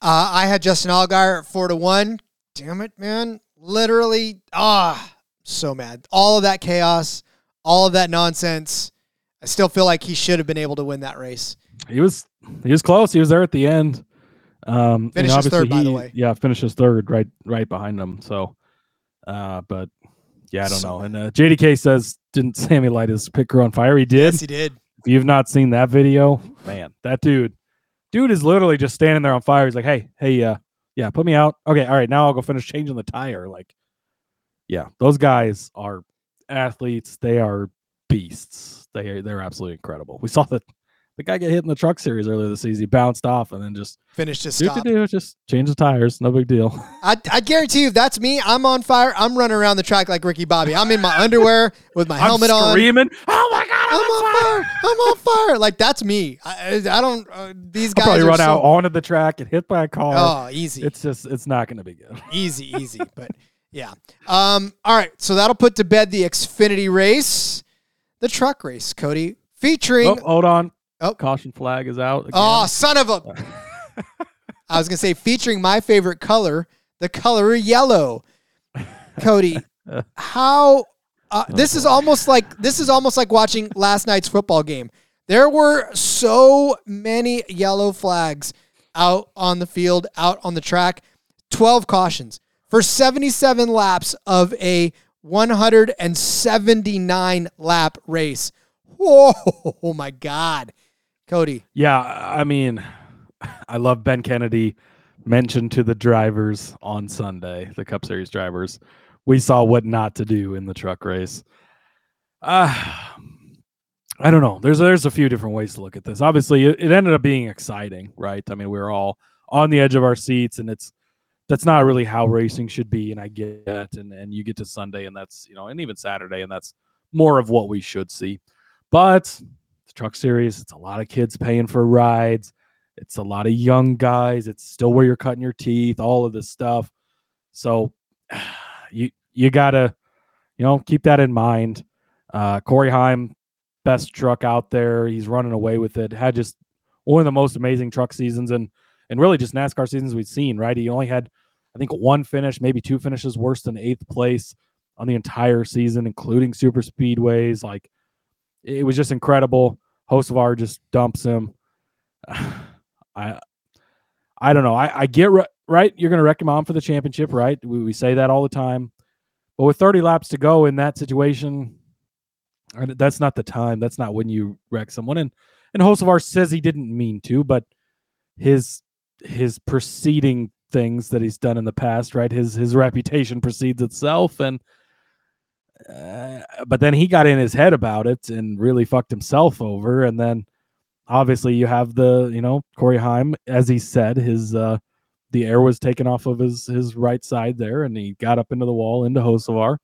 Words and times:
Uh, 0.00 0.30
I 0.32 0.46
had 0.46 0.62
Justin 0.62 0.90
Allgaier 0.90 1.40
at 1.40 1.46
four 1.46 1.68
to 1.68 1.76
one. 1.76 2.20
Damn 2.54 2.80
it, 2.80 2.92
man! 2.98 3.40
Literally, 3.56 4.42
ah, 4.52 5.16
so 5.42 5.74
mad. 5.74 6.06
All 6.10 6.36
of 6.38 6.42
that 6.44 6.60
chaos, 6.60 7.22
all 7.64 7.86
of 7.86 7.92
that 7.94 8.10
nonsense. 8.10 8.92
I 9.42 9.46
still 9.46 9.68
feel 9.68 9.84
like 9.84 10.02
he 10.02 10.14
should 10.14 10.38
have 10.38 10.46
been 10.46 10.58
able 10.58 10.76
to 10.76 10.84
win 10.84 11.00
that 11.00 11.18
race. 11.18 11.56
He 11.88 12.00
was 12.00 12.26
he 12.62 12.70
was 12.70 12.82
close. 12.82 13.12
He 13.12 13.20
was 13.20 13.28
there 13.28 13.42
at 13.42 13.50
the 13.50 13.66
end. 13.66 14.04
Um, 14.66 15.10
Finishes 15.10 15.48
third, 15.48 15.68
by 15.68 15.82
the 15.82 15.92
way. 15.92 16.10
Yeah, 16.14 16.34
finishes 16.34 16.74
third, 16.74 17.10
right, 17.10 17.26
right 17.44 17.68
behind 17.68 17.98
him. 17.98 18.20
So, 18.22 18.56
uh, 19.26 19.62
but 19.62 19.88
yeah, 20.52 20.66
I 20.66 20.68
don't 20.68 20.78
So 20.78 20.98
know. 20.98 21.04
And 21.04 21.16
uh, 21.16 21.30
JDK 21.30 21.78
says, 21.78 22.18
didn't 22.32 22.56
Sammy 22.56 22.88
light 22.88 23.08
his 23.08 23.28
picker 23.28 23.60
on 23.60 23.72
fire? 23.72 23.96
He 23.96 24.04
did. 24.04 24.34
Yes, 24.34 24.40
he 24.40 24.46
did. 24.46 24.72
If 25.04 25.12
you've 25.12 25.24
not 25.24 25.48
seen 25.48 25.70
that 25.70 25.88
video, 25.88 26.40
man, 26.64 26.94
that 27.02 27.20
dude, 27.20 27.54
dude 28.12 28.30
is 28.30 28.44
literally 28.44 28.76
just 28.76 28.94
standing 28.94 29.22
there 29.22 29.34
on 29.34 29.42
fire. 29.42 29.64
He's 29.64 29.74
like, 29.74 29.84
hey, 29.84 30.10
hey, 30.20 30.44
uh, 30.44 30.56
yeah, 30.94 31.10
put 31.10 31.26
me 31.26 31.34
out. 31.34 31.56
Okay, 31.66 31.84
all 31.84 31.94
right, 31.94 32.08
now 32.08 32.26
I'll 32.26 32.32
go 32.32 32.42
finish 32.42 32.66
changing 32.66 32.94
the 32.94 33.02
tire. 33.02 33.48
Like, 33.48 33.74
yeah, 34.68 34.86
those 34.98 35.18
guys 35.18 35.70
are 35.74 36.02
athletes. 36.48 37.16
They 37.20 37.38
are 37.38 37.70
beasts. 38.08 38.88
They 38.94 39.08
are, 39.08 39.22
they're 39.22 39.40
absolutely 39.40 39.74
incredible. 39.74 40.18
We 40.22 40.28
saw 40.28 40.42
that 40.44 40.62
the 41.18 41.22
guy 41.22 41.36
get 41.38 41.50
hit 41.50 41.62
in 41.62 41.68
the 41.68 41.74
truck 41.74 41.98
series 41.98 42.26
earlier 42.26 42.48
this 42.48 42.62
season. 42.62 42.82
He 42.82 42.86
bounced 42.86 43.26
off 43.26 43.52
and 43.52 43.62
then 43.62 43.74
just 43.74 43.98
Finished 44.14 44.44
his 44.44 44.56
stop. 44.56 44.82
do 44.82 45.06
just 45.06 45.36
change 45.48 45.68
the 45.68 45.74
tires. 45.74 46.20
No 46.20 46.30
big 46.32 46.46
deal. 46.46 46.72
I, 47.02 47.16
I 47.30 47.40
guarantee 47.40 47.82
you, 47.82 47.88
if 47.88 47.94
that's 47.94 48.18
me, 48.18 48.40
I'm 48.44 48.64
on 48.64 48.82
fire. 48.82 49.12
I'm 49.16 49.36
running 49.36 49.56
around 49.56 49.76
the 49.76 49.82
track 49.82 50.08
like 50.08 50.24
Ricky 50.24 50.44
Bobby. 50.46 50.74
I'm 50.74 50.90
in 50.90 51.00
my 51.02 51.14
underwear 51.18 51.72
with 51.94 52.08
my 52.08 52.18
helmet 52.18 52.50
I'm 52.50 52.56
on. 52.62 52.70
screaming. 52.72 53.10
Oh 53.28 53.48
my 53.52 53.66
god! 53.66 53.88
I'm 53.90 54.00
on 54.00 54.62
fire. 54.62 54.70
I'm 54.84 54.98
on 54.98 55.16
fire. 55.16 55.58
Like 55.58 55.76
that's 55.78 56.02
me. 56.02 56.38
I, 56.44 56.76
I 56.76 57.00
don't. 57.02 57.26
Uh, 57.30 57.52
these 57.56 57.90
I'll 57.90 57.94
guys 57.94 58.04
probably 58.04 58.22
are 58.22 58.26
run 58.28 58.38
so, 58.38 58.44
out 58.44 58.60
onto 58.62 58.88
the 58.88 59.00
track 59.02 59.40
and 59.40 59.48
hit 59.50 59.68
by 59.68 59.84
a 59.84 59.88
car. 59.88 60.14
Oh, 60.16 60.50
easy, 60.50 60.82
It's 60.82 61.00
just 61.02 61.26
it's 61.26 61.46
not 61.46 61.68
going 61.68 61.78
to 61.78 61.84
be 61.84 61.94
good. 61.94 62.22
easy, 62.32 62.74
easy. 62.76 63.00
But 63.14 63.30
yeah. 63.72 63.92
Um. 64.26 64.72
All 64.84 64.96
right. 64.96 65.10
So 65.20 65.34
that'll 65.34 65.56
put 65.56 65.76
to 65.76 65.84
bed 65.84 66.10
the 66.10 66.22
Xfinity 66.22 66.92
race, 66.92 67.64
the 68.20 68.28
truck 68.28 68.62
race, 68.62 68.92
Cody, 68.92 69.36
featuring. 69.56 70.08
Oh, 70.08 70.16
hold 70.16 70.44
on. 70.44 70.70
Oh. 71.00 71.14
caution 71.14 71.50
flag 71.50 71.88
is 71.88 71.98
out. 71.98 72.28
Again. 72.28 72.32
Oh, 72.34 72.66
son 72.66 72.96
of 72.96 73.10
a! 73.10 73.34
I 74.68 74.78
was 74.78 74.88
gonna 74.88 74.98
say 74.98 75.14
featuring 75.14 75.60
my 75.60 75.80
favorite 75.80 76.20
color, 76.20 76.68
the 77.00 77.08
color 77.08 77.54
yellow. 77.54 78.24
Cody, 79.20 79.56
how? 80.16 80.84
Uh, 81.30 81.44
this 81.48 81.74
is 81.74 81.86
almost 81.86 82.28
like 82.28 82.56
this 82.58 82.78
is 82.78 82.88
almost 82.88 83.16
like 83.16 83.32
watching 83.32 83.70
last 83.74 84.06
night's 84.06 84.28
football 84.28 84.62
game. 84.62 84.90
There 85.28 85.48
were 85.48 85.92
so 85.94 86.76
many 86.86 87.42
yellow 87.48 87.92
flags 87.92 88.52
out 88.94 89.30
on 89.34 89.58
the 89.58 89.66
field, 89.66 90.06
out 90.16 90.38
on 90.44 90.54
the 90.54 90.60
track. 90.60 91.02
Twelve 91.50 91.86
cautions 91.86 92.38
for 92.72 92.80
seventy-seven 92.80 93.68
laps 93.68 94.16
of 94.26 94.54
a 94.54 94.90
179 95.20 97.48
lap 97.58 97.98
race. 98.06 98.50
Whoa, 98.96 99.34
oh 99.82 99.92
my 99.92 100.10
God, 100.10 100.72
Cody. 101.28 101.64
Yeah, 101.74 102.00
I 102.00 102.44
mean, 102.44 102.82
I 103.68 103.76
love 103.76 104.02
Ben 104.02 104.22
Kennedy 104.22 104.76
mentioned 105.26 105.72
to 105.72 105.82
the 105.82 105.94
drivers 105.94 106.74
on 106.80 107.10
Sunday, 107.10 107.70
the 107.76 107.84
Cup 107.84 108.06
Series 108.06 108.30
drivers. 108.30 108.80
We 109.26 109.38
saw 109.38 109.62
what 109.64 109.84
not 109.84 110.14
to 110.14 110.24
do 110.24 110.54
in 110.54 110.64
the 110.64 110.72
truck 110.72 111.04
race. 111.04 111.44
Uh, 112.40 112.74
I 114.18 114.30
don't 114.30 114.40
know. 114.40 114.60
There's 114.62 114.78
there's 114.78 115.04
a 115.04 115.10
few 115.10 115.28
different 115.28 115.54
ways 115.54 115.74
to 115.74 115.82
look 115.82 115.98
at 115.98 116.04
this. 116.04 116.22
Obviously, 116.22 116.64
it, 116.64 116.80
it 116.80 116.90
ended 116.90 117.12
up 117.12 117.20
being 117.20 117.48
exciting, 117.48 118.14
right? 118.16 118.50
I 118.50 118.54
mean, 118.54 118.70
we 118.70 118.78
were 118.78 118.90
all 118.90 119.18
on 119.50 119.68
the 119.68 119.78
edge 119.78 119.94
of 119.94 120.04
our 120.04 120.16
seats, 120.16 120.58
and 120.58 120.70
it's 120.70 120.94
that's 121.52 121.66
not 121.66 121.84
really 121.84 122.04
how 122.04 122.24
racing 122.24 122.66
should 122.66 122.88
be. 122.88 123.12
And 123.12 123.20
I 123.20 123.28
get 123.28 123.64
it. 123.66 123.96
And 123.96 124.10
and 124.14 124.32
you 124.32 124.42
get 124.42 124.56
to 124.56 124.64
Sunday, 124.64 125.04
and 125.04 125.14
that's 125.14 125.46
you 125.46 125.54
know, 125.54 125.68
and 125.68 125.82
even 125.82 125.96
Saturday, 125.96 126.40
and 126.40 126.50
that's 126.50 126.72
more 127.12 127.38
of 127.38 127.50
what 127.50 127.68
we 127.68 127.78
should 127.78 128.10
see. 128.10 128.40
But 128.90 129.24
the 129.86 129.92
truck 129.92 130.16
series, 130.16 130.62
it's 130.62 130.72
a 130.72 130.78
lot 130.78 131.02
of 131.02 131.08
kids 131.08 131.36
paying 131.36 131.66
for 131.66 131.86
rides. 131.86 132.54
It's 132.96 133.18
a 133.18 133.22
lot 133.22 133.46
of 133.46 133.52
young 133.52 133.96
guys. 133.96 134.48
It's 134.48 134.64
still 134.64 134.94
where 134.94 135.04
you're 135.04 135.14
cutting 135.14 135.42
your 135.42 135.52
teeth, 135.52 136.00
all 136.00 136.24
of 136.24 136.32
this 136.32 136.48
stuff. 136.48 136.90
So 137.52 137.92
you 138.90 139.10
you 139.34 139.50
gotta, 139.50 139.94
you 140.56 140.62
know, 140.62 140.78
keep 140.78 141.02
that 141.02 141.20
in 141.20 141.34
mind. 141.34 141.84
Uh 142.32 142.60
Corey 142.60 142.88
Heim, 142.88 143.36
best 143.84 144.14
truck 144.14 144.42
out 144.42 144.70
there. 144.70 145.06
He's 145.06 145.28
running 145.28 145.52
away 145.52 145.76
with 145.76 145.98
it. 145.98 146.14
Had 146.14 146.34
just 146.34 146.56
one 147.04 147.20
of 147.20 147.26
the 147.26 147.32
most 147.32 147.56
amazing 147.56 147.90
truck 147.90 148.14
seasons 148.14 148.50
and 148.50 148.70
and 149.10 149.20
really 149.20 149.36
just 149.36 149.52
NASCAR 149.52 149.86
seasons 149.86 150.14
we've 150.14 150.26
seen, 150.26 150.56
right? 150.56 150.78
He 150.78 150.88
only 150.88 151.08
had 151.08 151.28
I 151.74 151.78
think 151.78 151.92
one 151.92 152.24
finish, 152.24 152.60
maybe 152.60 152.80
two 152.80 152.98
finishes 152.98 153.38
worse 153.38 153.62
than 153.62 153.78
eighth 153.78 154.06
place 154.08 154.54
on 154.98 155.06
the 155.06 155.14
entire 155.14 155.64
season, 155.64 156.06
including 156.06 156.54
super 156.54 156.82
speedways. 156.82 157.64
Like 157.64 157.90
it 158.62 158.84
was 158.84 158.96
just 158.96 159.12
incredible. 159.12 159.78
Hocevar 160.10 160.56
just 160.56 160.80
dumps 160.90 161.24
him. 161.24 161.54
I 163.14 163.38
I 164.40 164.52
don't 164.52 164.64
know. 164.64 164.74
I, 164.74 165.02
I 165.02 165.06
get 165.06 165.30
ri- 165.30 165.46
right. 165.68 165.94
You're 165.96 166.10
going 166.10 166.18
to 166.18 166.24
wreck 166.24 166.42
him 166.42 166.48
on 166.48 166.64
for 166.64 166.72
the 166.72 166.80
championship, 166.80 167.32
right? 167.32 167.58
We, 167.64 167.84
we 167.84 167.92
say 167.92 168.14
that 168.14 168.28
all 168.28 168.42
the 168.42 168.48
time. 168.48 168.90
But 169.56 169.64
with 169.64 169.76
30 169.76 170.00
laps 170.00 170.28
to 170.28 170.38
go 170.38 170.64
in 170.64 170.76
that 170.76 170.98
situation, 170.98 171.78
that's 172.74 173.20
not 173.20 173.36
the 173.36 173.42
time. 173.44 173.78
That's 173.78 173.98
not 173.98 174.14
when 174.14 174.28
you 174.28 174.58
wreck 174.70 174.90
someone. 174.90 175.18
And 175.18 175.30
and 175.74 175.82
Hocevar 175.82 176.22
says 176.22 176.50
he 176.50 176.60
didn't 176.60 176.94
mean 176.94 177.20
to, 177.22 177.44
but 177.44 177.64
his 178.36 178.82
his 179.24 179.58
preceding 179.58 180.50
things 180.72 181.10
that 181.10 181.22
he's 181.22 181.38
done 181.38 181.58
in 181.58 181.64
the 181.64 181.72
past, 181.72 182.14
right? 182.14 182.32
His 182.32 182.54
his 182.54 182.74
reputation 182.74 183.40
precedes 183.40 183.82
itself, 183.82 184.40
and 184.40 184.60
uh, 185.88 186.40
but 186.66 186.80
then 186.80 186.94
he 186.94 187.06
got 187.06 187.26
in 187.26 187.38
his 187.38 187.52
head 187.52 187.72
about 187.72 188.06
it 188.06 188.28
and 188.30 188.58
really 188.58 188.84
fucked 188.84 189.10
himself 189.10 189.60
over. 189.60 190.04
And 190.04 190.18
then 190.18 190.46
obviously 191.08 191.54
you 191.54 191.66
have 191.66 191.94
the 191.94 192.30
you 192.32 192.40
know 192.40 192.62
Corey 192.76 192.98
Heim, 192.98 193.34
as 193.46 193.68
he 193.68 193.78
said, 193.78 194.16
his 194.16 194.54
uh 194.54 194.78
the 195.30 195.46
air 195.46 195.60
was 195.60 195.78
taken 195.78 196.06
off 196.06 196.26
of 196.26 196.38
his 196.38 196.66
his 196.66 196.94
right 196.94 197.24
side 197.24 197.58
there, 197.58 197.84
and 197.84 197.96
he 197.96 198.14
got 198.14 198.38
up 198.38 198.52
into 198.52 198.66
the 198.66 198.72
wall 198.72 199.04
into 199.04 199.20
Hocevar. 199.20 199.78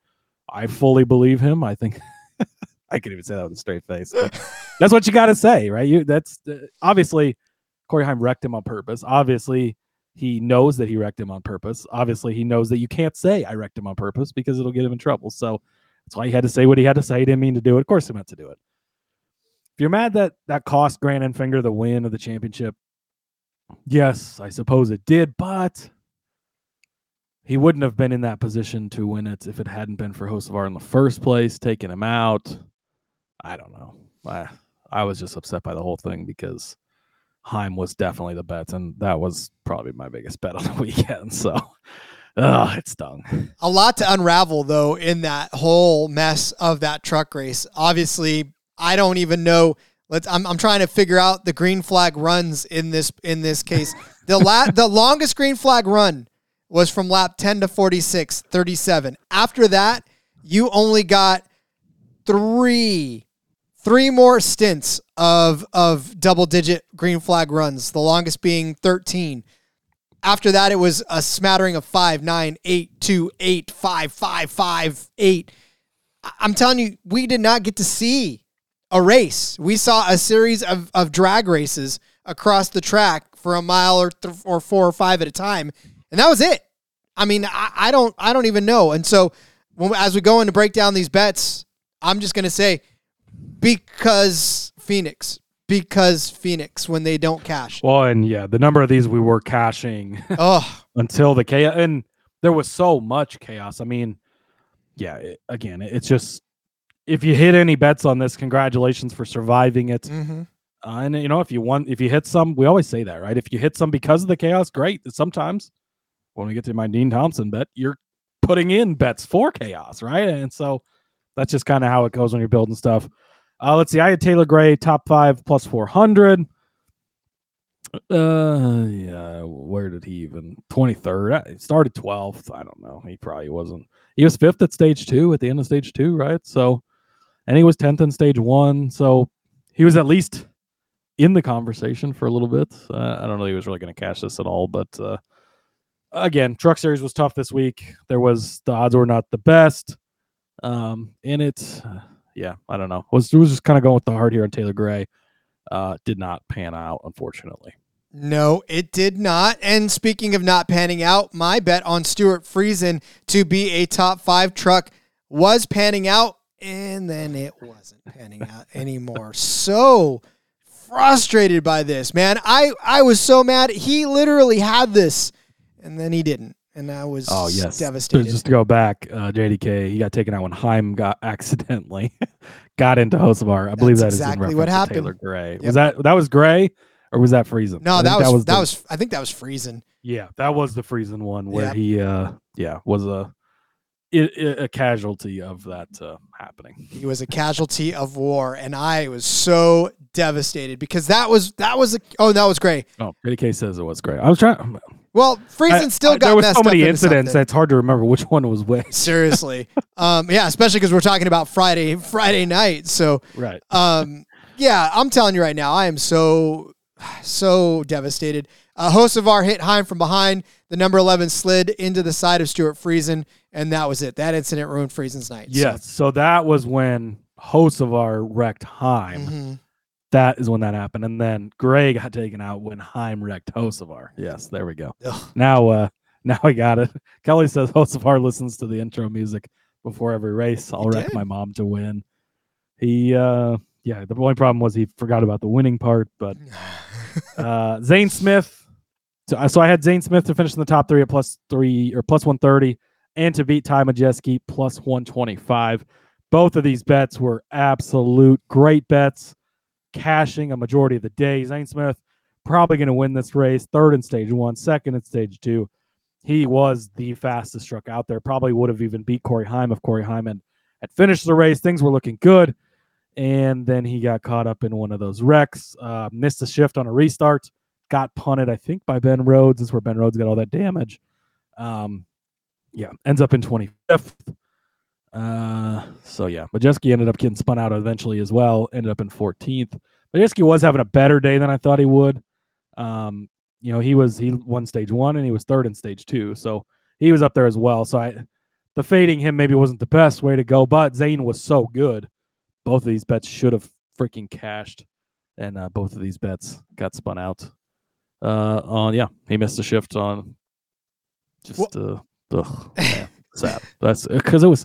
I 0.50 0.66
fully 0.66 1.04
believe 1.04 1.40
him. 1.40 1.62
I 1.64 1.74
think 1.74 1.98
I 2.90 2.98
could 2.98 3.12
even 3.12 3.24
say 3.24 3.34
that 3.34 3.44
with 3.44 3.52
a 3.52 3.56
straight 3.56 3.84
face. 3.84 4.14
that's 4.80 4.92
what 4.92 5.06
you 5.06 5.12
got 5.12 5.26
to 5.26 5.34
say, 5.34 5.70
right? 5.70 5.88
You 5.88 6.04
that's 6.04 6.38
uh, 6.48 6.66
obviously 6.82 7.36
Corey 7.88 8.04
Heim 8.04 8.20
wrecked 8.20 8.44
him 8.44 8.54
on 8.54 8.62
purpose. 8.62 9.02
Obviously, 9.06 9.76
he 10.18 10.40
knows 10.40 10.76
that 10.78 10.88
he 10.88 10.96
wrecked 10.96 11.20
him 11.20 11.30
on 11.30 11.42
purpose. 11.42 11.86
Obviously, 11.92 12.34
he 12.34 12.42
knows 12.42 12.68
that 12.70 12.78
you 12.78 12.88
can't 12.88 13.16
say 13.16 13.44
I 13.44 13.54
wrecked 13.54 13.78
him 13.78 13.86
on 13.86 13.94
purpose 13.94 14.32
because 14.32 14.58
it'll 14.58 14.72
get 14.72 14.84
him 14.84 14.90
in 14.90 14.98
trouble. 14.98 15.30
So 15.30 15.62
that's 16.04 16.16
why 16.16 16.26
he 16.26 16.32
had 16.32 16.42
to 16.42 16.48
say 16.48 16.66
what 16.66 16.76
he 16.76 16.82
had 16.82 16.96
to 16.96 17.02
say. 17.02 17.20
He 17.20 17.24
didn't 17.24 17.38
mean 17.38 17.54
to 17.54 17.60
do 17.60 17.76
it. 17.76 17.82
Of 17.82 17.86
course, 17.86 18.08
he 18.08 18.12
meant 18.12 18.26
to 18.26 18.36
do 18.36 18.48
it. 18.48 18.58
If 19.74 19.80
you're 19.80 19.90
mad 19.90 20.14
that 20.14 20.32
that 20.48 20.64
cost 20.64 20.98
Grant 20.98 21.22
Enfinger 21.22 21.62
the 21.62 21.70
win 21.70 22.04
of 22.04 22.10
the 22.10 22.18
championship, 22.18 22.74
yes, 23.86 24.40
I 24.40 24.48
suppose 24.48 24.90
it 24.90 25.04
did, 25.06 25.36
but 25.36 25.88
he 27.44 27.56
wouldn't 27.56 27.84
have 27.84 27.96
been 27.96 28.10
in 28.10 28.22
that 28.22 28.40
position 28.40 28.90
to 28.90 29.06
win 29.06 29.28
it 29.28 29.46
if 29.46 29.60
it 29.60 29.68
hadn't 29.68 29.96
been 29.96 30.12
for 30.12 30.28
Hocevar 30.28 30.66
in 30.66 30.74
the 30.74 30.80
first 30.80 31.22
place, 31.22 31.60
taking 31.60 31.92
him 31.92 32.02
out. 32.02 32.58
I 33.44 33.56
don't 33.56 33.72
know. 33.72 33.94
I, 34.26 34.48
I 34.90 35.04
was 35.04 35.20
just 35.20 35.36
upset 35.36 35.62
by 35.62 35.74
the 35.74 35.82
whole 35.82 35.96
thing 35.96 36.24
because 36.24 36.76
Heim 37.48 37.76
was 37.76 37.94
definitely 37.94 38.34
the 38.34 38.42
bet, 38.42 38.74
and 38.74 38.94
that 38.98 39.18
was 39.18 39.50
probably 39.64 39.92
my 39.92 40.10
biggest 40.10 40.38
bet 40.42 40.54
on 40.54 40.64
the 40.64 40.72
weekend. 40.82 41.32
So, 41.32 41.56
ugh, 42.36 42.78
it 42.78 42.86
stung. 42.86 43.50
a 43.62 43.70
lot 43.70 43.96
to 43.96 44.12
unravel 44.12 44.64
though 44.64 44.96
in 44.96 45.22
that 45.22 45.54
whole 45.54 46.08
mess 46.08 46.52
of 46.52 46.80
that 46.80 47.02
truck 47.02 47.34
race. 47.34 47.66
Obviously, 47.74 48.52
I 48.76 48.96
don't 48.96 49.16
even 49.16 49.44
know. 49.44 49.76
Let's. 50.10 50.26
I'm, 50.26 50.46
I'm 50.46 50.58
trying 50.58 50.80
to 50.80 50.86
figure 50.86 51.18
out 51.18 51.46
the 51.46 51.54
green 51.54 51.80
flag 51.80 52.18
runs 52.18 52.66
in 52.66 52.90
this 52.90 53.10
in 53.22 53.40
this 53.40 53.62
case. 53.62 53.94
The 54.26 54.38
la- 54.38 54.66
the 54.74 54.86
longest 54.86 55.34
green 55.34 55.56
flag 55.56 55.86
run 55.86 56.28
was 56.68 56.90
from 56.90 57.08
lap 57.08 57.38
10 57.38 57.60
to 57.60 57.68
46, 57.68 58.42
37. 58.42 59.16
After 59.30 59.68
that, 59.68 60.06
you 60.42 60.68
only 60.68 61.02
got 61.02 61.46
three 62.26 63.24
three 63.88 64.10
more 64.10 64.38
stints 64.38 65.00
of 65.16 65.64
of 65.72 66.20
double 66.20 66.44
digit 66.44 66.84
green 66.94 67.20
flag 67.20 67.50
runs. 67.50 67.90
The 67.90 68.00
longest 68.00 68.42
being 68.42 68.74
13. 68.74 69.42
After 70.22 70.52
that, 70.52 70.72
it 70.72 70.76
was 70.76 71.02
a 71.08 71.22
smattering 71.22 71.74
of 71.74 71.86
five, 71.86 72.22
nine, 72.22 72.58
eight, 72.66 73.00
two, 73.00 73.30
eight, 73.40 73.70
five, 73.70 74.12
five, 74.12 74.50
five, 74.50 75.08
eight. 75.16 75.52
I'm 76.38 76.52
telling 76.52 76.78
you, 76.78 76.98
we 77.04 77.26
did 77.26 77.40
not 77.40 77.62
get 77.62 77.76
to 77.76 77.84
see 77.84 78.44
a 78.90 79.00
race. 79.00 79.58
We 79.58 79.76
saw 79.78 80.06
a 80.06 80.18
series 80.18 80.62
of, 80.62 80.90
of 80.92 81.10
drag 81.10 81.48
races 81.48 81.98
across 82.26 82.68
the 82.68 82.82
track 82.82 83.36
for 83.36 83.54
a 83.54 83.62
mile 83.62 83.96
or 83.96 84.10
th- 84.10 84.34
or 84.44 84.60
four 84.60 84.86
or 84.86 84.92
five 84.92 85.22
at 85.22 85.28
a 85.28 85.32
time, 85.32 85.70
and 86.10 86.18
that 86.18 86.28
was 86.28 86.42
it. 86.42 86.62
I 87.16 87.24
mean, 87.24 87.46
I, 87.46 87.70
I 87.74 87.90
don't 87.90 88.14
I 88.18 88.34
don't 88.34 88.46
even 88.46 88.66
know. 88.66 88.92
And 88.92 89.06
so, 89.06 89.32
when, 89.76 89.94
as 89.94 90.14
we 90.14 90.20
go 90.20 90.42
in 90.42 90.46
to 90.46 90.52
break 90.52 90.74
down 90.74 90.92
these 90.92 91.08
bets, 91.08 91.64
I'm 92.02 92.20
just 92.20 92.34
gonna 92.34 92.50
say 92.50 92.82
because 93.60 94.72
Phoenix, 94.78 95.38
because 95.66 96.30
Phoenix 96.30 96.88
when 96.88 97.02
they 97.04 97.18
don't 97.18 97.42
cash. 97.44 97.82
Well, 97.82 98.04
and 98.04 98.26
yeah, 98.26 98.46
the 98.46 98.58
number 98.58 98.82
of 98.82 98.88
these 98.88 99.08
we 99.08 99.20
were 99.20 99.40
cashing 99.40 100.22
Oh, 100.38 100.82
until 100.96 101.34
the 101.34 101.44
chaos, 101.44 101.74
and 101.76 102.04
there 102.42 102.52
was 102.52 102.68
so 102.68 103.00
much 103.00 103.38
chaos. 103.40 103.80
I 103.80 103.84
mean, 103.84 104.16
yeah, 104.96 105.16
it, 105.16 105.40
again, 105.48 105.82
it- 105.82 105.92
it's 105.92 106.08
just 106.08 106.42
if 107.06 107.24
you 107.24 107.34
hit 107.34 107.54
any 107.54 107.74
bets 107.74 108.04
on 108.04 108.18
this, 108.18 108.36
congratulations 108.36 109.14
for 109.14 109.24
surviving 109.24 109.88
it. 109.88 110.02
mhm. 110.02 110.46
Uh, 110.86 111.00
and 111.02 111.20
you 111.20 111.26
know, 111.28 111.40
if 111.40 111.50
you 111.50 111.60
want, 111.60 111.88
if 111.88 112.00
you 112.00 112.08
hit 112.08 112.24
some, 112.26 112.54
we 112.54 112.64
always 112.66 112.86
say 112.86 113.02
that, 113.02 113.16
right? 113.16 113.36
If 113.36 113.52
you 113.52 113.58
hit 113.58 113.76
some 113.76 113.90
because 113.90 114.22
of 114.22 114.28
the 114.28 114.36
chaos, 114.36 114.70
great. 114.70 115.00
Sometimes 115.12 115.70
when 116.34 116.46
we 116.46 116.54
get 116.54 116.64
to 116.66 116.74
my 116.74 116.86
Dean 116.86 117.10
Thompson 117.10 117.50
bet, 117.50 117.66
you're 117.74 117.98
putting 118.42 118.70
in 118.70 118.94
bets 118.94 119.26
for 119.26 119.50
chaos, 119.50 120.02
right? 120.02 120.28
And 120.28 120.52
so 120.52 120.82
that's 121.36 121.50
just 121.50 121.66
kind 121.66 121.82
of 121.82 121.90
how 121.90 122.04
it 122.04 122.12
goes 122.12 122.32
when 122.32 122.38
you're 122.40 122.48
building 122.48 122.76
stuff. 122.76 123.08
Uh, 123.60 123.76
let's 123.76 123.92
see. 123.92 124.00
I 124.00 124.10
had 124.10 124.20
Taylor 124.20 124.44
Gray 124.44 124.76
top 124.76 125.08
five 125.08 125.44
plus 125.44 125.66
four 125.66 125.86
hundred. 125.86 126.46
Uh, 128.10 128.84
yeah. 128.88 129.42
Where 129.42 129.88
did 129.88 130.04
he 130.04 130.12
even 130.16 130.56
twenty 130.70 130.94
third? 130.94 131.42
He 131.48 131.58
started 131.58 131.94
twelfth. 131.94 132.50
I 132.50 132.62
don't 132.62 132.80
know. 132.80 133.02
He 133.06 133.16
probably 133.16 133.48
wasn't. 133.48 133.86
He 134.16 134.24
was 134.24 134.36
fifth 134.36 134.62
at 134.62 134.72
stage 134.72 135.06
two 135.06 135.32
at 135.32 135.40
the 135.40 135.48
end 135.48 135.58
of 135.58 135.66
stage 135.66 135.92
two, 135.92 136.16
right? 136.16 136.44
So, 136.46 136.82
and 137.46 137.56
he 137.56 137.64
was 137.64 137.76
tenth 137.76 138.00
in 138.00 138.10
stage 138.10 138.38
one. 138.38 138.90
So 138.90 139.28
he 139.72 139.84
was 139.84 139.96
at 139.96 140.06
least 140.06 140.46
in 141.18 141.32
the 141.32 141.42
conversation 141.42 142.12
for 142.12 142.26
a 142.26 142.30
little 142.30 142.48
bit. 142.48 142.72
Uh, 142.90 143.18
I 143.20 143.26
don't 143.26 143.38
know 143.38 143.44
he 143.44 143.54
was 143.54 143.66
really 143.66 143.80
going 143.80 143.92
to 143.92 144.00
cash 144.00 144.20
this 144.20 144.38
at 144.38 144.46
all, 144.46 144.68
but 144.68 144.88
uh, 145.00 145.16
again, 146.12 146.54
Truck 146.54 146.78
Series 146.78 147.02
was 147.02 147.12
tough 147.12 147.34
this 147.34 147.50
week. 147.50 147.94
There 148.08 148.20
was 148.20 148.60
the 148.66 148.72
odds 148.72 148.94
were 148.94 149.06
not 149.06 149.24
the 149.30 149.38
best, 149.38 149.96
um, 150.62 151.14
it, 151.22 151.82
uh, 151.84 152.00
yeah, 152.38 152.54
I 152.68 152.76
don't 152.76 152.88
know. 152.88 153.04
Was 153.10 153.32
was 153.32 153.50
just 153.50 153.64
kind 153.64 153.76
of 153.76 153.82
going 153.82 153.94
with 153.94 154.04
the 154.04 154.12
heart 154.12 154.32
here 154.32 154.44
on 154.44 154.50
Taylor 154.50 154.72
Gray. 154.72 155.06
Uh, 155.70 155.96
did 156.04 156.18
not 156.18 156.42
pan 156.48 156.74
out, 156.74 157.00
unfortunately. 157.04 157.74
No, 158.12 158.62
it 158.68 158.90
did 158.90 159.18
not. 159.18 159.58
And 159.60 159.90
speaking 159.90 160.34
of 160.34 160.42
not 160.42 160.66
panning 160.66 161.02
out, 161.02 161.34
my 161.34 161.60
bet 161.60 161.84
on 161.84 162.04
Stewart 162.04 162.44
Friesen 162.44 163.02
to 163.26 163.44
be 163.44 163.70
a 163.70 163.86
top 163.86 164.20
five 164.20 164.54
truck 164.54 164.90
was 165.28 165.66
panning 165.66 166.08
out, 166.08 166.38
and 166.62 167.10
then 167.10 167.34
it 167.34 167.52
wasn't 167.60 168.04
panning 168.06 168.42
out 168.42 168.66
anymore. 168.74 169.34
So 169.34 170.22
frustrated 170.88 171.62
by 171.64 171.82
this, 171.82 172.14
man. 172.14 172.38
I 172.44 172.72
I 172.82 173.02
was 173.02 173.20
so 173.20 173.42
mad. 173.42 173.70
He 173.70 174.06
literally 174.06 174.60
had 174.60 174.94
this, 174.94 175.32
and 175.82 175.98
then 175.98 176.12
he 176.12 176.22
didn't, 176.22 176.56
and 176.78 176.90
I 176.90 177.04
was 177.04 177.28
Oh 177.30 177.48
yes, 177.48 177.76
So 177.76 177.86
devastated. 177.86 178.30
just 178.30 178.44
to 178.46 178.50
go 178.50 178.64
back, 178.64 179.06
uh, 179.12 179.30
JDK 179.32 179.90
he 179.90 179.98
got 179.98 180.12
taken 180.12 180.32
out 180.34 180.42
when 180.42 180.52
Heim 180.52 180.94
got 180.94 181.18
accidentally 181.22 182.12
got 182.78 182.98
into 182.98 183.18
Hocevar. 183.18 183.70
I 183.70 183.74
believe 183.74 183.98
That's 183.98 184.18
that 184.18 184.20
is 184.20 184.20
in 184.20 184.26
exactly 184.28 184.54
what 184.54 184.68
reference 184.68 184.70
to 184.70 184.78
happened. 184.78 184.94
Taylor 184.96 185.12
Gray. 185.14 185.52
Yep. 185.54 185.62
Was 185.62 185.74
that 185.74 186.02
that 186.02 186.12
was 186.12 186.28
Gray 186.28 186.70
or 187.12 187.18
was 187.20 187.30
that 187.32 187.46
Friesen? 187.46 187.82
no, 187.82 187.94
I 187.96 188.02
that 188.02 188.32
was 188.32 188.44
that 188.44 188.54
the- 188.54 188.60
was, 188.60 188.84
I 188.88 188.96
think 188.96 189.10
that 189.10 189.20
was 189.20 189.32
Friesen. 189.32 189.82
Yeah, 190.02 190.28
that 190.36 190.54
was 190.54 190.74
the 190.74 190.82
Friesen 190.82 191.18
one 191.20 191.50
where 191.50 191.66
Yep. 191.66 191.74
he, 191.76 192.00
uh, 192.00 192.32
yeah, 192.56 192.78
was 192.84 193.04
a 193.06 193.32
a 194.12 194.68
casualty 194.68 195.42
of 195.42 195.64
that 195.64 195.88
uh, 196.00 196.16
happening. 196.38 196.86
He 196.90 197.04
was 197.04 197.20
a 197.20 197.26
casualty 197.26 197.94
of 197.94 198.16
war, 198.16 198.54
and 198.54 198.74
I 198.74 199.08
was 199.08 199.26
so 199.26 199.90
devastated 200.14 200.78
because 200.78 201.08
that 201.08 201.28
was 201.28 201.52
that 201.58 201.76
was 201.76 201.94
a 201.94 201.98
oh 202.18 202.32
that 202.32 202.44
was 202.46 202.58
great. 202.58 202.86
Oh, 203.00 203.12
JDK 203.26 203.54
says 203.54 203.78
it 203.78 203.82
was 203.82 204.00
great. 204.00 204.18
I 204.20 204.30
was 204.30 204.38
trying. 204.38 204.78
Well, 205.18 205.36
Friesen 205.56 205.72
I- 205.72 205.88
still 205.88 206.12
I- 206.12 206.18
got 206.18 206.26
there 206.28 206.36
was 206.36 206.42
messed 206.44 206.56
so 206.56 206.62
many 206.62 206.82
up 206.82 206.88
incidents 206.88 207.32
that 207.32 207.42
it's 207.42 207.52
hard 207.52 207.68
to 207.70 207.76
remember 207.76 208.04
which 208.04 208.22
one 208.22 208.48
was 208.48 208.62
which. 208.64 208.92
Seriously, 208.92 209.68
um, 209.96 210.30
yeah, 210.30 210.46
especially 210.46 210.80
because 210.80 210.92
we're 210.92 211.00
talking 211.00 211.26
about 211.26 211.48
Friday 211.48 211.96
Friday 211.96 212.46
night. 212.46 212.86
So, 212.86 213.20
Right. 213.34 213.62
um, 213.70 214.24
yeah, 214.56 214.90
I'm 214.94 215.10
telling 215.10 215.34
you 215.34 215.42
right 215.42 215.56
now, 215.56 215.72
I 215.72 215.86
am 215.86 215.98
so 215.98 216.72
so 217.22 217.84
devastated. 217.84 218.48
Uh, 218.76 218.90
Hocevar 218.92 219.44
hit 219.44 219.60
Heim 219.60 219.84
from 219.84 219.98
behind. 219.98 220.44
The 220.70 220.76
number 220.76 220.98
11 220.98 221.30
slid 221.30 221.70
into 221.70 222.02
the 222.02 222.12
side 222.12 222.40
of 222.40 222.48
Stewart 222.48 222.76
Friesen, 222.76 223.24
and 223.52 223.72
that 223.72 223.88
was 223.88 224.02
it. 224.02 224.16
That 224.16 224.34
incident 224.34 224.68
ruined 224.68 224.90
Friesen's 224.90 225.30
night. 225.30 225.46
Yes. 225.48 225.88
So 225.88 226.10
that 226.10 226.44
was 226.44 226.66
when 226.66 227.18
Hocevar 227.40 228.26
wrecked 228.30 228.64
Heim. 228.64 229.26
mhm. 229.26 229.60
That 230.12 230.38
is 230.38 230.48
when 230.48 230.60
that 230.62 230.72
happened, 230.74 231.04
and 231.04 231.20
then 231.20 231.50
Gray 231.58 231.92
got 231.92 232.12
taken 232.12 232.40
out 232.40 232.62
when 232.62 232.78
Heim 232.78 233.22
wrecked 233.22 233.52
Hocevar. 233.54 234.08
Yes, 234.16 234.46
there 234.46 234.64
we 234.64 234.74
go. 234.74 234.94
Ugh. 235.04 235.30
Now, 235.34 235.68
uh, 235.68 235.88
now 236.24 236.38
we 236.42 236.54
got 236.54 236.78
it. 236.78 236.90
Kelly 237.24 237.46
says 237.48 237.70
Hocevar 237.72 238.22
listens 238.22 238.56
to 238.58 238.66
the 238.66 238.80
intro 238.80 239.08
music 239.10 239.48
before 239.84 240.12
every 240.12 240.32
race. 240.32 240.72
I'll 240.72 240.84
He 240.84 240.88
wreck 240.90 241.06
did. 241.06 241.14
my 241.14 241.24
mom 241.24 241.52
to 241.54 241.64
win. 241.66 242.04
He, 242.78 243.14
uh, 243.14 243.58
yeah, 243.84 244.04
the 244.06 244.14
only 244.14 244.34
problem 244.34 244.60
was 244.60 244.74
he 244.74 244.86
forgot 244.96 245.22
about 245.22 245.40
the 245.40 245.48
winning 245.48 245.78
part. 245.78 246.08
But 246.18 246.36
uh, 247.36 247.80
Zane 247.82 248.08
Smith. 248.08 248.66
So, 249.28 249.46
so 249.46 249.60
I 249.60 249.66
had 249.68 249.82
Zane 249.84 250.00
Smith 250.00 250.24
to 250.24 250.34
finish 250.34 250.54
in 250.54 250.60
the 250.60 250.64
top 250.66 250.88
three 250.88 251.02
at 251.02 251.08
plus 251.08 251.38
three 251.50 251.92
or 251.94 252.02
plus 252.02 252.24
one 252.24 252.38
thirty, 252.38 252.78
and 253.14 253.34
to 253.34 253.44
beat 253.44 253.64
Ty 253.64 253.84
Majeski 253.84 254.40
plus 254.48 254.78
one 254.78 255.04
twenty 255.04 255.36
five. 255.36 255.84
Both 256.30 256.56
of 256.56 256.64
these 256.64 256.82
bets 256.82 257.20
were 257.20 257.42
absolute 257.52 258.40
great 258.48 258.86
bets, 258.88 259.34
cashing 259.92 260.52
a 260.52 260.56
majority 260.56 260.96
of 260.96 261.02
the 261.02 261.10
day. 261.10 261.44
Zane 261.44 261.66
Smith 261.66 262.00
probably 262.44 262.78
going 262.78 262.88
to 262.88 262.94
win 262.94 263.12
this 263.12 263.34
race, 263.34 263.66
third 263.66 263.94
in 263.94 264.02
stage 264.02 264.32
one, 264.32 264.56
second 264.56 264.94
in 264.94 265.04
stage 265.04 265.38
two. 265.40 265.68
He 266.24 266.46
was 266.46 266.90
the 266.96 267.14
fastest 267.14 267.68
truck 267.68 267.88
out 267.88 268.06
there. 268.08 268.20
Probably 268.20 268.52
would 268.52 268.70
have 268.70 268.82
even 268.82 269.02
beat 269.02 269.22
Corey 269.22 269.46
Heim 269.46 269.70
if 269.70 269.80
Corey 269.82 270.02
Heim 270.02 270.26
had, 270.26 270.40
had 270.80 270.92
finished 270.92 271.26
the 271.26 271.34
race. 271.34 271.60
Things 271.60 271.82
were 271.82 271.92
looking 271.92 272.18
good. 272.20 272.54
And 273.16 273.66
then 273.66 273.84
he 273.84 274.00
got 274.00 274.22
caught 274.22 274.46
up 274.46 274.64
in 274.64 274.74
one 274.74 274.92
of 274.92 275.00
those 275.00 275.22
wrecks, 275.22 275.76
uh, 275.80 276.08
missed 276.12 276.40
a 276.42 276.46
shift 276.46 276.78
on 276.78 276.86
a 276.86 276.92
restart, 276.92 277.50
got 277.90 278.14
punted, 278.14 278.48
I 278.48 278.56
think, 278.56 278.82
by 278.86 278.98
Ben 278.98 279.24
Rhodes. 279.24 279.60
That's 279.60 279.72
where 279.72 279.80
Ben 279.80 279.98
Rhodes 279.98 280.16
got 280.16 280.26
all 280.26 280.36
that 280.36 280.50
damage. 280.50 281.00
Um, 281.56 282.06
yeah, 282.72 282.90
ends 283.04 283.20
up 283.20 283.34
in 283.34 283.40
25th. 283.40 284.14
Uh, 285.18 285.82
so 286.04 286.26
yeah, 286.26 286.46
Majeski 286.54 286.92
ended 286.92 287.08
up 287.08 287.18
getting 287.18 287.34
spun 287.34 287.58
out 287.58 287.72
eventually 287.72 288.20
as 288.20 288.32
well. 288.32 288.68
Ended 288.72 288.90
up 288.90 289.00
in 289.00 289.10
14th. 289.10 289.76
Majeski 290.14 290.44
was 290.44 290.62
having 290.62 290.80
a 290.80 290.84
better 290.84 291.18
day 291.18 291.38
than 291.38 291.50
I 291.50 291.56
thought 291.56 291.80
he 291.80 291.84
would. 291.84 292.22
Um, 292.76 293.28
you 293.60 293.72
know, 293.72 293.80
he 293.80 293.96
was 293.96 294.16
he 294.16 294.30
won 294.30 294.64
stage 294.64 294.92
one 294.92 295.16
and 295.16 295.24
he 295.24 295.32
was 295.32 295.42
third 295.42 295.66
in 295.66 295.74
stage 295.74 296.06
two, 296.06 296.36
so 296.36 296.64
he 297.00 297.10
was 297.10 297.20
up 297.22 297.34
there 297.34 297.46
as 297.46 297.58
well. 297.58 297.84
So 297.84 297.98
I, 297.98 298.16
the 298.76 298.84
fading 298.84 299.18
him 299.18 299.34
maybe 299.34 299.54
wasn't 299.54 299.80
the 299.80 299.86
best 299.86 300.22
way 300.22 300.36
to 300.36 300.44
go, 300.44 300.66
but 300.66 300.94
Zane 300.94 301.24
was 301.24 301.42
so 301.42 301.66
good. 301.66 302.08
Both 302.64 302.82
of 302.82 302.88
these 302.88 303.04
bets 303.04 303.26
should 303.26 303.52
have 303.52 303.68
freaking 303.98 304.30
cashed, 304.30 304.86
and 305.36 305.58
uh, 305.58 305.68
both 305.70 305.94
of 305.94 306.00
these 306.00 306.16
bets 306.16 306.62
got 306.76 306.94
spun 306.94 307.18
out. 307.18 307.44
Uh, 308.22 308.60
on 308.64 308.94
yeah, 308.94 309.08
he 309.28 309.36
missed 309.36 309.58
a 309.58 309.64
shift 309.64 309.96
on. 309.96 310.36
Just 311.42 311.74
uh, 311.74 311.98
ugh, 312.30 312.70
man, 312.78 313.08
sad. 313.34 313.60
That's 313.80 314.06
because 314.06 314.44
it 314.44 314.48
was 314.48 314.64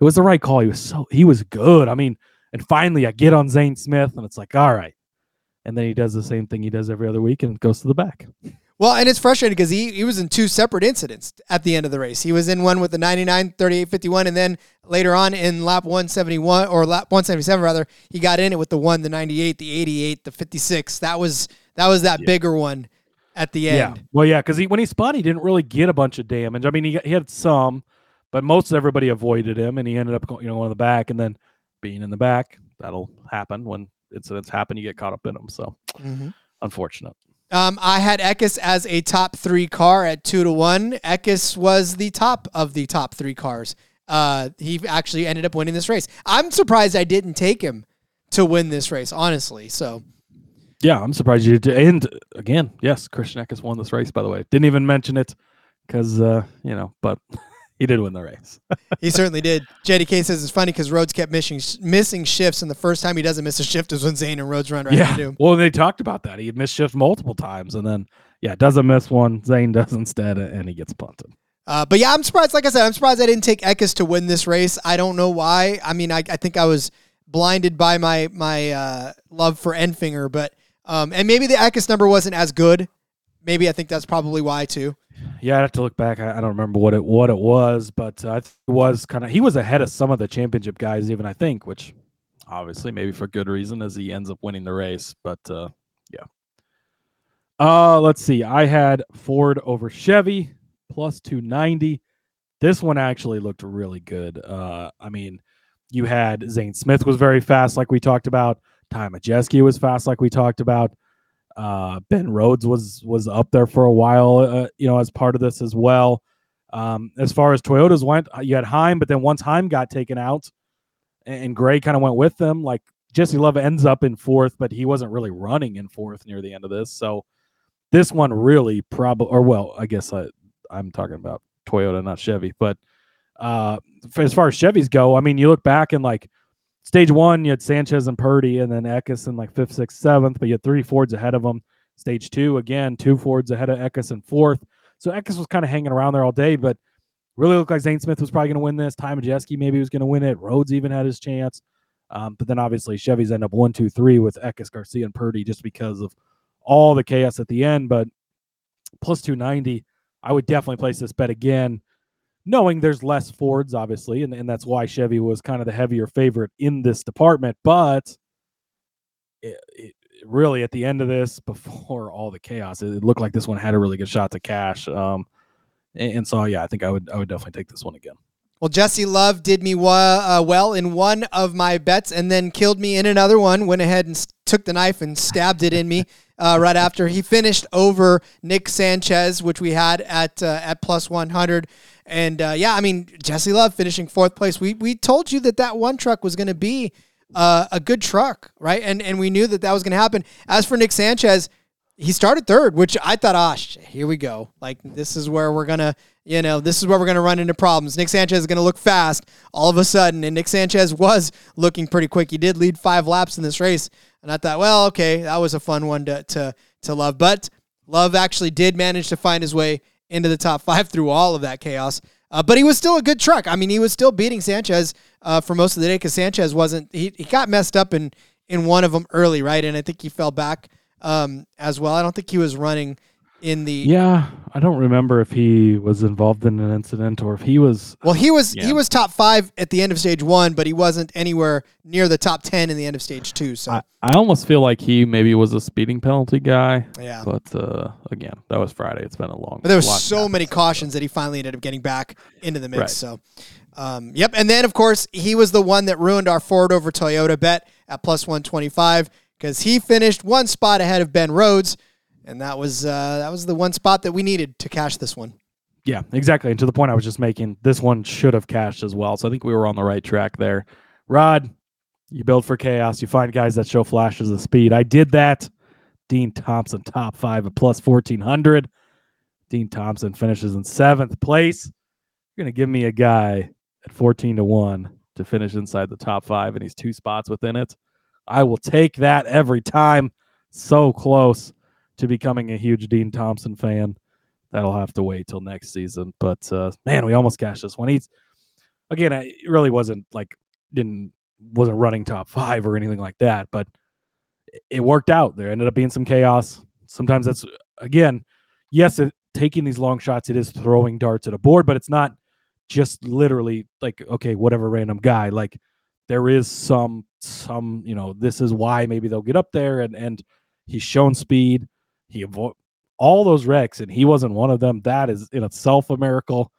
it 0.00 0.04
was 0.04 0.14
the 0.14 0.22
right 0.22 0.40
call. 0.40 0.60
He 0.60 0.68
was 0.68 0.80
so 0.80 1.06
he 1.10 1.24
was 1.24 1.42
good. 1.44 1.88
I 1.88 1.94
mean, 1.94 2.16
and 2.52 2.66
finally 2.66 3.06
I 3.06 3.12
get 3.12 3.32
on 3.32 3.48
Zane 3.48 3.76
Smith, 3.76 4.16
and 4.16 4.24
it's 4.24 4.38
like, 4.38 4.54
all 4.54 4.74
right. 4.74 4.94
And 5.64 5.76
then 5.76 5.84
he 5.84 5.94
does 5.94 6.12
the 6.14 6.22
same 6.22 6.46
thing 6.46 6.62
he 6.62 6.70
does 6.70 6.88
every 6.90 7.08
other 7.08 7.20
week 7.20 7.42
and 7.42 7.58
goes 7.58 7.80
to 7.80 7.88
the 7.88 7.94
back. 7.94 8.28
Well, 8.78 8.94
and 8.94 9.08
it's 9.08 9.18
frustrating 9.18 9.56
because 9.56 9.70
he, 9.70 9.90
he 9.90 10.04
was 10.04 10.18
in 10.20 10.28
two 10.28 10.46
separate 10.48 10.84
incidents 10.84 11.32
at 11.48 11.64
the 11.64 11.74
end 11.74 11.86
of 11.86 11.92
the 11.92 11.98
race. 11.98 12.22
He 12.22 12.30
was 12.30 12.46
in 12.46 12.62
one 12.62 12.78
with 12.78 12.90
the 12.92 12.98
99, 12.98 13.54
38, 13.58 13.88
51, 13.88 14.26
and 14.28 14.36
then 14.36 14.58
later 14.84 15.14
on 15.14 15.34
in 15.34 15.64
lap 15.64 15.84
171 15.84 16.68
or 16.68 16.84
lap 16.86 17.10
177 17.10 17.62
rather, 17.64 17.86
he 18.10 18.20
got 18.20 18.38
in 18.38 18.52
it 18.52 18.58
with 18.58 18.68
the 18.68 18.78
one, 18.78 19.02
the 19.02 19.08
98, 19.08 19.58
the 19.58 19.80
88, 19.80 20.24
the 20.24 20.30
56. 20.30 20.98
That 21.00 21.18
was 21.18 21.48
that 21.74 21.88
was 21.88 22.02
that 22.02 22.20
Yeah. 22.20 22.26
bigger 22.26 22.54
one 22.54 22.86
at 23.34 23.52
the 23.52 23.68
end. 23.70 23.96
Yeah. 23.96 24.02
Well, 24.12 24.26
yeah, 24.26 24.38
because 24.40 24.56
he 24.58 24.66
when 24.68 24.78
he 24.78 24.86
spun, 24.86 25.14
he 25.16 25.22
didn't 25.22 25.42
really 25.42 25.62
get 25.64 25.88
a 25.88 25.94
bunch 25.94 26.18
of 26.20 26.28
damage. 26.28 26.64
I 26.64 26.70
mean, 26.70 26.84
he 26.84 27.00
he 27.04 27.10
had 27.12 27.28
some, 27.28 27.82
but 28.36 28.44
most 28.44 28.70
everybody 28.70 29.08
avoided 29.08 29.56
him, 29.56 29.78
and 29.78 29.88
he 29.88 29.96
ended 29.96 30.14
up 30.14 30.26
going, 30.26 30.42
you 30.42 30.48
know 30.48 30.56
going 30.56 30.66
in 30.66 30.68
the 30.68 30.76
back, 30.76 31.08
and 31.08 31.18
then 31.18 31.38
being 31.80 32.02
in 32.02 32.10
the 32.10 32.18
back. 32.18 32.58
That'll 32.80 33.08
happen 33.30 33.64
when 33.64 33.88
incidents 34.14 34.50
happen. 34.50 34.76
You 34.76 34.82
get 34.82 34.98
caught 34.98 35.14
up 35.14 35.24
in 35.24 35.32
them. 35.32 35.48
So 35.48 35.74
Mhm. 35.98 36.34
unfortunate. 36.60 37.16
Um, 37.50 37.78
I 37.80 38.00
had 38.00 38.20
Eckes 38.20 38.58
as 38.58 38.84
a 38.84 39.00
top 39.00 39.36
three 39.38 39.66
car 39.66 40.04
at 40.04 40.22
two 40.22 40.44
to 40.44 40.52
one. 40.52 40.92
Eckes 41.02 41.56
was 41.56 41.96
the 41.96 42.10
top 42.10 42.46
of 42.52 42.74
the 42.74 42.84
top 42.84 43.14
three 43.14 43.34
cars. 43.34 43.74
Uh, 44.06 44.50
he 44.58 44.80
actually 44.86 45.26
ended 45.26 45.46
up 45.46 45.54
winning 45.54 45.72
this 45.72 45.88
race. 45.88 46.06
I'm 46.26 46.50
surprised 46.50 46.94
I 46.94 47.04
didn't 47.04 47.34
take 47.38 47.62
him 47.62 47.86
to 48.32 48.44
win 48.44 48.68
this 48.68 48.92
race, 48.92 49.12
honestly. 49.12 49.70
So 49.70 50.02
Yeah, 50.82 51.00
I'm 51.00 51.14
surprised 51.14 51.46
you 51.46 51.58
did. 51.58 51.74
And 51.74 52.06
again, 52.34 52.70
yes, 52.82 53.08
Christian 53.08 53.42
Eckes 53.42 53.62
won 53.62 53.78
this 53.78 53.94
race. 53.94 54.10
By 54.10 54.22
the 54.22 54.28
way, 54.28 54.44
didn't 54.50 54.66
even 54.66 54.84
mention 54.84 55.16
it 55.16 55.34
because 55.86 56.20
uh, 56.20 56.42
you 56.62 56.74
know, 56.76 56.92
but 57.00 57.18
he 57.78 57.86
did 57.86 58.00
win 58.00 58.12
the 58.12 58.22
race. 58.22 58.60
he 59.00 59.10
certainly 59.10 59.40
did. 59.40 59.66
JDK 59.84 60.24
says 60.24 60.42
it's 60.42 60.52
funny 60.52 60.72
because 60.72 60.90
Rhodes 60.90 61.12
kept 61.12 61.30
missing 61.30 61.60
missing 61.80 62.24
shifts, 62.24 62.62
and 62.62 62.70
the 62.70 62.74
first 62.74 63.02
time 63.02 63.16
he 63.16 63.22
doesn't 63.22 63.44
miss 63.44 63.60
a 63.60 63.64
shift 63.64 63.92
is 63.92 64.04
when 64.04 64.16
Zane 64.16 64.38
and 64.38 64.48
Rhodes 64.48 64.70
run 64.70 64.86
right 64.86 64.94
yeah. 64.94 65.10
into 65.10 65.22
him. 65.24 65.36
Well, 65.38 65.56
they 65.56 65.70
talked 65.70 66.00
about 66.00 66.22
that. 66.24 66.38
He 66.38 66.46
had 66.46 66.56
missed 66.56 66.74
shift 66.74 66.94
multiple 66.94 67.34
times, 67.34 67.74
and 67.74 67.86
then 67.86 68.06
yeah, 68.40 68.54
doesn't 68.54 68.86
miss 68.86 69.10
one. 69.10 69.42
Zane 69.44 69.72
does 69.72 69.92
instead, 69.92 70.38
and 70.38 70.68
he 70.68 70.74
gets 70.74 70.92
punted. 70.92 71.32
Uh, 71.66 71.84
but 71.84 71.98
yeah, 71.98 72.14
I'm 72.14 72.22
surprised. 72.22 72.54
Like 72.54 72.64
I 72.64 72.70
said, 72.70 72.86
I'm 72.86 72.92
surprised 72.92 73.20
I 73.20 73.26
didn't 73.26 73.44
take 73.44 73.60
Eckes 73.60 73.94
to 73.94 74.04
win 74.04 74.26
this 74.26 74.46
race. 74.46 74.78
I 74.84 74.96
don't 74.96 75.16
know 75.16 75.30
why. 75.30 75.80
I 75.84 75.92
mean, 75.94 76.12
I, 76.12 76.22
I 76.28 76.36
think 76.36 76.56
I 76.56 76.64
was 76.64 76.90
blinded 77.26 77.76
by 77.76 77.98
my 77.98 78.28
my 78.32 78.70
uh, 78.70 79.12
love 79.30 79.58
for 79.58 79.74
Enfinger, 79.74 80.30
but 80.30 80.54
um, 80.84 81.12
and 81.12 81.26
maybe 81.26 81.46
the 81.46 81.54
Eckes 81.54 81.88
number 81.88 82.06
wasn't 82.06 82.36
as 82.36 82.52
good. 82.52 82.88
Maybe 83.44 83.68
I 83.68 83.72
think 83.72 83.88
that's 83.88 84.06
probably 84.06 84.42
why 84.42 84.64
too. 84.64 84.96
Yeah, 85.40 85.58
I 85.58 85.60
have 85.60 85.72
to 85.72 85.82
look 85.82 85.96
back. 85.96 86.20
I, 86.20 86.30
I 86.30 86.40
don't 86.40 86.50
remember 86.50 86.78
what 86.78 86.94
it 86.94 87.04
what 87.04 87.30
it 87.30 87.36
was, 87.36 87.90
but 87.90 88.24
uh, 88.24 88.36
it 88.36 88.52
was 88.66 89.06
kind 89.06 89.24
of 89.24 89.30
he 89.30 89.40
was 89.40 89.56
ahead 89.56 89.82
of 89.82 89.88
some 89.88 90.10
of 90.10 90.18
the 90.18 90.28
championship 90.28 90.78
guys, 90.78 91.10
even 91.10 91.26
I 91.26 91.32
think, 91.32 91.66
which 91.66 91.94
obviously 92.46 92.92
maybe 92.92 93.12
for 93.12 93.26
good 93.26 93.48
reason, 93.48 93.82
as 93.82 93.94
he 93.94 94.12
ends 94.12 94.30
up 94.30 94.38
winning 94.42 94.64
the 94.64 94.72
race. 94.72 95.14
But 95.22 95.40
uh, 95.50 95.68
yeah. 96.10 96.24
Uh, 97.58 98.00
let's 98.00 98.22
see. 98.22 98.44
I 98.44 98.66
had 98.66 99.02
Ford 99.12 99.60
over 99.64 99.88
Chevy 99.88 100.54
plus 100.90 101.20
two 101.20 101.40
ninety. 101.40 102.02
This 102.60 102.82
one 102.82 102.98
actually 102.98 103.40
looked 103.40 103.62
really 103.62 104.00
good. 104.00 104.42
Uh, 104.42 104.90
I 104.98 105.10
mean, 105.10 105.40
you 105.90 106.04
had 106.06 106.50
Zane 106.50 106.74
Smith 106.74 107.06
was 107.06 107.16
very 107.16 107.40
fast, 107.40 107.76
like 107.76 107.90
we 107.92 108.00
talked 108.00 108.26
about. 108.26 108.58
Ty 108.90 109.08
Majeski 109.08 109.62
was 109.62 109.78
fast, 109.78 110.06
like 110.06 110.20
we 110.20 110.30
talked 110.30 110.60
about. 110.60 110.92
Uh, 111.56 112.00
ben 112.10 112.30
Rhodes 112.30 112.66
was 112.66 113.02
was 113.04 113.28
up 113.28 113.50
there 113.50 113.66
for 113.66 113.84
a 113.84 113.92
while, 113.92 114.38
uh, 114.38 114.68
you 114.76 114.86
know, 114.86 114.98
as 114.98 115.10
part 115.10 115.34
of 115.34 115.40
this 115.40 115.62
as 115.62 115.74
well. 115.74 116.22
Um, 116.72 117.12
as 117.18 117.32
far 117.32 117.52
as 117.52 117.62
Toyotas 117.62 118.02
went, 118.02 118.28
uh, 118.36 118.40
you 118.40 118.54
had 118.54 118.64
Heim, 118.64 118.98
but 118.98 119.08
then 119.08 119.22
once 119.22 119.40
Heim 119.40 119.68
got 119.68 119.88
taken 119.88 120.18
out, 120.18 120.50
and, 121.24 121.44
and 121.44 121.56
Gray 121.56 121.80
kind 121.80 121.96
of 121.96 122.02
went 122.02 122.16
with 122.16 122.36
them. 122.36 122.62
Like 122.62 122.82
Jesse 123.12 123.38
Love 123.38 123.56
ends 123.56 123.86
up 123.86 124.04
in 124.04 124.16
fourth, 124.16 124.56
but 124.58 124.72
he 124.72 124.84
wasn't 124.84 125.12
really 125.12 125.30
running 125.30 125.76
in 125.76 125.88
fourth 125.88 126.26
near 126.26 126.42
the 126.42 126.52
end 126.52 126.64
of 126.64 126.70
this. 126.70 126.92
So 126.92 127.24
this 127.92 128.12
one 128.12 128.32
really 128.32 128.82
probably, 128.82 129.28
or 129.28 129.40
well, 129.40 129.74
I 129.78 129.86
guess 129.86 130.12
I, 130.12 130.26
I'm 130.70 130.90
talking 130.90 131.14
about 131.14 131.40
Toyota, 131.66 132.04
not 132.04 132.18
Chevy. 132.18 132.52
But 132.58 132.76
uh, 133.40 133.78
as 134.16 134.34
far 134.34 134.48
as 134.48 134.54
Chevys 134.54 134.90
go, 134.90 135.16
I 135.16 135.20
mean, 135.20 135.38
you 135.38 135.48
look 135.48 135.62
back 135.62 135.92
and 135.94 136.04
like 136.04 136.28
stage 136.86 137.10
one, 137.10 137.44
you 137.44 137.50
had 137.50 137.60
Sanchez 137.60 138.06
and 138.06 138.16
Purdy, 138.16 138.60
and 138.60 138.70
then 138.70 138.84
Eckes 138.84 139.26
in 139.26 139.36
like 139.36 139.52
fifth, 139.52 139.72
sixth, 139.72 139.98
seventh, 139.98 140.38
but 140.38 140.46
you 140.48 140.54
had 140.54 140.62
three 140.62 140.82
Fords 140.82 141.12
ahead 141.12 141.34
of 141.34 141.42
them. 141.42 141.62
Stage 141.96 142.30
two, 142.30 142.58
again, 142.58 142.96
two 142.96 143.18
Fords 143.18 143.50
ahead 143.50 143.68
of 143.68 143.78
Eckes 143.78 144.12
in 144.12 144.22
fourth. 144.22 144.62
So 144.98 145.10
Eckes 145.10 145.36
was 145.36 145.46
kind 145.48 145.64
of 145.64 145.70
hanging 145.70 145.92
around 145.92 146.14
there 146.14 146.24
all 146.24 146.32
day, 146.32 146.56
but 146.56 146.76
really 147.36 147.56
looked 147.56 147.70
like 147.70 147.80
Zane 147.80 148.00
Smith 148.00 148.20
was 148.20 148.30
probably 148.30 148.48
going 148.48 148.54
to 148.54 148.60
win 148.60 148.76
this. 148.76 148.94
Ty 148.94 149.16
Majeski 149.16 149.58
maybe 149.58 149.78
was 149.78 149.90
going 149.90 150.00
to 150.00 150.06
win 150.06 150.22
it. 150.22 150.38
Rhodes 150.38 150.72
even 150.72 150.92
had 150.92 151.04
his 151.04 151.20
chance. 151.20 151.60
Um, 152.10 152.34
but 152.38 152.46
then 152.46 152.58
obviously 152.58 152.96
Chevys 152.96 153.32
end 153.32 153.42
up 153.42 153.52
one, 153.52 153.72
two, 153.72 153.90
three 153.90 154.20
with 154.20 154.38
Eckes, 154.42 154.70
Garcia, 154.70 155.04
and 155.04 155.14
Purdy 155.14 155.42
just 155.42 155.62
because 155.62 156.00
of 156.00 156.14
all 156.62 156.94
the 156.94 157.02
chaos 157.04 157.40
at 157.40 157.48
the 157.48 157.64
end. 157.64 157.88
But 157.88 158.08
plus 159.00 159.20
290, 159.22 159.84
I 160.22 160.32
would 160.32 160.46
definitely 160.46 160.76
place 160.76 160.98
this 160.98 161.12
bet 161.12 161.30
again 161.30 161.82
knowing 162.46 162.80
there's 162.80 163.02
less 163.02 163.30
Fords, 163.30 163.74
obviously, 163.74 164.22
and, 164.22 164.32
and 164.32 164.48
that's 164.48 164.64
why 164.64 164.86
Chevy 164.86 165.20
was 165.20 165.42
kind 165.42 165.60
of 165.60 165.66
the 165.66 165.72
heavier 165.72 166.06
favorite 166.06 166.52
in 166.58 166.80
this 166.82 167.02
department. 167.02 167.56
But 167.64 168.16
it, 169.42 169.58
it 169.68 169.94
really, 170.24 170.62
at 170.62 170.70
the 170.70 170.84
end 170.84 171.02
of 171.02 171.08
this, 171.08 171.40
before 171.46 172.10
all 172.10 172.30
the 172.30 172.38
chaos, 172.38 172.80
it, 172.82 172.94
it, 172.94 173.04
looked 173.04 173.20
like 173.20 173.32
this 173.32 173.48
one 173.48 173.58
had 173.58 173.74
a 173.74 173.78
really 173.78 173.96
good 173.96 174.08
shot 174.08 174.30
to 174.30 174.40
cash. 174.40 174.88
Um, 174.88 175.26
and, 175.94 176.18
and, 176.18 176.28
so, 176.28 176.44
yeah, 176.44 176.62
I 176.62 176.68
think 176.68 176.82
I 176.82 176.90
would 176.90 177.10
I 177.10 177.16
would 177.16 177.28
definitely 177.28 177.58
take 177.58 177.68
this 177.68 177.84
one 177.84 177.96
again. 177.96 178.14
Well, 178.60 178.70
Jesse 178.70 179.04
Love 179.04 179.42
did 179.42 179.62
me 179.62 179.74
wa- 179.74 180.38
uh, 180.38 180.42
well 180.42 180.72
in 180.72 180.94
one 180.94 181.24
of 181.24 181.54
my 181.54 181.76
bets, 181.76 182.10
and 182.10 182.30
then 182.30 182.50
killed 182.50 182.80
me 182.80 182.96
in 182.96 183.04
another 183.04 183.38
one. 183.38 183.66
Went 183.66 183.82
ahead 183.82 184.06
and 184.06 184.26
took 184.46 184.64
the 184.64 184.72
knife 184.72 185.02
and 185.02 185.18
stabbed 185.18 185.62
it 185.62 185.74
in 185.74 185.88
me 185.88 186.04
uh, 186.38 186.56
right 186.58 186.76
after 186.76 187.08
he 187.08 187.20
finished 187.20 187.66
over 187.72 188.22
Nick 188.42 188.68
Sanchez, 188.68 189.42
which 189.42 189.60
we 189.60 189.72
had 189.72 190.00
at 190.02 190.42
uh, 190.42 190.60
at 190.62 190.80
plus 190.80 191.10
one 191.10 191.30
hundred. 191.30 191.66
And 192.06 192.40
uh, 192.40 192.54
yeah, 192.56 192.74
I 192.74 192.80
mean 192.80 193.08
Jesse 193.22 193.52
Love 193.52 193.74
finishing 193.74 194.06
fourth 194.06 194.34
place. 194.34 194.60
We 194.60 194.74
we 194.74 194.94
told 194.94 195.32
you 195.32 195.40
that 195.40 195.56
that 195.56 195.76
one 195.76 195.96
truck 195.96 196.22
was 196.22 196.36
going 196.36 196.46
to 196.46 196.54
be 196.54 196.92
uh, 197.34 197.66
a 197.72 197.80
good 197.80 198.00
truck, 198.00 198.52
right? 198.60 198.82
And 198.82 199.02
and 199.02 199.18
we 199.18 199.30
knew 199.30 199.46
that 199.48 199.60
that 199.62 199.72
was 199.72 199.82
going 199.82 199.92
to 199.92 199.98
happen. 199.98 200.24
As 200.48 200.64
for 200.64 200.76
Nick 200.76 200.92
Sanchez, 200.92 201.48
he 201.96 202.12
started 202.12 202.46
third, 202.46 202.74
which 202.74 202.96
I 203.02 203.16
thought, 203.16 203.34
ah, 203.34 203.54
here 203.54 204.06
we 204.06 204.16
go. 204.16 204.50
Like 204.60 204.78
this 204.84 205.16
is 205.16 205.28
where 205.28 205.52
we're 205.52 205.66
gonna, 205.66 205.96
you 206.24 206.42
know, 206.42 206.60
this 206.60 206.78
is 206.78 206.86
where 206.86 206.98
we're 206.98 207.06
gonna 207.06 207.20
run 207.20 207.38
into 207.38 207.54
problems. 207.54 207.96
Nick 207.96 208.08
Sanchez 208.08 208.38
is 208.38 208.46
gonna 208.46 208.62
look 208.62 208.78
fast 208.78 209.28
all 209.52 209.70
of 209.70 209.76
a 209.76 209.84
sudden, 209.84 210.22
and 210.22 210.34
Nick 210.34 210.48
Sanchez 210.48 210.94
was 210.94 211.32
looking 211.56 211.86
pretty 211.86 212.08
quick. 212.08 212.30
He 212.30 212.38
did 212.38 212.56
lead 212.56 212.78
five 212.78 213.06
laps 213.06 213.36
in 213.36 213.42
this 213.42 213.60
race, 213.60 213.90
and 214.22 214.30
I 214.30 214.36
thought, 214.36 214.58
well, 214.58 214.86
okay, 214.86 215.22
that 215.22 215.38
was 215.38 215.54
a 215.54 215.60
fun 215.60 215.86
one 215.86 216.04
to 216.04 216.22
to 216.22 216.54
to 216.82 216.94
love. 216.94 217.18
But 217.18 217.48
Love 217.86 218.14
actually 218.14 218.50
did 218.50 218.76
manage 218.76 219.08
to 219.08 219.16
find 219.16 219.42
his 219.42 219.54
way 219.54 219.80
into 220.10 220.28
the 220.28 220.36
top 220.36 220.62
five 220.62 220.88
through 220.88 221.10
all 221.10 221.34
of 221.34 221.42
that 221.42 221.60
chaos. 221.60 222.00
Uh, 222.30 222.42
but 222.42 222.58
he 222.58 222.64
was 222.64 222.76
still 222.76 222.96
a 222.96 223.02
good 223.02 223.20
truck. 223.20 223.46
I 223.46 223.56
mean, 223.56 223.70
he 223.70 223.78
was 223.78 223.92
still 223.92 224.10
beating 224.10 224.40
Sanchez 224.40 224.94
uh, 225.22 225.40
for 225.40 225.54
most 225.54 225.76
of 225.76 225.82
the 225.82 225.88
day 225.88 225.94
because 225.94 226.14
Sanchez 226.14 226.54
wasn't. 226.54 226.88
He, 226.92 227.12
he 227.16 227.24
got 227.24 227.48
messed 227.48 227.76
up 227.76 227.94
in 227.94 228.12
in 228.48 228.66
one 228.66 228.84
of 228.84 228.92
them 228.92 229.06
early, 229.10 229.42
right? 229.42 229.64
And 229.64 229.76
I 229.76 229.82
think 229.82 230.02
he 230.02 230.08
fell 230.08 230.30
back 230.30 230.68
um, 231.02 231.46
as 231.58 231.80
well. 231.80 231.94
I 231.94 232.02
don't 232.02 232.14
think 232.14 232.30
he 232.30 232.38
was 232.38 232.56
running 232.56 232.98
in 233.42 233.64
the 233.64 233.72
yeah 233.72 234.30
i 234.54 234.60
don't 234.60 234.78
remember 234.78 235.20
if 235.20 235.30
he 235.30 235.76
was 235.76 236.02
involved 236.02 236.44
in 236.46 236.58
an 236.58 236.74
incident 236.74 237.22
or 237.22 237.34
if 237.34 237.42
he 237.42 237.58
was 237.58 237.96
well 238.02 238.14
he 238.14 238.30
was 238.30 238.54
yeah. 238.54 238.64
he 238.64 238.72
was 238.72 238.88
top 238.88 239.12
five 239.12 239.52
at 239.58 239.68
the 239.70 239.82
end 239.82 239.92
of 239.92 239.98
stage 239.98 240.22
one 240.22 240.54
but 240.54 240.66
he 240.66 240.72
wasn't 240.72 241.12
anywhere 241.14 241.62
near 241.84 242.08
the 242.08 242.16
top 242.16 242.42
10 242.42 242.70
in 242.70 242.76
the 242.76 242.86
end 242.86 242.96
of 242.96 243.02
stage 243.02 243.34
two 243.34 243.54
so. 243.54 243.72
I, 243.72 243.82
I 244.02 244.14
almost 244.14 244.46
feel 244.46 244.60
like 244.60 244.80
he 244.80 245.04
maybe 245.04 245.34
was 245.34 245.52
a 245.52 245.60
speeding 245.60 246.00
penalty 246.00 246.40
guy 246.40 246.86
yeah. 246.98 247.22
but 247.24 247.54
uh, 247.54 247.90
again 248.10 248.34
that 248.48 248.58
was 248.58 248.72
friday. 248.72 249.02
It's 249.04 249.16
been 249.16 249.30
a 249.30 249.38
long 249.38 249.60
but 249.62 249.68
there 249.68 249.76
was 249.76 250.02
so 250.02 250.28
many 250.28 250.46
cautions 250.46 250.94
that 250.94 251.02
he 251.02 251.08
finally 251.08 251.38
ended 251.38 251.54
up 251.54 251.60
getting 251.60 251.82
back 251.82 252.18
into 252.42 252.60
the 252.60 252.68
mix 252.68 252.80
right. 252.80 252.90
so. 252.90 253.20
Um, 253.76 254.12
yep 254.14 254.32
and 254.34 254.48
then 254.48 254.64
of 254.64 254.72
course 254.72 255.06
he 255.12 255.34
was 255.34 255.52
the 255.52 255.60
one 255.60 255.84
that 255.84 255.98
ruined 255.98 256.28
our 256.28 256.40
ford 256.40 256.72
over 256.72 256.90
toyota 256.90 257.38
bet 257.38 257.68
at 257.88 258.02
plus 258.02 258.26
125 258.26 259.10
because 259.38 259.60
he 259.60 259.78
finished 259.78 260.24
one 260.24 260.46
spot 260.46 260.80
ahead 260.80 261.02
of 261.02 261.12
ben 261.12 261.30
rhodes 261.30 261.76
and 262.26 262.40
that 262.40 262.58
was 262.58 262.84
uh, 262.84 263.18
that 263.18 263.30
was 263.30 263.46
the 263.46 263.54
one 263.54 263.72
spot 263.72 264.02
that 264.02 264.12
we 264.12 264.22
needed 264.22 264.58
to 264.58 264.68
cash 264.68 264.96
this 264.96 265.16
one. 265.16 265.32
Yeah, 265.84 266.02
exactly. 266.12 266.50
And 266.50 266.58
to 266.58 266.66
the 266.66 266.72
point 266.72 266.90
I 266.90 266.94
was 266.94 267.04
just 267.04 267.20
making, 267.20 267.56
this 267.62 267.80
one 267.80 268.02
should 268.02 268.34
have 268.34 268.48
cashed 268.48 268.82
as 268.82 268.94
well. 268.94 269.16
So 269.16 269.28
I 269.28 269.30
think 269.30 269.44
we 269.44 269.54
were 269.54 269.68
on 269.68 269.76
the 269.76 269.84
right 269.84 270.02
track 270.02 270.36
there. 270.36 270.66
Rod, 271.06 271.48
you 272.10 272.24
build 272.24 272.44
for 272.44 272.56
chaos. 272.56 273.00
You 273.00 273.06
find 273.06 273.32
guys 273.32 273.54
that 273.54 273.68
show 273.68 273.84
flashes 273.84 274.30
of 274.32 274.40
speed. 274.40 274.72
I 274.72 274.82
did 274.82 275.12
that. 275.12 275.48
Dean 276.08 276.32
Thompson, 276.32 276.82
top 276.82 277.16
five 277.16 277.46
at 277.46 277.54
plus 277.54 277.84
1400. 277.84 278.68
Dean 279.48 279.68
Thompson 279.68 280.12
finishes 280.12 280.56
in 280.56 280.64
seventh 280.64 281.20
place. 281.20 281.70
You're 282.36 282.44
going 282.44 282.52
to 282.52 282.56
give 282.56 282.68
me 282.68 282.84
a 282.84 282.92
guy 282.92 283.50
at 283.84 283.92
14 283.92 284.36
to 284.36 284.44
1 284.44 284.90
to 285.16 285.24
finish 285.24 285.54
inside 285.54 285.88
the 285.88 285.96
top 285.96 286.24
five, 286.24 286.54
and 286.54 286.62
he's 286.62 286.74
two 286.74 286.92
spots 286.92 287.30
within 287.30 287.56
it. 287.56 287.76
I 288.26 288.42
will 288.42 288.56
take 288.56 288.96
that 288.96 289.26
every 289.26 289.60
time. 289.60 290.12
So 290.50 290.92
close 290.92 291.52
to 291.98 292.06
becoming 292.06 292.52
a 292.52 292.56
huge 292.56 292.88
Dean 292.88 293.10
Thompson 293.10 293.56
fan. 293.56 293.96
That'll 294.52 294.76
have 294.76 294.92
to 294.94 295.02
wait 295.02 295.26
till 295.26 295.40
next 295.40 295.72
season. 295.72 296.12
But 296.18 296.50
uh, 296.52 296.70
man, 296.84 297.04
we 297.04 297.14
almost 297.14 297.38
cashed 297.38 297.62
this 297.62 297.76
one. 297.76 297.88
He's 297.88 298.08
again, 298.90 299.12
it 299.12 299.34
really 299.48 299.70
wasn't 299.70 300.06
like 300.12 300.34
didn't 300.72 301.12
wasn't 301.52 301.76
running 301.76 302.04
top 302.04 302.28
five 302.28 302.66
or 302.66 302.76
anything 302.76 302.98
like 302.98 303.18
that, 303.18 303.48
but 303.50 303.66
it 304.70 304.80
worked 304.80 305.10
out. 305.10 305.36
There 305.36 305.50
ended 305.50 305.68
up 305.68 305.74
being 305.74 305.90
some 305.90 306.04
chaos. 306.04 306.60
Sometimes 306.86 307.26
that's 307.26 307.44
again, 307.78 308.24
yes, 308.70 308.98
it, 308.98 309.12
taking 309.34 309.64
these 309.64 309.78
long 309.78 309.98
shots, 309.98 310.30
it 310.30 310.36
is 310.36 310.50
throwing 310.50 310.98
darts 310.98 311.26
at 311.26 311.34
a 311.34 311.38
board, 311.38 311.66
but 311.66 311.76
it's 311.76 311.90
not 311.90 312.14
just 312.68 313.04
literally 313.04 313.66
like 313.82 314.02
okay, 314.08 314.34
whatever 314.34 314.70
random 314.70 314.98
guy. 314.98 315.28
Like 315.28 315.58
there 316.08 316.28
is 316.28 316.50
some 316.50 317.04
some 317.20 317.82
you 317.84 317.94
know 317.94 318.14
this 318.16 318.40
is 318.40 318.52
why 318.52 318.86
maybe 318.86 319.08
they'll 319.08 319.22
get 319.22 319.36
up 319.36 319.50
there 319.52 319.80
and 319.80 319.94
and 319.96 320.22
he's 320.66 320.82
shown 320.82 321.14
speed 321.14 321.66
he 322.08 322.22
avoid 322.22 322.52
all 322.98 323.24
those 323.24 323.46
wrecks, 323.46 323.80
and 323.80 323.90
he 323.90 324.04
wasn't 324.04 324.32
one 324.32 324.50
of 324.50 324.60
them. 324.60 324.80
That 324.82 325.10
is 325.10 325.28
in 325.32 325.44
itself 325.44 325.90
a 325.90 325.96
miracle. 325.96 326.50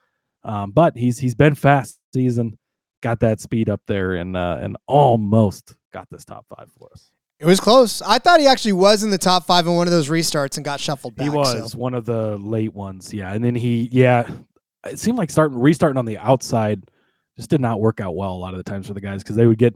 Um, 0.43 0.71
but 0.71 0.95
he's 0.95 1.17
he's 1.19 1.35
been 1.35 1.55
fast 1.55 1.97
season, 2.13 2.57
got 3.01 3.19
that 3.21 3.41
speed 3.41 3.69
up 3.69 3.81
there, 3.87 4.15
and 4.15 4.37
uh, 4.37 4.59
and 4.61 4.77
almost 4.87 5.75
got 5.91 6.07
this 6.09 6.25
top 6.25 6.45
five 6.55 6.69
for 6.77 6.89
us. 6.93 7.09
It 7.39 7.45
was 7.45 7.59
close. 7.59 8.01
I 8.01 8.17
thought 8.17 8.39
he 8.39 8.47
actually 8.47 8.73
was 8.73 9.03
in 9.03 9.11
the 9.11 9.17
top 9.17 9.45
five 9.45 9.67
in 9.67 9.75
one 9.75 9.87
of 9.87 9.91
those 9.91 10.09
restarts 10.09 10.55
and 10.57 10.65
got 10.65 10.79
shuffled 10.79 11.15
back. 11.15 11.23
He 11.23 11.29
was 11.29 11.71
so. 11.71 11.77
one 11.77 11.93
of 11.93 12.05
the 12.05 12.37
late 12.37 12.73
ones, 12.73 13.13
yeah. 13.13 13.31
And 13.31 13.43
then 13.43 13.53
he, 13.53 13.89
yeah, 13.91 14.27
it 14.85 14.97
seemed 14.97 15.19
like 15.19 15.29
starting 15.29 15.59
restarting 15.59 15.97
on 15.97 16.05
the 16.05 16.17
outside 16.17 16.89
just 17.35 17.51
did 17.51 17.61
not 17.61 17.79
work 17.79 18.01
out 18.01 18.15
well 18.15 18.33
a 18.33 18.37
lot 18.39 18.55
of 18.55 18.57
the 18.57 18.63
times 18.63 18.87
for 18.87 18.95
the 18.95 19.01
guys 19.01 19.21
because 19.21 19.35
they 19.35 19.45
would 19.45 19.59
get 19.59 19.75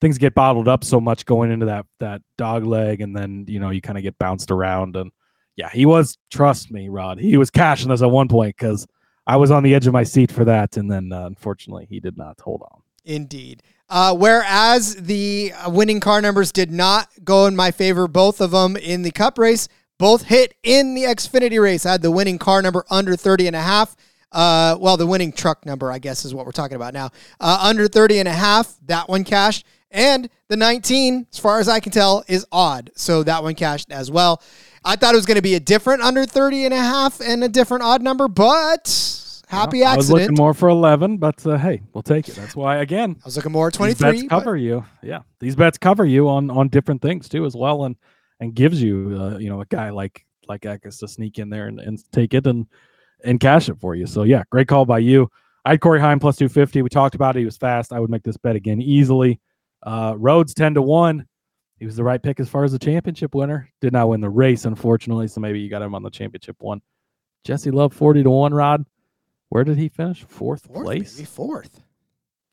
things 0.00 0.18
get 0.18 0.34
bottled 0.34 0.68
up 0.68 0.84
so 0.84 1.00
much 1.00 1.24
going 1.24 1.50
into 1.50 1.66
that 1.66 1.86
that 2.00 2.22
dog 2.36 2.64
leg, 2.64 3.00
and 3.00 3.16
then 3.16 3.44
you 3.48 3.60
know 3.60 3.70
you 3.70 3.80
kind 3.80 3.98
of 3.98 4.04
get 4.04 4.18
bounced 4.18 4.50
around. 4.50 4.96
And 4.96 5.10
yeah, 5.56 5.70
he 5.70 5.86
was. 5.86 6.18
Trust 6.30 6.70
me, 6.70 6.88
Rod. 6.88 7.18
He 7.18 7.36
was 7.36 7.50
cashing 7.50 7.90
us 7.90 8.02
at 8.02 8.10
one 8.10 8.28
point 8.28 8.56
because 8.56 8.86
I 9.26 9.36
was 9.36 9.50
on 9.50 9.62
the 9.62 9.74
edge 9.74 9.86
of 9.86 9.92
my 9.92 10.04
seat 10.04 10.30
for 10.30 10.44
that, 10.44 10.76
and 10.76 10.90
then 10.90 11.12
uh, 11.12 11.26
unfortunately 11.26 11.86
he 11.88 12.00
did 12.00 12.16
not 12.16 12.40
hold 12.40 12.62
on. 12.70 12.82
Indeed. 13.04 13.62
Uh, 13.90 14.14
whereas 14.14 14.96
the 14.96 15.52
uh, 15.52 15.70
winning 15.70 15.98
car 15.98 16.20
numbers 16.20 16.52
did 16.52 16.70
not 16.70 17.08
go 17.24 17.46
in 17.46 17.56
my 17.56 17.70
favor, 17.70 18.06
both 18.06 18.40
of 18.40 18.50
them 18.50 18.76
in 18.76 19.02
the 19.02 19.10
cup 19.10 19.38
race, 19.38 19.66
both 19.98 20.24
hit 20.24 20.54
in 20.62 20.94
the 20.94 21.04
Xfinity 21.04 21.60
race. 21.60 21.86
I 21.86 21.92
had 21.92 22.02
the 22.02 22.10
winning 22.10 22.38
car 22.38 22.60
number 22.60 22.84
under 22.90 23.16
30 23.16 23.46
and 23.46 23.56
a 23.56 23.62
half. 23.62 23.96
Uh, 24.30 24.76
well, 24.78 24.98
the 24.98 25.06
winning 25.06 25.32
truck 25.32 25.64
number, 25.64 25.90
I 25.90 25.98
guess, 25.98 26.26
is 26.26 26.34
what 26.34 26.44
we're 26.44 26.52
talking 26.52 26.76
about 26.76 26.92
now. 26.92 27.10
Uh, 27.40 27.58
under 27.62 27.88
30 27.88 28.18
and 28.18 28.28
a 28.28 28.32
half, 28.32 28.76
that 28.86 29.08
one 29.08 29.24
cashed. 29.24 29.64
And 29.90 30.28
the 30.48 30.56
19, 30.56 31.26
as 31.32 31.38
far 31.38 31.60
as 31.60 31.68
I 31.68 31.80
can 31.80 31.92
tell, 31.92 32.24
is 32.28 32.46
odd. 32.52 32.90
So 32.94 33.22
that 33.22 33.42
one 33.42 33.54
cashed 33.54 33.90
as 33.90 34.10
well. 34.10 34.42
I 34.84 34.96
thought 34.96 35.14
it 35.14 35.16
was 35.16 35.26
going 35.26 35.36
to 35.36 35.42
be 35.42 35.54
a 35.54 35.60
different 35.60 36.02
under 36.02 36.24
30 36.24 36.66
and 36.66 36.74
a 36.74 36.78
half 36.78 37.20
and 37.20 37.42
a 37.42 37.48
different 37.48 37.82
odd 37.84 38.02
number, 38.02 38.28
but 38.28 38.88
happy 39.48 39.82
accident. 39.82 39.94
I 39.94 39.96
was 39.96 40.10
looking 40.10 40.34
more 40.36 40.54
for 40.54 40.68
11, 40.68 41.16
but 41.18 41.44
uh, 41.46 41.56
hey, 41.56 41.82
we'll 41.92 42.02
take 42.02 42.28
it. 42.28 42.34
That's 42.34 42.54
why, 42.54 42.76
again, 42.78 43.16
I 43.22 43.26
was 43.26 43.36
looking 43.36 43.52
more 43.52 43.68
at 43.68 43.72
these 43.74 43.96
23. 43.98 44.10
bets 44.10 44.22
but- 44.22 44.28
cover 44.28 44.56
you. 44.56 44.84
Yeah, 45.02 45.20
these 45.40 45.56
bets 45.56 45.78
cover 45.78 46.04
you 46.04 46.28
on 46.28 46.50
on 46.50 46.68
different 46.68 47.02
things 47.02 47.28
too, 47.28 47.44
as 47.44 47.56
well, 47.56 47.84
and 47.84 47.96
and 48.40 48.54
gives 48.54 48.80
you, 48.80 49.16
uh, 49.18 49.38
you 49.38 49.48
know, 49.48 49.60
a 49.60 49.66
guy 49.66 49.90
like 49.90 50.24
like 50.48 50.62
Eckes 50.62 51.00
to 51.00 51.08
sneak 51.08 51.38
in 51.38 51.50
there 51.50 51.66
and, 51.66 51.80
and 51.80 51.98
take 52.12 52.34
it 52.34 52.46
and 52.46 52.66
and 53.24 53.40
cash 53.40 53.68
it 53.68 53.78
for 53.80 53.94
you. 53.94 54.06
So 54.06 54.22
yeah, 54.22 54.42
great 54.50 54.68
call 54.68 54.84
by 54.84 54.98
you. 54.98 55.28
I 55.64 55.72
had 55.72 55.80
Corey 55.80 56.00
Heim 56.00 56.18
plus 56.18 56.36
250. 56.36 56.82
We 56.82 56.88
talked 56.88 57.14
about 57.14 57.36
it. 57.36 57.40
He 57.40 57.44
was 57.44 57.56
fast. 57.56 57.92
I 57.92 58.00
would 58.00 58.10
make 58.10 58.22
this 58.22 58.36
bet 58.36 58.56
again 58.56 58.80
easily. 58.80 59.40
Uh, 59.82 60.14
Rhodes 60.16 60.54
10 60.54 60.74
to 60.74 60.82
1. 60.82 61.26
He 61.78 61.86
was 61.86 61.96
the 61.96 62.04
right 62.04 62.20
pick 62.22 62.40
as 62.40 62.48
far 62.48 62.64
as 62.64 62.72
the 62.72 62.78
championship 62.78 63.34
winner. 63.34 63.70
Did 63.80 63.92
not 63.92 64.08
win 64.08 64.20
the 64.20 64.28
race, 64.30 64.64
unfortunately. 64.64 65.28
So 65.28 65.40
maybe 65.40 65.60
you 65.60 65.70
got 65.70 65.82
him 65.82 65.94
on 65.94 66.02
the 66.02 66.10
championship 66.10 66.56
one. 66.60 66.80
Jesse 67.44 67.70
Love 67.70 67.92
40 67.92 68.24
to 68.24 68.30
1, 68.30 68.52
Rod. 68.52 68.84
Where 69.50 69.64
did 69.64 69.78
he 69.78 69.88
finish? 69.88 70.24
Fourth, 70.24 70.64
Fourth, 70.66 70.84
place? 70.84 71.20
fourth. 71.28 71.80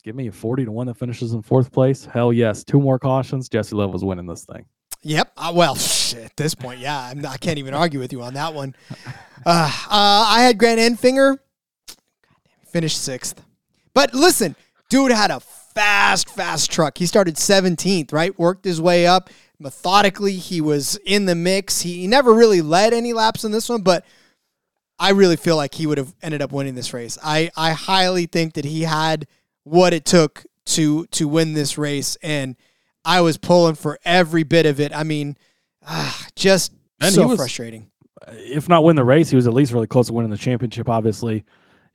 Give 0.03 0.15
me 0.15 0.28
a 0.28 0.32
40 0.32 0.65
to 0.65 0.71
1 0.71 0.88
that 0.88 0.97
finishes 0.97 1.34
in 1.34 1.41
fourth 1.41 1.71
place. 1.71 2.05
Hell 2.05 2.32
yes. 2.32 2.63
Two 2.63 2.80
more 2.80 2.99
cautions. 2.99 3.49
Jesse 3.49 3.76
Love 3.76 3.91
was 3.91 4.03
winning 4.05 4.28
this 4.28 4.45
thing. 4.45 4.65
Yep. 5.01 5.32
Uh, 5.36 5.51
well, 5.55 5.73
at 5.73 6.36
this 6.38 6.53
point, 6.55 6.80
yeah, 6.80 6.99
I'm 6.99 7.26
I 7.26 7.38
can't 7.38 7.57
even 7.59 7.73
argue 7.73 7.99
with 7.99 8.11
you 8.11 8.21
on 8.23 8.34
that 8.36 8.53
one. 8.53 8.76
Uh, 9.45 9.71
uh, 9.89 10.26
I 10.28 10.41
had 10.41 10.57
Grant 10.57 10.80
Enfinger. 10.80 11.38
Finished 12.67 13.01
sixth. 13.01 13.41
But 13.93 14.13
listen, 14.13 14.55
dude 14.89 15.11
had 15.11 15.32
a 15.32 15.41
fast, 15.76 16.30
fast 16.30 16.71
truck. 16.71 16.97
He 16.97 17.05
started 17.05 17.36
17th, 17.36 18.11
right? 18.11 18.38
Worked 18.39 18.65
his 18.65 18.82
way 18.82 19.05
up 19.05 19.30
methodically. 19.59 20.34
He 20.38 20.61
was 20.61 20.95
in 21.05 21.26
the 21.26 21.36
mix. 21.36 21.82
He, 21.82 22.01
he 22.01 22.07
never 22.07 22.34
really 22.34 22.61
led 22.61 22.93
any 22.93 23.13
laps 23.13 23.43
in 23.43 23.51
this 23.51 23.69
one, 23.69 23.82
but 23.82 24.05
I 24.97 25.11
really 25.11 25.36
feel 25.36 25.57
like 25.57 25.73
he 25.76 25.86
would 25.86 25.97
have 25.97 26.15
ended 26.23 26.41
up 26.41 26.51
winning 26.51 26.76
this 26.76 26.93
race. 26.93 27.17
I, 27.23 27.51
I 27.55 27.71
highly 27.71 28.26
think 28.26 28.53
that 28.53 28.65
he 28.65 28.84
had 28.84 29.28
what 29.63 29.93
it 29.93 30.05
took 30.05 30.45
to 30.67 31.05
to 31.07 31.28
win 31.28 31.53
this 31.53 31.78
race, 31.78 32.17
and 32.23 32.55
I 33.03 33.21
was 33.21 33.38
pulling 33.38 33.76
for 33.76 33.99
every 34.03 34.43
bit 34.43 34.65
of 34.65 34.80
it. 34.80 34.95
I 34.95 35.03
mean, 35.03 35.38
ah, 35.86 36.26
just 36.36 36.71
And 36.99 37.13
so 37.13 37.28
was- 37.28 37.38
frustrating. 37.38 37.91
if 38.30 38.67
not 38.69 38.84
win 38.84 38.95
the 38.95 39.03
race, 39.03 39.30
he 39.30 39.36
was 39.36 39.45
at 39.47 39.53
least 39.53 39.73
really 39.73 39.86
close 39.86 40.07
to 40.07 40.13
winning 40.13 40.32
the 40.32 40.38
championship. 40.38 40.89
Obviously, 40.89 41.43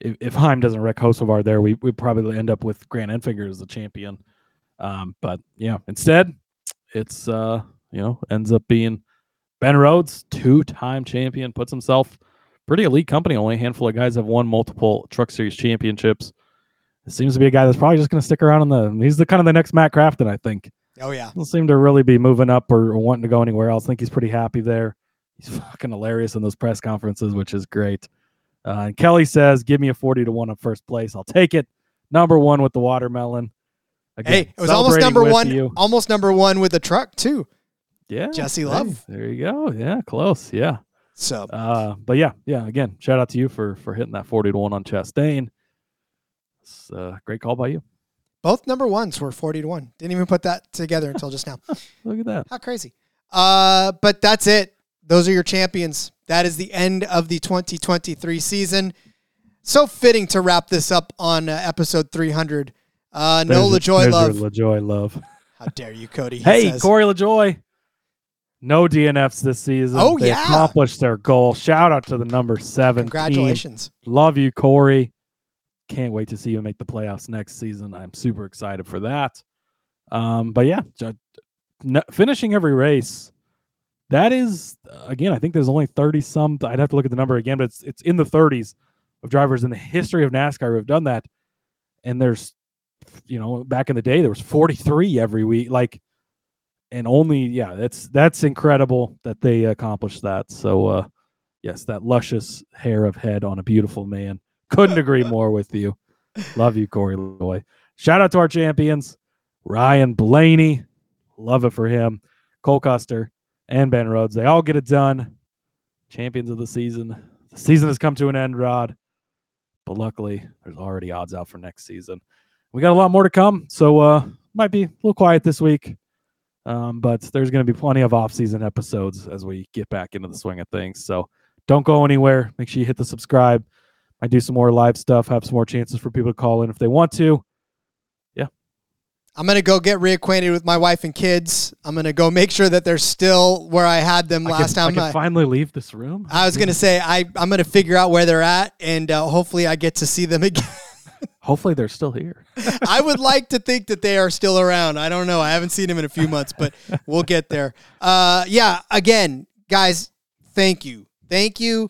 if, 0.01 0.17
if 0.19 0.33
Heim 0.33 0.59
doesn't 0.59 0.81
wreck 0.81 0.97
Hocevar 0.97 1.43
there, 1.43 1.61
we 1.61 1.75
we 1.75 1.91
probably 1.91 2.37
end 2.37 2.49
up 2.49 2.63
with 2.63 2.87
Grant 2.89 3.11
Enfinger 3.11 3.49
as 3.49 3.59
the 3.59 3.65
champion. 3.65 4.17
Um, 4.79 5.15
but 5.21 5.39
yeah, 5.55 5.77
instead, 5.87 6.33
it's 6.93 7.27
uh, 7.27 7.61
you 7.91 8.01
know 8.01 8.19
ends 8.29 8.51
up 8.51 8.63
being 8.67 9.01
Ben 9.59 9.77
Rhodes, 9.77 10.25
two-time 10.31 11.05
champion, 11.05 11.53
puts 11.53 11.71
himself 11.71 12.17
pretty 12.67 12.83
elite 12.83 13.07
company. 13.07 13.35
Only 13.35 13.55
a 13.55 13.59
handful 13.59 13.87
of 13.87 13.95
guys 13.95 14.15
have 14.15 14.25
won 14.25 14.47
multiple 14.47 15.07
Truck 15.09 15.31
Series 15.31 15.55
championships. 15.55 16.33
It 17.05 17.13
seems 17.13 17.33
to 17.33 17.39
be 17.39 17.47
a 17.47 17.51
guy 17.51 17.65
that's 17.65 17.77
probably 17.77 17.97
just 17.97 18.09
going 18.09 18.19
to 18.21 18.25
stick 18.25 18.43
around 18.43 18.63
in 18.63 18.69
the. 18.69 19.03
He's 19.03 19.17
the 19.17 19.25
kind 19.25 19.39
of 19.39 19.45
the 19.45 19.53
next 19.53 19.73
Matt 19.73 19.91
Crafton, 19.91 20.27
I 20.27 20.37
think 20.37 20.69
Oh 20.99 21.11
yeah, 21.11 21.27
doesn't 21.27 21.45
seem 21.45 21.67
to 21.67 21.77
really 21.77 22.03
be 22.03 22.17
moving 22.17 22.49
up 22.49 22.71
or, 22.71 22.91
or 22.91 22.97
wanting 22.97 23.21
to 23.23 23.27
go 23.27 23.41
anywhere 23.41 23.69
else. 23.69 23.85
I 23.85 23.87
think 23.87 23.99
he's 24.01 24.09
pretty 24.09 24.29
happy 24.29 24.61
there. 24.61 24.95
He's 25.37 25.49
fucking 25.57 25.89
hilarious 25.91 26.35
in 26.35 26.41
those 26.41 26.55
press 26.55 26.81
conferences, 26.81 27.33
which 27.33 27.53
is 27.53 27.65
great. 27.65 28.07
Uh, 28.65 28.85
and 28.87 28.97
Kelly 28.97 29.25
says, 29.25 29.63
"Give 29.63 29.81
me 29.81 29.89
a 29.89 29.93
forty 29.93 30.23
to 30.23 30.31
one 30.31 30.49
on 30.49 30.55
first 30.55 30.85
place. 30.85 31.15
I'll 31.15 31.23
take 31.23 31.53
it. 31.53 31.67
Number 32.11 32.37
one 32.37 32.61
with 32.61 32.73
the 32.73 32.79
watermelon. 32.79 33.51
Again, 34.17 34.33
hey, 34.33 34.53
it 34.57 34.61
was 34.61 34.69
almost 34.69 34.99
number 34.99 35.23
one. 35.23 35.49
you. 35.49 35.71
Almost 35.75 36.09
number 36.09 36.31
one 36.33 36.59
with 36.59 36.71
the 36.73 36.79
truck 36.79 37.15
too. 37.15 37.47
Yeah, 38.09 38.27
Jesse 38.31 38.61
hey, 38.61 38.67
Love. 38.67 39.03
there 39.07 39.29
you 39.29 39.43
go. 39.43 39.71
Yeah, 39.71 40.01
close. 40.05 40.51
Yeah. 40.51 40.79
So 41.13 41.43
Uh, 41.45 41.95
but 41.95 42.17
yeah, 42.17 42.33
yeah. 42.45 42.67
Again, 42.67 42.97
shout 42.99 43.19
out 43.19 43.29
to 43.29 43.37
you 43.37 43.47
for 43.49 43.75
for 43.77 43.93
hitting 43.93 44.13
that 44.13 44.25
forty 44.25 44.51
to 44.51 44.57
one 44.57 44.73
on 44.73 44.83
Chastain. 44.83 45.49
It's 46.61 46.89
a 46.91 47.19
great 47.25 47.41
call 47.41 47.55
by 47.55 47.67
you. 47.67 47.81
both 48.43 48.67
number 48.67 48.87
ones 48.87 49.19
were 49.19 49.31
forty 49.31 49.61
to 49.61 49.67
one. 49.67 49.91
Didn't 49.97 50.11
even 50.11 50.25
put 50.25 50.43
that 50.43 50.71
together 50.73 51.09
until 51.09 51.29
just 51.29 51.47
now. 51.47 51.57
Look 52.03 52.19
at 52.19 52.25
that. 52.25 52.47
How 52.49 52.57
crazy. 52.57 52.93
Uh, 53.31 53.93
but 54.01 54.21
that's 54.21 54.45
it. 54.47 54.75
Those 55.05 55.27
are 55.27 55.31
your 55.31 55.43
champions. 55.43 56.11
That 56.31 56.45
is 56.45 56.55
the 56.55 56.71
end 56.71 57.03
of 57.03 57.27
the 57.27 57.39
2023 57.39 58.39
season. 58.39 58.93
So 59.63 59.85
fitting 59.85 60.27
to 60.27 60.39
wrap 60.39 60.69
this 60.69 60.89
up 60.89 61.11
on 61.19 61.49
uh, 61.49 61.61
episode 61.61 62.09
300. 62.13 62.71
Uh, 63.11 63.43
no 63.45 63.69
There's- 63.69 63.85
LaJoie 63.85 64.09
love. 64.09 64.35
LaJoie 64.37 64.87
love. 64.87 65.21
How 65.59 65.65
dare 65.75 65.91
you, 65.91 66.07
Cody? 66.07 66.37
he 66.37 66.43
Hey, 66.43 66.69
says. 66.71 66.81
Corey 66.81 67.03
LaJoie. 67.03 67.61
No 68.61 68.87
DNFs 68.87 69.41
this 69.41 69.59
season. 69.59 69.99
Oh, 69.99 70.17
they 70.17 70.27
yeah. 70.29 70.41
accomplished 70.41 71.01
their 71.01 71.17
goal. 71.17 71.53
Shout 71.53 71.91
out 71.91 72.05
to 72.07 72.17
the 72.17 72.23
number 72.23 72.57
seven. 72.57 73.03
team. 73.03 73.09
Congratulations. 73.11 73.91
Love 74.05 74.37
you, 74.37 74.53
Corey. 74.53 75.11
Can't 75.89 76.13
wait 76.13 76.29
to 76.29 76.37
see 76.37 76.51
you 76.51 76.61
make 76.61 76.77
the 76.77 76.85
playoffs 76.85 77.27
next 77.27 77.59
season. 77.59 77.93
I'm 77.93 78.13
super 78.13 78.45
excited 78.45 78.87
for 78.87 79.01
that. 79.01 79.43
Um, 80.13 80.53
but 80.53 80.65
yeah, 80.65 80.79
finishing 82.09 82.53
every 82.53 82.73
race. 82.73 83.33
That 84.11 84.33
is 84.33 84.77
again, 85.07 85.31
I 85.31 85.39
think 85.39 85.53
there's 85.53 85.69
only 85.69 85.85
30 85.85 86.19
some. 86.19 86.59
I'd 86.63 86.79
have 86.79 86.89
to 86.89 86.95
look 86.97 87.05
at 87.05 87.11
the 87.11 87.17
number 87.17 87.37
again, 87.37 87.57
but 87.57 87.63
it's 87.63 87.81
it's 87.81 88.01
in 88.01 88.17
the 88.17 88.25
30s 88.25 88.75
of 89.23 89.29
drivers 89.29 89.63
in 89.63 89.69
the 89.69 89.77
history 89.77 90.25
of 90.25 90.31
NASCAR 90.31 90.67
who 90.67 90.75
have 90.75 90.85
done 90.85 91.05
that. 91.05 91.25
And 92.03 92.21
there's 92.21 92.53
you 93.25 93.39
know, 93.39 93.63
back 93.63 93.89
in 93.89 93.95
the 93.95 94.01
day 94.01 94.19
there 94.19 94.29
was 94.29 94.41
43 94.41 95.17
every 95.17 95.45
week. 95.45 95.71
Like 95.71 96.01
and 96.91 97.07
only 97.07 97.39
yeah, 97.45 97.75
that's 97.75 98.09
that's 98.09 98.43
incredible 98.43 99.17
that 99.23 99.39
they 99.39 99.63
accomplished 99.63 100.23
that. 100.23 100.51
So 100.51 100.87
uh 100.87 101.07
yes, 101.61 101.85
that 101.85 102.03
luscious 102.03 102.65
hair 102.73 103.05
of 103.05 103.15
head 103.15 103.45
on 103.45 103.59
a 103.59 103.63
beautiful 103.63 104.05
man. 104.05 104.41
Couldn't 104.69 104.97
agree 104.97 105.23
more 105.23 105.51
with 105.51 105.73
you. 105.73 105.95
Love 106.57 106.75
you, 106.75 106.85
Corey 106.85 107.15
Loy. 107.15 107.63
Shout 107.95 108.19
out 108.19 108.33
to 108.33 108.39
our 108.39 108.49
champions, 108.49 109.17
Ryan 109.63 110.15
Blaney. 110.15 110.83
Love 111.37 111.63
it 111.63 111.71
for 111.71 111.87
him. 111.87 112.21
Cole 112.61 112.81
Custer 112.81 113.31
and 113.71 113.89
Ben 113.89 114.07
Rhodes. 114.07 114.35
They 114.35 114.45
all 114.45 114.61
get 114.61 114.75
it 114.75 114.85
done. 114.85 115.37
Champions 116.09 116.49
of 116.49 116.57
the 116.57 116.67
season. 116.67 117.15
The 117.51 117.57
season 117.57 117.87
has 117.87 117.97
come 117.97 118.13
to 118.15 118.27
an 118.27 118.35
end, 118.35 118.57
Rod. 118.57 118.95
But 119.85 119.97
luckily, 119.97 120.43
there's 120.63 120.77
already 120.77 121.11
odds 121.11 121.33
out 121.33 121.47
for 121.47 121.57
next 121.57 121.85
season. 121.85 122.21
We 122.73 122.81
got 122.81 122.91
a 122.91 122.93
lot 122.93 123.11
more 123.11 123.23
to 123.23 123.29
come, 123.29 123.65
so 123.69 123.99
uh 123.99 124.25
might 124.53 124.71
be 124.71 124.83
a 124.83 124.91
little 125.01 125.13
quiet 125.13 125.43
this 125.43 125.61
week. 125.61 125.95
Um, 126.65 126.99
but 126.99 127.21
there's 127.21 127.49
going 127.49 127.65
to 127.65 127.73
be 127.73 127.77
plenty 127.77 128.01
of 128.01 128.13
off-season 128.13 128.61
episodes 128.61 129.27
as 129.27 129.45
we 129.45 129.67
get 129.73 129.89
back 129.89 130.13
into 130.13 130.27
the 130.27 130.37
swing 130.37 130.59
of 130.59 130.67
things. 130.67 131.03
So 131.03 131.27
don't 131.67 131.85
go 131.85 132.05
anywhere. 132.05 132.51
Make 132.57 132.67
sure 132.67 132.81
you 132.81 132.85
hit 132.85 132.97
the 132.97 133.05
subscribe. 133.05 133.63
I 134.21 134.27
do 134.27 134.39
some 134.39 134.53
more 134.53 134.71
live 134.71 134.97
stuff, 134.97 135.27
have 135.29 135.45
some 135.45 135.55
more 135.55 135.65
chances 135.65 135.99
for 135.99 136.11
people 136.11 136.29
to 136.29 136.35
call 136.35 136.61
in 136.61 136.69
if 136.69 136.77
they 136.77 136.87
want 136.87 137.11
to. 137.13 137.43
I'm 139.35 139.45
going 139.45 139.55
to 139.55 139.61
go 139.61 139.79
get 139.79 139.99
reacquainted 139.99 140.51
with 140.51 140.65
my 140.65 140.75
wife 140.77 141.03
and 141.05 141.15
kids. 141.15 141.73
I'm 141.85 141.95
going 141.95 142.03
to 142.05 142.11
go 142.13 142.29
make 142.29 142.51
sure 142.51 142.67
that 142.67 142.83
they're 142.83 142.97
still 142.97 143.69
where 143.69 143.85
I 143.85 143.97
had 143.99 144.27
them 144.27 144.45
I 144.45 144.51
last 144.51 144.73
can, 144.75 144.83
I 144.83 144.85
time. 144.87 144.93
can 144.95 145.03
I- 145.03 145.11
finally 145.11 145.45
leave 145.45 145.71
this 145.71 145.93
room. 145.93 146.27
I 146.29 146.45
was 146.45 146.57
gonna 146.57 146.73
say 146.73 146.99
I 146.99 147.23
I'm 147.35 147.49
gonna 147.49 147.63
figure 147.63 147.95
out 147.95 148.11
where 148.11 148.25
they're 148.25 148.41
at, 148.41 148.73
and 148.79 149.09
uh, 149.09 149.25
hopefully 149.27 149.67
I 149.67 149.75
get 149.77 149.95
to 149.95 150.07
see 150.07 150.25
them 150.25 150.43
again. 150.49 150.65
Hopefully 151.39 151.73
they're 151.73 151.87
still 151.87 152.11
here. 152.11 152.45
I 152.87 152.99
would 153.01 153.19
like 153.31 153.49
to 153.49 153.59
think 153.59 153.87
that 153.87 154.01
they 154.01 154.17
are 154.17 154.29
still 154.29 154.59
around. 154.59 154.99
I 154.99 155.07
don't 155.09 155.27
know. 155.27 155.39
I 155.41 155.51
haven't 155.51 155.69
seen 155.69 155.87
them 155.87 155.97
in 155.97 156.05
a 156.05 156.09
few 156.09 156.27
months, 156.27 156.53
but 156.57 156.73
we'll 157.07 157.23
get 157.23 157.47
there. 157.49 157.73
Uh, 157.99 158.43
yeah. 158.47 158.81
Again, 158.91 159.47
guys, 159.69 160.11
thank 160.53 160.83
you, 160.85 161.07
thank 161.29 161.59
you, 161.59 161.89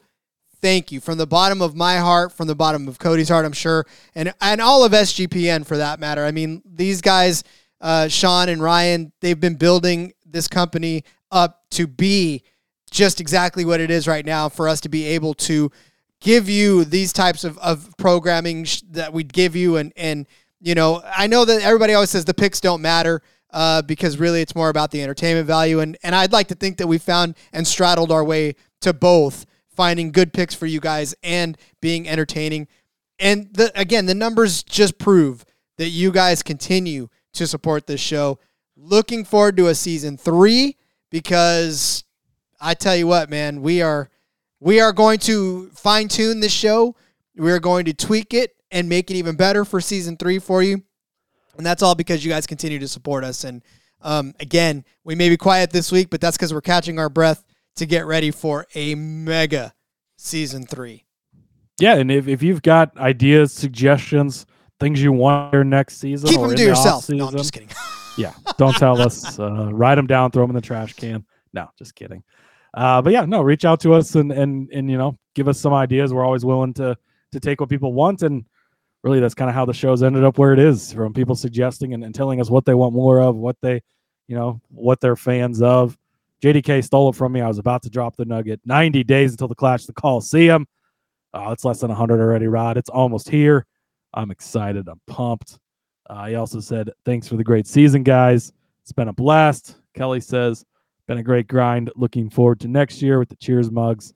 thank 0.62 0.92
you 0.92 1.00
from 1.00 1.18
the 1.18 1.28
bottom 1.28 1.62
of 1.62 1.76
my 1.76 1.98
heart, 1.98 2.32
from 2.32 2.48
the 2.48 2.56
bottom 2.56 2.88
of 2.88 3.00
Cody's 3.00 3.30
heart, 3.30 3.46
I'm 3.46 3.54
sure, 3.54 3.86
and 4.16 4.34
and 4.42 4.62
all 4.62 4.84
of 4.84 4.92
SGPN 4.92 5.66
for 5.66 5.78
that 5.78 6.00
matter. 6.00 6.26
I 6.26 6.32
mean, 6.32 6.62
these 6.66 7.02
guys, 7.02 7.44
uh, 7.80 8.08
Sean 8.08 8.50
and 8.50 8.62
Ryan, 8.62 9.12
they've 9.22 9.40
been 9.40 9.56
building 9.56 10.14
this 10.26 10.48
company 10.48 11.04
up 11.32 11.64
to 11.72 11.88
be 11.88 12.44
just 12.90 13.22
exactly 13.22 13.66
what 13.66 13.80
it 13.80 13.90
is 13.90 14.08
right 14.08 14.26
now 14.26 14.50
for 14.50 14.68
us 14.68 14.82
to 14.82 14.90
be 14.90 15.06
able 15.06 15.34
to 15.34 15.72
give 16.20 16.50
you 16.50 16.86
these 16.86 17.14
types 17.14 17.44
of, 17.44 17.58
of 17.60 17.90
programming 17.98 18.66
sh- 18.66 18.82
that 18.92 19.12
we'd 19.12 19.32
give 19.34 19.56
you. 19.56 19.78
And 19.78 19.94
and 19.96 20.28
you 20.64 20.76
know 20.76 21.02
i 21.18 21.26
know 21.26 21.44
that 21.44 21.62
everybody 21.64 21.94
always 21.94 22.12
says 22.12 22.24
the 22.24 22.34
picks 22.34 22.62
don't 22.62 22.82
matter 22.82 23.24
uh, 23.50 23.82
because 23.82 24.18
really 24.18 24.42
it's 24.42 24.56
more 24.56 24.70
about 24.70 24.92
the 24.92 25.02
entertainment 25.02 25.48
value. 25.48 25.80
And 25.80 25.98
and 26.04 26.16
i'd 26.16 26.32
like 26.32 26.48
to 26.50 26.56
think 26.56 26.78
that 26.78 26.88
we 26.88 26.98
found 26.98 27.36
and 27.52 27.68
straddled 27.68 28.12
our 28.12 28.24
way 28.24 28.56
to 28.82 28.94
both 28.94 29.46
finding 29.82 30.12
good 30.12 30.32
picks 30.32 30.54
for 30.54 30.68
you 30.68 30.80
guys 30.80 31.16
and 31.24 31.58
being 31.82 32.08
entertaining 32.08 32.68
and 33.20 33.52
the 33.54 33.72
again 33.80 34.06
the 34.06 34.16
numbers 34.16 34.62
just 34.64 34.98
prove 34.98 35.44
that 35.78 35.90
you 35.90 36.12
guys 36.12 36.44
continue 36.44 37.08
to 37.34 37.48
support 37.48 37.88
this 37.88 38.00
show 38.00 38.38
looking 38.78 39.26
forward 39.26 39.58
to 39.58 39.68
a 39.68 39.76
season 39.76 40.18
three 40.18 40.78
because 41.10 42.04
i 42.60 42.74
tell 42.74 42.96
you 42.96 43.08
what 43.08 43.30
man 43.30 43.62
we 43.62 43.82
are 43.82 44.10
we 44.62 44.80
are 44.80 44.94
going 44.94 45.18
to 45.20 45.70
fine 45.74 46.08
tune 46.08 46.40
this 46.40 46.54
show. 46.54 46.96
We 47.36 47.52
are 47.52 47.60
going 47.60 47.86
to 47.86 47.94
tweak 47.94 48.34
it 48.36 48.56
and 48.70 48.88
make 48.88 49.10
it 49.10 49.16
even 49.16 49.36
better 49.36 49.66
for 49.66 49.82
season 49.82 50.18
three 50.18 50.38
for 50.38 50.62
you. 50.62 50.84
And 51.58 51.66
that's 51.66 51.82
all 51.82 51.96
because 51.96 52.24
you 52.24 52.32
guys 52.32 52.46
continue 52.46 52.78
to 52.78 52.88
support 52.88 53.24
us. 53.24 53.44
And 53.44 53.64
um, 54.02 54.36
again, 54.40 54.86
we 55.04 55.16
may 55.16 55.30
be 55.30 55.36
quiet 55.36 55.72
this 55.72 55.92
week, 55.92 56.12
but 56.12 56.22
that's 56.22 56.38
because 56.38 56.54
we're 56.54 56.62
catching 56.62 57.00
our 57.00 57.10
breath 57.10 57.44
to 57.76 57.86
get 57.86 58.06
ready 58.06 58.32
for 58.32 58.68
a 58.76 58.96
mega 58.96 59.74
season 60.18 60.66
three. 60.66 61.06
Yeah, 61.80 61.96
and 61.96 62.12
if, 62.12 62.28
if 62.28 62.44
you've 62.44 62.62
got 62.62 62.96
ideas, 62.98 63.54
suggestions, 63.54 64.46
things 64.80 65.02
you 65.02 65.12
want 65.12 65.54
your 65.54 65.64
next 65.64 65.98
season, 65.98 66.30
Keep 66.30 66.40
or 66.40 66.48
them 66.50 66.58
to 66.58 66.64
yourself. 66.64 67.10
No, 67.10 67.28
I'm 67.28 67.38
just 67.38 67.54
kidding. 67.54 67.70
yeah, 68.18 68.34
don't 68.58 68.76
tell 68.76 69.02
us. 69.02 69.40
Uh, 69.40 69.72
write 69.74 69.96
them 69.96 70.08
down, 70.08 70.32
throw 70.32 70.44
them 70.44 70.52
in 70.52 70.56
the 70.56 70.62
trash 70.62 70.94
can. 70.94 71.26
No, 71.54 71.70
just 71.78 71.96
kidding. 71.96 72.24
Uh, 72.74 73.02
but 73.02 73.12
yeah, 73.14 73.26
no, 73.26 73.42
reach 73.42 73.66
out 73.66 73.80
to 73.82 73.94
us 73.94 74.16
and 74.16 74.32
and 74.32 74.70
and 74.72 74.90
you 74.90 74.98
know, 74.98 75.18
give 75.36 75.48
us 75.48 75.60
some 75.60 75.74
ideas. 75.74 76.14
We're 76.14 76.26
always 76.26 76.46
willing 76.46 76.74
to 76.76 76.96
to 77.32 77.40
take 77.40 77.60
what 77.60 77.70
people 77.70 77.94
want, 77.94 78.22
and 78.22 78.46
really, 79.04 79.20
that's 79.20 79.34
kind 79.34 79.50
of 79.50 79.56
how 79.56 79.66
the 79.66 79.74
show's 79.74 80.04
ended 80.04 80.24
up 80.24 80.38
where 80.38 80.54
it 80.54 80.60
is. 80.60 80.94
From 80.94 81.14
people 81.14 81.36
suggesting 81.36 81.94
and, 81.94 82.04
and 82.04 82.14
telling 82.14 82.40
us 82.40 82.50
what 82.50 82.66
they 82.66 82.74
want 82.74 82.94
more 82.94 83.22
of, 83.22 83.36
what 83.36 83.58
they, 83.62 83.82
you 84.28 84.36
know, 84.36 84.62
what 84.70 85.02
they're 85.02 85.16
fans 85.16 85.62
of. 85.62 85.98
JDK 86.42 86.84
stole 86.84 87.10
it 87.10 87.16
from 87.16 87.32
me. 87.32 87.42
I 87.42 87.48
was 87.48 87.60
about 87.60 87.84
to 87.84 87.90
drop 87.90 88.16
the 88.16 88.26
nugget. 88.26 88.60
90 88.66 89.04
days 89.04 89.32
until 89.32 89.48
the 89.48 89.56
Clash 89.56 89.86
the 89.86 89.94
Coliseum. 89.94 90.68
Oh, 91.34 91.52
it's 91.52 91.64
less 91.64 91.80
than 91.80 91.90
100 91.90 92.20
already, 92.20 92.48
Rod. 92.48 92.78
It's 92.78 92.90
almost 92.90 93.30
here. 93.30 93.66
I'm 94.14 94.32
excited. 94.32 94.88
I'm 94.90 95.00
pumped. 95.08 95.60
Uh, 96.10 96.26
he 96.28 96.36
also 96.36 96.60
said, 96.60 96.92
Thanks 97.06 97.28
for 97.28 97.38
the 97.38 97.44
great 97.44 97.68
season, 97.68 98.04
guys. 98.04 98.52
It's 98.84 98.92
been 98.92 99.08
a 99.08 99.14
blast. 99.14 99.78
Kelly 99.94 100.20
says, 100.20 100.66
Been 101.08 101.20
a 101.20 101.24
great 101.24 101.48
grind. 101.48 101.92
Looking 101.96 102.30
forward 102.30 102.60
to 102.62 102.68
next 102.68 103.02
year 103.02 103.20
with 103.20 103.30
the 103.30 103.36
cheers 103.38 103.72
mugs. 103.72 104.14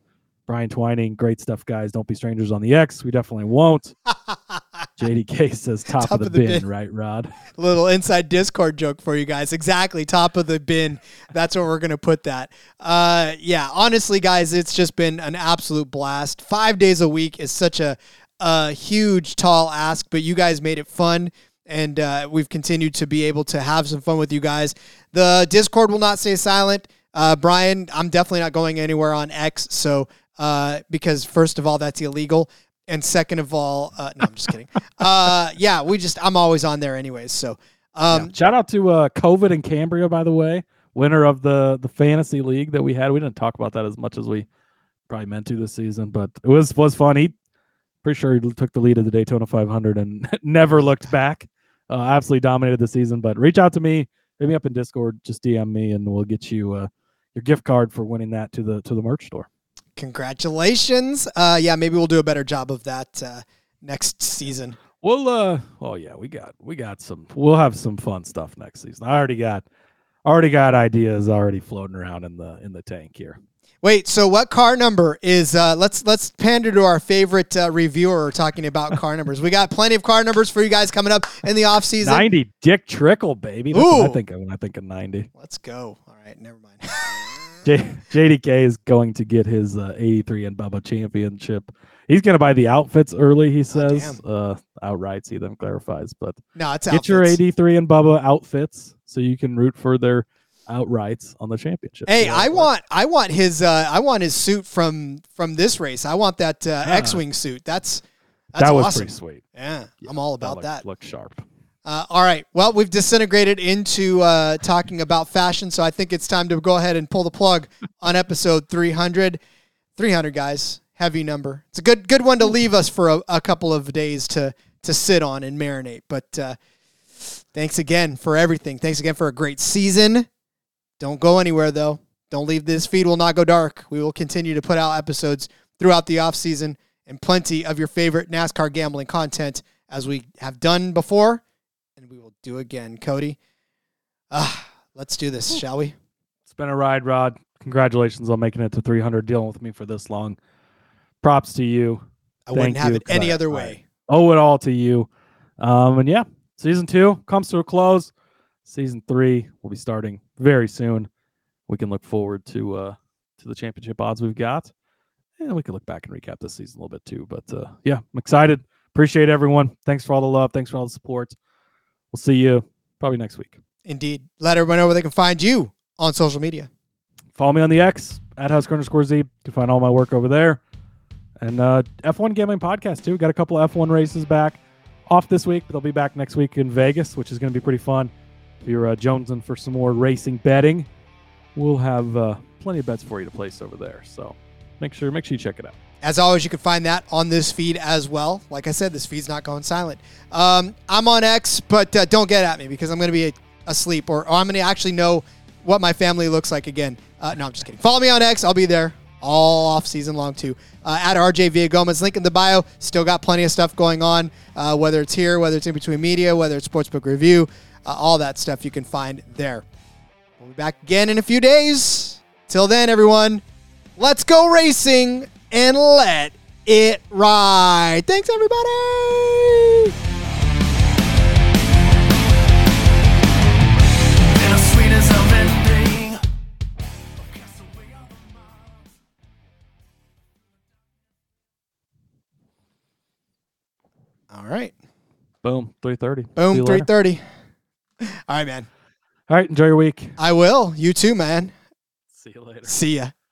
Brian 0.48 0.70
Twining, 0.70 1.16
great 1.16 1.40
stuff, 1.40 1.66
guys. 1.66 1.92
Don't 1.92 2.08
be 2.08 2.16
strangers 2.16 2.52
on 2.52 2.62
the 2.62 2.76
X. 2.76 3.04
We 3.04 3.12
definitely 3.12 3.46
won't. 3.46 3.96
JDK 5.00 5.54
says, 5.54 5.84
Top, 5.84 6.12
of 6.12 6.20
the, 6.20 6.30
bin, 6.30 6.48
bin. 6.48 6.68
right, 6.68 6.92
Rod? 6.92 7.34
Little 7.58 7.88
inside 7.88 8.30
Discord 8.30 8.78
joke 8.78 9.02
for 9.02 9.16
you 9.16 9.26
guys. 9.26 9.52
Exactly, 9.52 10.06
top 10.06 10.38
of 10.38 10.48
the 10.48 10.60
bin. 10.60 11.00
That's 11.34 11.56
where 11.56 11.66
we're 11.66 11.80
gonna 11.80 11.98
put 11.98 12.24
that. 12.24 12.52
Uh, 12.80 13.34
yeah, 13.40 13.70
honestly, 13.74 14.20
guys, 14.20 14.54
it's 14.54 14.74
just 14.74 14.96
been 14.96 15.20
an 15.20 15.36
absolute 15.36 15.92
blast. 15.92 16.42
Five 16.42 16.80
days 16.80 17.02
a 17.02 17.10
week 17.10 17.40
is 17.40 17.52
such 17.52 17.80
a, 17.80 17.98
a 18.40 18.72
huge, 18.72 19.36
tall 19.36 19.70
ask, 19.70 20.06
but 20.10 20.22
you 20.22 20.34
guys 20.36 20.62
made 20.62 20.80
it 20.80 20.88
fun. 20.88 21.32
And 21.66 22.00
uh, 22.00 22.30
we've 22.32 22.48
continued 22.48 22.94
to 22.96 23.08
be 23.08 23.24
able 23.24 23.44
to 23.46 23.60
have 23.60 23.88
some 23.88 24.00
fun 24.00 24.18
with 24.18 24.32
you 24.32 24.40
guys. 24.40 24.76
The 25.14 25.48
Discord 25.50 25.90
will 25.90 26.00
not 26.00 26.20
stay 26.20 26.36
silent. 26.36 26.88
Uh, 27.14 27.36
Brian, 27.36 27.90
I'm 27.92 28.10
definitely 28.10 28.42
not 28.42 28.52
going 28.54 28.80
anywhere 28.80 29.14
on 29.14 29.32
X. 29.32 29.68
So, 29.72 30.08
uh, 30.38 30.82
because 30.92 31.26
first 31.26 31.58
of 31.58 31.66
all, 31.66 31.78
that's 31.80 32.02
illegal. 32.02 32.52
And 32.88 33.04
second 33.04 33.40
of 33.40 33.54
all, 33.54 33.94
uh, 33.98 34.12
no, 34.16 34.26
I'm 34.28 34.36
just 34.36 34.48
kidding. 34.50 34.68
Uh, 35.00 35.52
yeah, 35.58 35.82
we 35.82 35.98
just, 35.98 36.24
I'm 36.24 36.38
always 36.38 36.64
on 36.64 36.80
there 36.80 36.96
anyways. 36.96 37.32
So, 37.32 37.58
um, 37.96 38.26
Yeah. 38.26 38.32
Shout 38.34 38.54
out 38.54 38.68
to 38.70 38.90
uh, 38.90 39.10
COVID 39.10 39.52
and 39.52 39.64
Cambria, 39.64 40.08
by 40.08 40.24
the 40.24 40.32
way, 40.32 40.64
winner 40.94 41.24
of 41.26 41.42
the 41.42 41.78
the 41.82 41.88
fantasy 41.88 42.42
league 42.42 42.72
that 42.72 42.84
we 42.84 42.94
had. 42.94 43.12
We 43.12 43.20
didn't 43.20 43.36
talk 43.36 43.56
about 43.56 43.74
that 43.74 43.86
as 43.86 43.98
much 43.98 44.18
as 44.18 44.28
we 44.28 44.46
probably 45.08 45.26
meant 45.28 45.48
to 45.48 45.56
this 45.56 45.74
season, 45.74 46.10
but 46.10 46.30
it 46.44 46.48
was 46.48 46.76
was 46.76 46.96
fun. 46.96 47.16
He 47.16 47.34
pretty 48.04 48.20
sure 48.20 48.36
he 48.36 48.40
took 48.54 48.72
the 48.72 48.80
lead 48.80 48.98
of 49.00 49.06
the 49.06 49.12
Daytona 49.12 49.46
500 49.48 49.98
and 49.98 50.30
never 50.44 50.82
looked 50.82 51.10
back. 51.10 51.48
Uh, 51.90 52.02
absolutely 52.02 52.42
dominated 52.42 52.80
the 52.80 52.88
season. 52.88 53.20
But 53.20 53.38
reach 53.38 53.58
out 53.58 53.74
to 53.74 53.80
me, 53.80 54.08
hit 54.40 54.48
me 54.48 54.56
up 54.56 54.66
in 54.66 54.74
Discord, 54.74 55.20
just 55.24 55.44
DM 55.44 55.72
me, 55.72 55.92
and 55.92 56.06
we'll 56.06 56.24
get 56.24 56.52
you 56.52 56.74
uh, 56.74 56.88
your 57.34 57.42
gift 57.44 57.64
card 57.64 57.92
for 57.92 58.04
winning 58.04 58.30
that 58.32 58.52
to 58.54 58.64
the 58.64 58.82
to 58.84 58.96
the 58.96 59.02
merch 59.02 59.26
store. 59.26 59.50
Congratulations. 59.96 61.28
Uh, 61.36 61.58
yeah, 61.62 61.76
maybe 61.76 61.96
we'll 61.96 62.08
do 62.08 62.20
a 62.20 62.24
better 62.24 62.44
job 62.44 62.72
of 62.72 62.84
that 62.84 63.22
uh, 63.24 63.42
next 63.82 64.22
season. 64.22 64.78
We'll 65.02 65.30
uh 65.30 65.60
oh 65.82 65.94
yeah, 65.94 66.16
we 66.16 66.28
got 66.28 66.56
we 66.60 66.76
got 66.76 67.00
some 67.00 67.28
we'll 67.36 67.58
have 67.58 67.76
some 67.76 67.96
fun 67.96 68.24
stuff 68.24 68.58
next 68.58 68.82
season. 68.82 69.06
I 69.08 69.16
already 69.16 69.36
got 69.36 69.64
already 70.26 70.50
got 70.50 70.74
ideas 70.74 71.30
already 71.30 71.60
floating 71.60 71.96
around 71.96 72.24
in 72.24 72.38
the 72.38 72.60
in 72.64 72.74
the 72.74 72.82
tank 72.82 73.12
here. 73.16 73.40
Wait, 73.84 74.08
so 74.08 74.28
what 74.28 74.50
car 74.50 74.76
number 74.76 75.20
is? 75.22 75.54
Uh, 75.54 75.76
let's 75.76 76.04
let's 76.08 76.32
pander 76.32 76.72
to 76.72 76.82
our 76.82 77.00
favorite 77.00 77.56
uh, 77.56 77.70
reviewer 77.70 78.32
talking 78.32 78.66
about 78.66 78.98
car 78.98 79.16
numbers. 79.18 79.42
We 79.42 79.52
got 79.52 79.70
plenty 79.70 79.94
of 79.94 80.02
car 80.02 80.24
numbers 80.24 80.50
for 80.50 80.64
you 80.64 80.70
guys 80.70 80.90
coming 80.90 81.14
up 81.14 81.28
in 81.44 81.56
the 81.56 81.66
off 81.66 81.86
season. 81.86 82.12
90 82.12 82.52
Dick 82.64 82.88
Trickle, 82.88 83.36
baby. 83.36 83.74
That's 83.74 83.86
what 83.86 84.00
Ooh. 84.00 84.10
I 84.10 84.12
think 84.12 84.32
of 84.32 84.40
when 84.40 84.52
I 84.52 84.56
think 84.56 84.78
of 84.78 84.86
90. 84.86 85.30
Let's 85.36 85.60
go. 85.60 86.00
All 86.08 86.16
right, 86.26 86.42
never 86.42 86.58
mind. 86.58 86.80
J- 87.66 87.98
JDK 88.12 88.64
is 88.66 88.78
going 88.78 89.14
to 89.16 89.26
get 89.26 89.46
his 89.46 89.78
uh, 89.78 89.94
83 89.98 90.46
and 90.46 90.56
Bubba 90.58 90.84
championship. 90.84 91.72
He's 92.08 92.22
going 92.22 92.36
to 92.36 92.40
buy 92.40 92.54
the 92.54 92.68
outfits 92.68 93.14
early, 93.14 93.52
he 93.52 93.64
says. 93.64 94.22
uh, 94.24 94.56
outrights, 94.84 95.30
he 95.30 95.38
then 95.38 95.56
clarifies. 95.56 96.14
But 96.14 96.36
no, 96.54 96.74
it's 96.74 96.88
get 96.88 97.08
your 97.08 97.24
83 97.24 97.78
and 97.78 97.90
Bubba 97.90 98.22
outfits 98.24 98.96
so 99.06 99.20
you 99.20 99.38
can 99.38 99.56
root 99.58 99.76
for 99.76 99.98
their 99.98 100.26
outrights 100.70 101.36
on 101.40 101.50
the 101.50 101.58
championship. 101.58 102.08
Hey, 102.10 102.28
I 102.30 102.50
want 102.50 102.82
I 102.92 103.06
want 103.06 103.32
his 103.32 103.62
uh, 103.62 103.88
I 103.90 104.00
want 104.00 104.24
his 104.24 104.36
suit 104.36 104.66
from 104.66 105.20
from 105.36 105.56
this 105.56 105.80
race. 105.80 106.06
I 106.06 106.14
want 106.16 106.38
that 106.38 106.66
uh, 106.68 106.84
Yeah. 106.88 106.96
X-wing 106.96 107.34
suit. 107.34 107.64
That's 107.66 108.02
that's 108.54 108.66
that 108.66 108.72
was 108.74 108.86
awesome. 108.86 109.00
pretty 109.02 109.12
sweet. 109.12 109.44
Yeah, 109.54 109.86
I'm 110.08 110.18
all 110.20 110.34
about 110.34 110.62
that. 110.62 110.86
Look 110.86 111.04
sharp. 111.04 111.42
Uh, 111.86 112.04
all 112.10 112.24
right. 112.24 112.48
Well, 112.52 112.74
we've 112.74 112.90
disintegrated 112.90 113.60
into 113.60 114.22
uh, 114.22 114.58
talking 114.58 115.02
about 115.02 115.30
fashion, 115.30 115.70
so 115.70 115.84
I 115.84 115.92
think 115.92 116.12
it's 116.12 116.28
time 116.28 116.50
to 116.50 116.60
go 116.60 116.78
ahead 116.78 116.96
and 116.96 117.08
pull 117.08 117.24
the 117.24 117.30
plug 117.30 117.68
on 118.02 118.16
episode 118.16 118.68
300. 118.70 119.40
300, 119.96 120.34
guys. 120.34 120.82
Heavy 120.94 121.24
number. 121.24 121.64
It's 121.70 121.78
a 121.78 121.84
good 121.84 122.08
good 122.08 122.24
one 122.24 122.40
to 122.40 122.46
leave 122.46 122.74
us 122.74 122.90
for 122.90 123.10
a, 123.10 123.22
a 123.28 123.42
couple 123.42 123.74
of 123.74 123.92
days 123.94 124.28
to 124.30 124.54
to 124.84 124.94
sit 124.94 125.22
on 125.22 125.44
and 125.44 125.60
marinate. 125.60 126.04
But 126.08 126.40
uh, 126.40 126.56
thanks 127.54 127.78
again 127.78 128.16
for 128.16 128.38
everything. 128.38 128.80
Thanks 128.80 129.02
again 129.02 129.14
for 129.14 129.28
a 129.28 129.34
great 129.34 129.60
season. 129.60 130.28
Don't 131.00 131.20
go 131.20 131.40
anywhere 131.40 131.70
though. 131.70 132.00
Don't 132.32 132.48
leave 132.48 132.66
this 132.66 132.88
feed 132.88 133.06
will 133.06 133.18
not 133.18 133.36
go 133.36 133.44
dark. 133.44 133.84
We 133.90 134.02
will 134.02 134.14
continue 134.14 134.54
to 134.54 134.62
put 134.62 134.78
out 134.78 134.98
episodes 134.98 135.50
throughout 135.78 136.06
the 136.06 136.20
off 136.20 136.34
season 136.34 136.78
and 137.06 137.22
plenty 137.22 137.66
of 137.66 137.78
your 137.78 137.90
favorite 137.90 138.32
NASCAR 138.32 138.72
gambling 138.72 139.08
content 139.08 139.62
as 139.90 140.08
we 140.08 140.24
have 140.40 140.62
done 140.62 140.94
before 140.94 141.44
do 142.46 142.60
again. 142.60 142.98
Cody, 142.98 143.40
ah, 144.32 144.68
let's 144.94 145.18
do 145.18 145.30
this, 145.32 145.58
shall 145.58 145.78
we? 145.78 145.96
It's 146.44 146.54
been 146.54 146.70
a 146.70 146.76
ride, 146.76 147.04
Rod. 147.04 147.38
Congratulations 147.60 148.30
on 148.30 148.40
making 148.40 148.62
it 148.62 148.72
to 148.74 148.82
300, 148.82 149.26
dealing 149.26 149.48
with 149.48 149.62
me 149.64 149.72
for 149.72 149.86
this 149.88 150.10
long. 150.12 150.38
Props 151.24 151.54
to 151.54 151.64
you. 151.64 152.02
I 152.46 152.52
wouldn't 152.52 152.78
have 152.78 152.92
you, 152.92 152.98
it 152.98 153.04
any 153.10 153.32
I- 153.32 153.36
other 153.36 153.50
I- 153.50 153.54
way. 153.54 153.86
owe 154.10 154.32
it 154.32 154.38
all 154.38 154.60
to 154.60 154.72
you. 154.72 155.10
Um, 155.58 155.98
and 155.98 156.08
yeah, 156.08 156.24
season 156.58 156.86
two 156.86 157.16
comes 157.26 157.50
to 157.50 157.58
a 157.58 157.64
close. 157.64 158.14
Season 158.64 159.02
three 159.08 159.50
will 159.64 159.72
be 159.72 159.76
starting 159.76 160.22
very 160.38 160.68
soon. 160.68 161.10
We 161.68 161.78
can 161.78 161.90
look 161.90 162.04
forward 162.04 162.46
to 162.48 162.76
uh 162.76 162.96
to 163.40 163.48
the 163.48 163.56
championship 163.56 164.00
odds 164.00 164.22
we've 164.22 164.36
got. 164.36 164.72
And 165.40 165.54
we 165.56 165.64
can 165.64 165.74
look 165.74 165.86
back 165.86 166.06
and 166.08 166.16
recap 166.16 166.40
this 166.40 166.54
season 166.56 166.80
a 166.80 166.84
little 166.84 166.90
bit 166.96 167.06
too. 167.06 167.26
But 167.30 167.52
uh 167.54 167.72
yeah, 167.84 167.98
I'm 167.98 168.18
excited. 168.20 168.64
Appreciate 168.94 169.30
everyone. 169.30 169.76
Thanks 169.86 170.04
for 170.06 170.14
all 170.14 170.22
the 170.22 170.28
love. 170.28 170.52
Thanks 170.54 170.70
for 170.70 170.78
all 170.78 170.86
the 170.86 170.92
support. 170.92 171.34
We'll 172.12 172.20
see 172.20 172.36
you 172.36 172.64
probably 173.00 173.18
next 173.18 173.38
week. 173.38 173.60
Indeed. 173.84 174.28
Let 174.40 174.58
everyone 174.58 174.78
know 174.78 174.88
where 174.88 174.96
they 174.96 175.02
can 175.02 175.12
find 175.12 175.42
you 175.42 175.72
on 176.00 176.14
social 176.14 176.42
media. 176.42 176.70
Follow 177.34 177.54
me 177.54 177.62
on 177.62 177.70
the 177.70 177.82
X 177.82 178.20
at 178.38 178.52
Husker 178.52 178.74
underscore 178.74 179.04
Z 179.04 179.24
to 179.44 179.52
find 179.52 179.70
all 179.70 179.80
my 179.80 179.90
work 179.90 180.14
over 180.14 180.28
there. 180.28 180.62
And 181.42 181.60
uh, 181.60 181.84
F1 182.04 182.34
Gambling 182.34 182.60
Podcast, 182.60 183.04
too. 183.04 183.18
Got 183.18 183.30
a 183.30 183.34
couple 183.34 183.58
of 183.58 183.72
F1 183.74 183.90
races 183.90 184.26
back 184.26 184.60
off 185.10 185.28
this 185.28 185.46
week, 185.46 185.64
but 185.68 185.74
they'll 185.74 185.82
be 185.82 185.92
back 185.92 186.16
next 186.16 186.36
week 186.36 186.58
in 186.58 186.70
Vegas, 186.72 187.18
which 187.18 187.32
is 187.32 187.38
going 187.40 187.52
to 187.52 187.60
be 187.60 187.64
pretty 187.64 187.78
fun. 187.78 188.10
If 188.62 188.68
you're 188.68 188.88
uh, 188.88 188.96
jonesing 188.96 189.44
for 189.44 189.56
some 189.56 189.74
more 189.74 189.94
racing 189.94 190.38
betting, 190.38 190.86
we'll 191.56 191.78
have 191.78 192.18
uh, 192.18 192.36
plenty 192.60 192.80
of 192.80 192.86
bets 192.86 193.04
for 193.04 193.20
you 193.20 193.26
to 193.26 193.32
place 193.32 193.62
over 193.62 193.76
there. 193.76 194.02
So 194.04 194.36
make 194.80 194.94
sure 194.94 195.12
make 195.12 195.26
sure 195.26 195.36
you 195.36 195.40
check 195.40 195.60
it 195.60 195.66
out. 195.66 195.76
As 196.06 196.20
always, 196.20 196.44
you 196.44 196.52
can 196.52 196.60
find 196.60 196.86
that 196.86 197.04
on 197.12 197.30
this 197.30 197.52
feed 197.52 197.78
as 197.78 198.08
well. 198.08 198.44
Like 198.52 198.68
I 198.68 198.72
said, 198.72 198.94
this 198.94 199.08
feed's 199.08 199.28
not 199.28 199.44
going 199.44 199.64
silent. 199.64 200.00
Um, 200.32 200.76
I'm 200.88 201.08
on 201.08 201.24
X, 201.24 201.60
but 201.60 201.96
uh, 201.96 202.06
don't 202.06 202.30
get 202.30 202.46
at 202.46 202.60
me 202.60 202.68
because 202.68 202.92
I'm 202.92 203.00
going 203.00 203.08
to 203.08 203.12
be 203.12 203.34
asleep 203.66 204.08
or, 204.08 204.22
or 204.22 204.34
I'm 204.34 204.46
going 204.46 204.54
to 204.54 204.60
actually 204.60 204.92
know 204.92 205.24
what 205.64 205.82
my 205.82 205.94
family 205.94 206.30
looks 206.30 206.52
like 206.52 206.68
again. 206.68 206.96
Uh, 207.20 207.34
no, 207.34 207.48
I'm 207.48 207.54
just 207.54 207.66
kidding. 207.66 207.80
Follow 207.80 208.00
me 208.00 208.10
on 208.10 208.22
X. 208.22 208.44
I'll 208.44 208.54
be 208.54 208.68
there 208.68 208.94
all 209.20 209.66
off 209.66 209.88
season 209.88 210.16
long 210.16 210.36
too. 210.36 210.56
Uh, 210.84 211.00
at 211.02 211.18
RJ 211.18 211.50
Villagomez, 211.50 212.04
link 212.04 212.16
in 212.16 212.22
the 212.22 212.30
bio. 212.30 212.64
Still 212.78 213.04
got 213.04 213.24
plenty 213.24 213.44
of 213.44 213.50
stuff 213.50 213.76
going 213.76 214.04
on, 214.04 214.30
uh, 214.56 214.78
whether 214.78 215.02
it's 215.02 215.16
here, 215.16 215.40
whether 215.40 215.58
it's 215.58 215.66
in 215.66 215.74
between 215.74 216.00
media, 216.00 216.36
whether 216.36 216.56
it's 216.56 216.68
sportsbook 216.68 217.06
review, 217.06 217.50
uh, 217.84 217.96
all 217.98 218.20
that 218.20 218.38
stuff 218.38 218.64
you 218.64 218.70
can 218.70 218.84
find 218.84 219.24
there. 219.34 219.64
We'll 220.40 220.50
be 220.50 220.54
back 220.54 220.84
again 220.84 221.10
in 221.10 221.18
a 221.18 221.24
few 221.24 221.42
days. 221.42 222.20
Till 222.48 222.68
then, 222.68 222.90
everyone, 222.90 223.42
let's 223.98 224.24
go 224.24 224.50
racing 224.50 225.26
and 225.56 225.78
let 225.78 226.34
it 226.66 227.02
ride. 227.10 228.04
Thanks, 228.06 228.30
everybody. 228.30 228.60
And 234.36 234.54
as 234.54 234.74
sweet 234.74 234.92
as 234.92 235.10
everything. 235.10 236.20
All 244.30 244.44
right. 244.44 244.74
Boom. 245.42 245.74
Three 245.82 245.96
thirty. 245.96 246.24
Boom, 246.24 246.66
three 246.66 246.82
thirty. 246.82 247.22
All 248.02 248.08
right, 248.28 248.46
man. 248.46 248.68
All 249.30 249.38
right. 249.38 249.50
Enjoy 249.50 249.68
your 249.68 249.78
week. 249.78 250.10
I 250.18 250.34
will. 250.34 250.74
You 250.76 250.92
too, 250.92 251.16
man. 251.16 251.54
See 252.12 252.34
you 252.36 252.42
later. 252.44 252.66
See 252.66 252.98
ya. 252.98 253.12